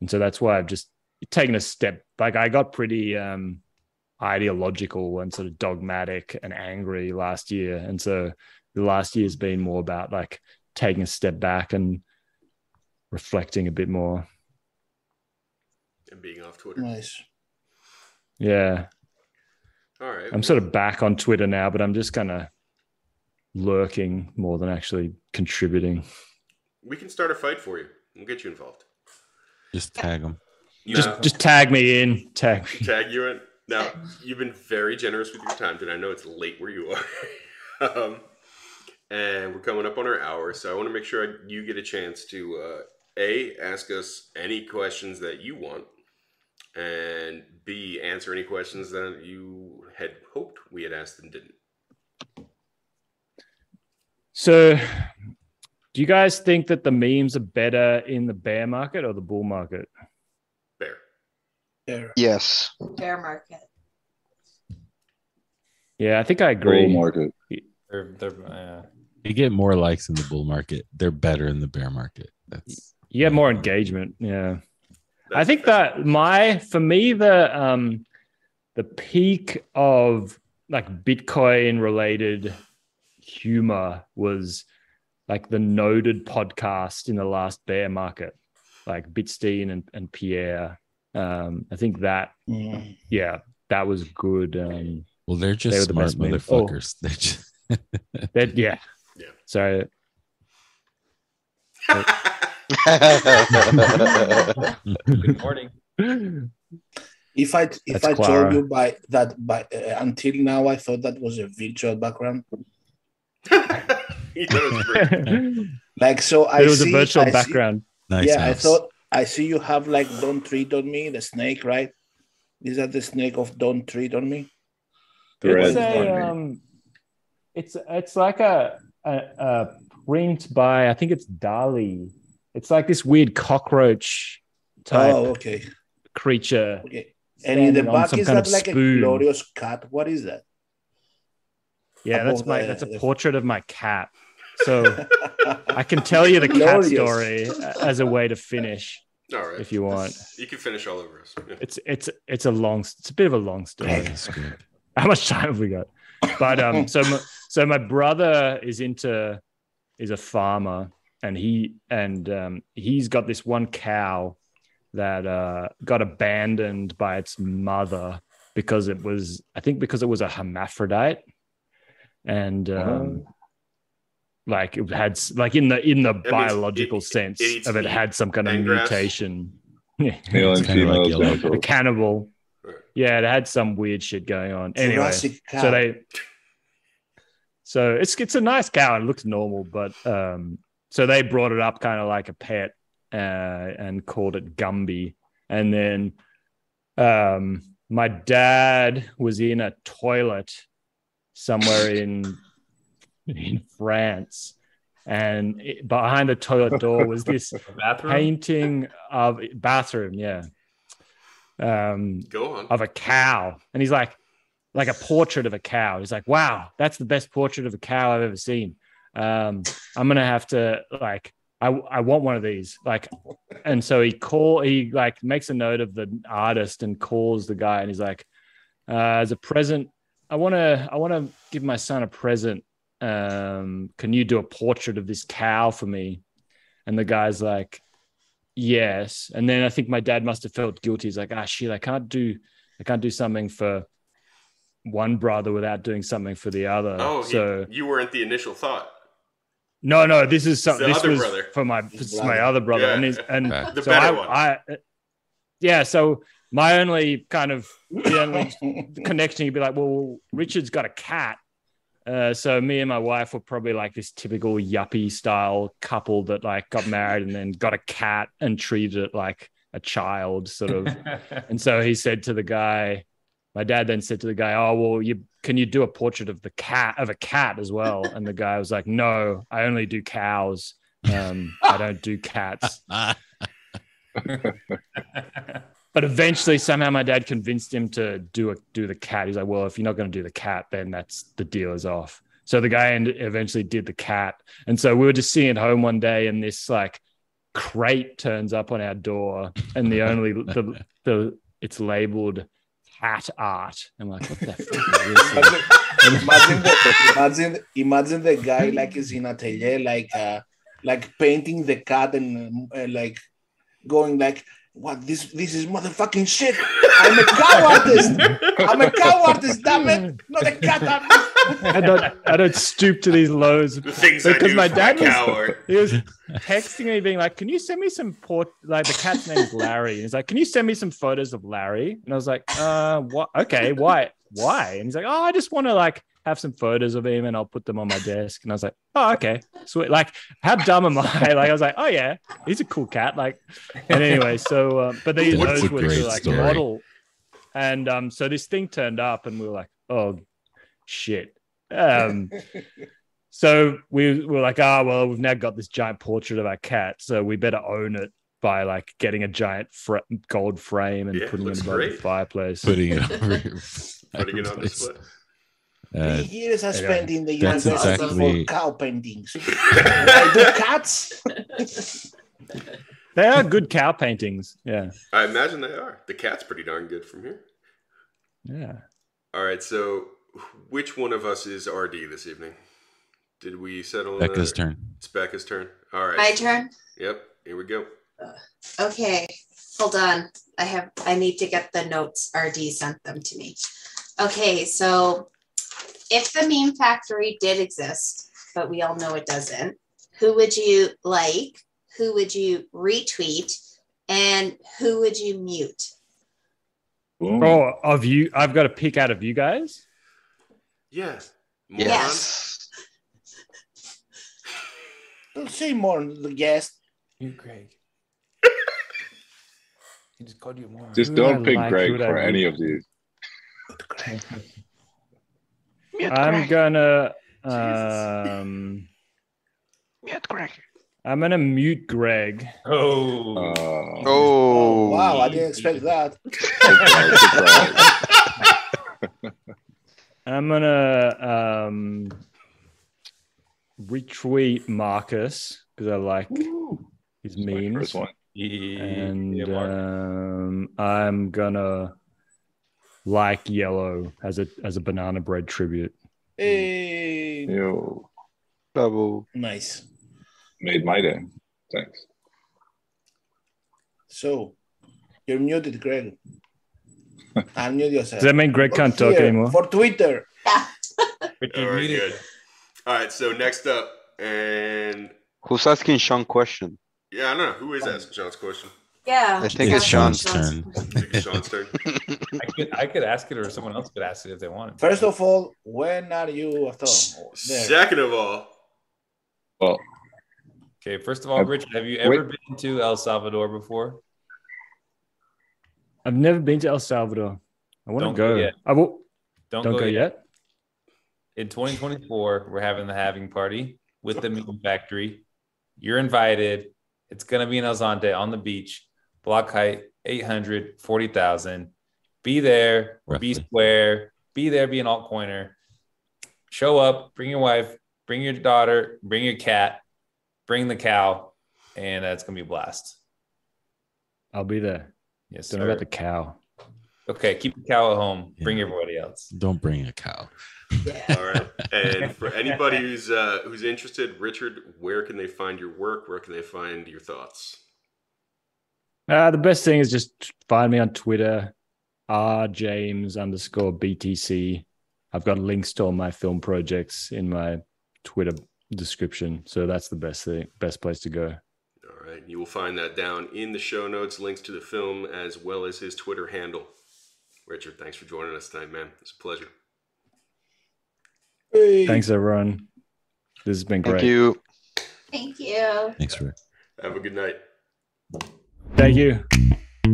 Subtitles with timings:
[0.00, 0.90] And so that's why i've just
[1.30, 3.60] taken a step like i got pretty um
[4.22, 8.30] ideological and sort of dogmatic and angry last year and so
[8.74, 10.40] the last year's been more about like
[10.74, 12.00] taking a step back and
[13.10, 14.26] reflecting a bit more
[16.12, 16.80] and being off Twitter.
[16.80, 17.22] Nice.
[18.38, 18.86] yeah
[20.00, 20.30] All right.
[20.32, 22.46] i'm sort of back on twitter now but i'm just kind of
[23.54, 26.04] lurking more than actually contributing
[26.84, 27.86] We can start a fight for you.
[28.16, 28.84] We'll get you involved.
[29.74, 30.38] Just tag them.
[30.86, 32.86] just just tag me in tag me.
[32.86, 33.40] tag you in.
[33.70, 33.92] Now,
[34.24, 35.92] you've been very generous with your time today.
[35.92, 37.96] I know it's late where you are.
[37.96, 38.16] um,
[39.12, 41.76] and we're coming up on our hour, so I want to make sure you get
[41.76, 42.80] a chance to uh,
[43.16, 45.84] A, ask us any questions that you want,
[46.74, 51.54] and B, answer any questions that you had hoped we had asked and didn't.
[54.32, 54.74] So,
[55.94, 59.20] do you guys think that the memes are better in the bear market or the
[59.20, 59.88] bull market?
[61.90, 61.98] Bear.
[61.98, 62.12] There.
[62.16, 62.70] Yes.
[62.96, 63.58] Bear market.
[65.98, 66.86] Yeah, I think I agree.
[66.86, 67.28] Bull agree.
[67.28, 67.64] market.
[67.90, 68.82] They're, they're, uh,
[69.24, 70.86] You get more likes in the bull market.
[70.94, 72.30] They're better in the bear market.
[72.48, 74.14] That's You get more engagement.
[74.18, 74.58] Yeah.
[75.34, 78.04] I think that my for me the um
[78.74, 80.38] the peak of
[80.68, 82.54] like Bitcoin related
[83.20, 84.64] humor was
[85.28, 88.36] like the Noded podcast in the last bear market,
[88.86, 90.79] like Bitstein and, and Pierre.
[91.14, 92.96] Um, I think that Mm.
[93.08, 93.38] yeah,
[93.68, 94.56] that was good.
[94.56, 96.48] Um well, they're just were the smart best memes.
[96.48, 96.66] Oh.
[96.66, 96.94] motherfuckers.
[97.00, 98.78] They just that yeah.
[99.16, 99.26] Yeah.
[99.46, 99.84] So
[105.06, 105.70] good morning.
[107.34, 108.42] If I if That's I Clara.
[108.50, 112.44] told you by that by uh, until now I thought that was a virtual background.
[112.50, 115.66] You know it's great.
[116.00, 117.82] Like so I it was see, a virtual I see- background.
[118.08, 118.26] nice.
[118.28, 121.90] yeah, I thought I see you have like don't treat on me, the snake, right?
[122.62, 124.50] Is that the snake of don't treat on me?
[125.42, 126.60] It's a, um,
[127.54, 129.68] it's it's like a, a a
[130.06, 132.10] print by I think it's Dali.
[132.54, 134.42] It's like this weird cockroach
[134.84, 135.62] type Oh, okay.
[136.14, 136.82] creature.
[136.84, 137.14] Okay.
[137.44, 139.86] And in the back is that of like a glorious cat?
[139.90, 140.42] What is that?
[142.04, 144.10] Yeah, that's my the- that's a the- portrait of my cat.
[144.64, 145.06] So
[145.68, 146.90] I can tell you the cat Glorious.
[146.90, 147.48] story
[147.80, 149.00] as a way to finish
[149.32, 149.60] All right.
[149.60, 150.16] if you want.
[150.38, 151.34] You can finish all over us.
[151.48, 151.56] Yeah.
[151.60, 154.00] It's it's it's a long it's a bit of a long story.
[154.02, 154.28] That's.
[154.96, 155.88] How much time have we got?
[156.38, 159.40] But um, so my, so my brother is into
[159.98, 160.90] is a farmer,
[161.22, 164.36] and he and um, he's got this one cow
[164.94, 168.20] that uh, got abandoned by its mother
[168.54, 171.18] because it was I think because it was a hermaphrodite,
[172.26, 173.24] and um,
[174.50, 177.76] like it had like in the in the means biological it- it sense eats of
[177.76, 178.90] it had some kind of grass?
[178.90, 179.52] mutation.
[179.98, 180.16] Yeah.
[180.32, 181.52] Male It's kinda like yellow.
[181.52, 182.30] a cannibal.
[182.94, 184.72] Yeah, it had some weird shit going on.
[184.74, 186.00] Anyway, so they,
[187.64, 190.58] so it's it's a nice cow and it looks normal, but um,
[190.90, 192.70] so they brought it up kind of like a pet
[193.12, 195.14] uh, and called it Gumby,
[195.50, 196.12] and then
[196.96, 200.50] um, my dad was in a toilet
[201.34, 202.38] somewhere in
[203.36, 204.54] in France.
[205.06, 207.52] And it- behind the toilet door was this
[207.98, 210.42] painting of bathroom, yeah,
[211.58, 212.66] um, Go on.
[212.68, 214.14] of a cow, and he's like,
[214.74, 215.98] like a portrait of a cow.
[215.98, 218.76] He's like, wow, that's the best portrait of a cow I've ever seen.
[219.14, 219.62] Um,
[219.96, 223.08] I'm gonna have to like, I I want one of these, like,
[223.64, 227.56] and so he call he like makes a note of the artist and calls the
[227.56, 228.24] guy, and he's like,
[228.88, 229.88] uh, as a present,
[230.30, 232.64] I want to I want to give my son a present.
[233.00, 236.22] Um, can you do a portrait of this cow for me?
[236.86, 237.80] And the guy's like,
[238.56, 239.30] yes.
[239.34, 241.08] And then I think my dad must have felt guilty.
[241.08, 242.36] He's like, ah, shit, I can't do,
[242.80, 243.84] I can't do something for
[244.84, 246.96] one brother without doing something for the other.
[246.98, 248.88] Oh, so you, you weren't the initial thought.
[249.82, 250.88] no, no, this is The something.
[250.88, 251.46] This was brother.
[251.54, 252.94] for my His this my other brother, Yeah.
[252.94, 253.70] and his, and Okay.
[253.74, 254.28] The so better I, one.
[254.28, 254.58] I,
[255.60, 255.82] yeah.
[255.82, 260.90] So my only kind of the only connection, you'd be like, well, Richard's got a
[260.90, 261.36] cat.
[262.06, 266.42] Uh, so me and my wife were probably like this typical yuppie style couple that
[266.44, 270.70] like got married and then got a cat and treated it like a child, sort
[270.70, 270.86] of.
[271.48, 273.04] and so he said to the guy,
[273.54, 276.28] my dad then said to the guy, "Oh well, you can you do a portrait
[276.28, 279.62] of the cat of a cat as well?" And the guy was like, "No, I
[279.62, 280.74] only do cows.
[281.12, 282.82] Um, I don't do cats."
[285.92, 289.26] But eventually, somehow, my dad convinced him to do a, do the cat.
[289.26, 291.72] He's like, "Well, if you're not going to do the cat, then that's the deal
[291.72, 295.32] is off." So the guy end- eventually did the cat, and so we were just
[295.32, 297.00] sitting at home one day, and this like
[297.54, 302.46] crate turns up on our door, and the only the the it's labeled
[303.00, 303.90] cat art.
[303.98, 305.70] I'm like, "What the fuck is this?"
[306.22, 310.40] imagine, the, imagine, imagine the guy like is in atelier, like uh,
[310.82, 313.18] like painting the cat and uh, like
[313.86, 314.44] going like,
[314.80, 316.54] what this this is motherfucking shit.
[317.00, 318.10] I'm a cow artist.
[318.58, 319.62] I'm a cow artist.
[319.62, 321.64] Damn it, not a cat artist.
[321.64, 323.80] I don't I don't stoop to these lows.
[323.80, 325.92] The things Because my dad was- He was
[326.46, 329.52] texting me, being like, "Can you send me some port?" Like the cat's name is
[329.52, 332.26] Larry, and he's like, "Can you send me some photos of Larry?" And I was
[332.26, 333.28] like, "Uh, what?
[333.36, 334.10] Okay, why?
[334.32, 337.24] Why?" And he's like, "Oh, I just want to like have some photos of him,
[337.24, 340.14] and I'll put them on my desk." And I was like, "Oh, okay, sweet." Like,
[340.42, 341.02] how dumb am I?
[341.34, 342.16] Like, I was like, "Oh yeah,
[342.46, 343.38] he's a cool cat." Like,
[343.88, 346.36] and anyway, so uh, but these That's those a were great to like story.
[346.36, 346.80] model,
[347.54, 350.18] and um, so this thing turned up, and we were like, "Oh,
[350.86, 351.34] shit."
[351.72, 352.30] Um,
[353.30, 356.96] so we were like, ah, well, we've now got this giant portrait of our cat,
[356.98, 358.10] so we better own it
[358.42, 361.90] by like getting a giant fra- gold frame and Yeah, putting it looks above the
[361.92, 362.64] fireplace.
[362.64, 363.58] Putting it over your
[364.14, 364.78] Putting it on fireplace.
[364.78, 364.94] display.
[365.92, 369.36] Uh, Three years I anyway, spent in the that's university exactly- for cow paintings.
[369.40, 371.22] I do cats.
[373.16, 374.56] they are good cow paintings.
[374.64, 376.00] Yeah, I imagine they are.
[376.06, 377.40] The cat's pretty darn good from here.
[378.44, 378.76] yeah.
[379.34, 380.06] All right, so
[380.68, 382.54] which one of us is RD this evening?
[383.40, 384.14] Did we settle?
[384.14, 384.56] on Becca's that?
[384.56, 384.76] turn.
[384.98, 385.68] It's Becca's turn.
[385.92, 386.16] All right.
[386.18, 386.70] My turn.
[386.98, 387.22] Yep.
[387.44, 387.86] Here we go.
[388.78, 389.26] Okay,
[389.78, 390.28] hold on.
[390.58, 392.30] I have I need to get the notes.
[392.36, 393.54] RD sent them to me.
[394.20, 395.30] Okay, so
[396.10, 399.78] if the meme factory did exist, but we all know it doesn't,
[400.18, 401.58] who would you like?
[401.96, 403.58] Who would you retweet?
[404.08, 405.90] And who would you mute?
[407.18, 407.42] Boom.
[407.42, 409.86] Oh, of you, I've got to pick out of you guys.
[410.90, 411.20] Yeah.
[411.70, 412.68] Yes.
[415.34, 416.02] Don't say more.
[416.02, 416.72] Yes.
[417.18, 417.70] You, Greg.
[420.18, 420.90] he just called you more.
[420.92, 421.70] Just Who do I don't pick like?
[421.70, 422.89] Greg Who do I for any of these.
[426.10, 427.12] I'm gonna
[427.44, 428.88] um,
[430.02, 430.50] Mute Greg.
[431.04, 432.46] I'm gonna mute Greg.
[432.66, 433.36] Oh.
[433.36, 433.54] Uh,
[434.02, 436.16] Oh, Oh, wow, I didn't expect that.
[436.32, 439.32] surprise, surprise.
[440.26, 441.16] I'm gonna
[441.68, 442.10] um,
[443.82, 446.28] retweet Marcus because I like
[447.22, 448.08] his My memes, first one.
[448.36, 451.94] and Yeah, um, I'm gonna
[453.04, 455.94] like Yellow as a as a banana bread tribute.
[456.36, 458.08] Hey, You
[458.74, 459.26] Bravo.
[459.34, 459.82] nice.
[460.60, 461.20] made my day.
[461.72, 462.06] Thanks.
[464.08, 464.56] So,
[465.26, 466.16] you're muted, Greg.
[467.36, 468.20] Unmute yourself.
[468.20, 469.50] Does that mean Greg Not can't talk anymore?
[469.50, 470.26] For Twitter.
[471.40, 472.14] Richard, All right, good.
[472.86, 475.10] All right, so next up, and
[475.44, 476.78] Who's asking Sean question?
[477.12, 478.70] yeah, I don't know who is asking Sean's question.
[479.06, 479.40] Yeah.
[479.42, 480.72] I think yeah, it's Sean's turn.
[481.12, 481.66] I Sean's turn.
[481.86, 484.78] I could I could ask it, or someone else could ask it if they wanted.
[484.78, 487.30] First of all, when are you at home?
[487.48, 487.64] There.
[487.64, 488.46] Second of all,
[489.60, 489.78] Well,
[490.82, 492.36] Okay, first of all, Uh, Richard, have you ever wait.
[492.48, 494.00] been to El Salvador before?
[496.04, 497.38] I've never been to El Salvador.
[497.86, 498.40] I want to go go.
[498.40, 498.54] yet.
[498.64, 499.00] I will.
[499.50, 500.22] Don't, Don't, go, yet.
[501.36, 505.24] In 2024, we're having the halving party with the Meme Factory.
[505.78, 506.68] You're invited.
[507.10, 508.86] It's gonna be in El Zonte on the beach.
[509.30, 511.70] Block height 800, 40,000.
[512.24, 513.28] Be there, Roughly.
[513.28, 515.50] be square, be there, be an altcoiner.
[516.50, 517.76] Show up, bring your wife,
[518.08, 519.82] bring your daughter, bring your cat,
[520.48, 521.30] bring the cow,
[521.76, 522.96] and uh, it's gonna be a blast.
[524.34, 524.94] I'll be there.
[525.30, 525.66] Yes, Don't sir.
[525.66, 526.34] about the cow.
[527.08, 528.34] Okay, keep the cow at home.
[528.42, 529.28] Bring everybody else.
[529.28, 530.28] Don't bring a cow.
[531.10, 531.48] All right.
[531.70, 536.08] And for anybody who's uh, who's interested, Richard, where can they find your work?
[536.08, 537.58] Where can they find your thoughts?
[539.10, 541.52] Uh, the best thing is just find me on Twitter,
[542.08, 544.64] r james underscore btc.
[545.12, 547.58] I've got links to all my film projects in my
[548.04, 548.30] Twitter
[548.70, 551.34] description, so that's the best thing, best place to go.
[551.84, 555.06] All right, you will find that down in the show notes, links to the film
[555.06, 556.68] as well as his Twitter handle.
[557.48, 558.90] Richard, thanks for joining us tonight, man.
[559.00, 559.48] It's a pleasure.
[561.52, 561.84] Hey.
[561.84, 562.68] Thanks, everyone.
[563.44, 564.02] This has been great.
[564.02, 564.40] Thank you.
[565.10, 565.94] Thank you.
[565.98, 566.36] Thanks, Rick.
[566.80, 567.34] Have a good night.
[568.76, 569.39] Thank you.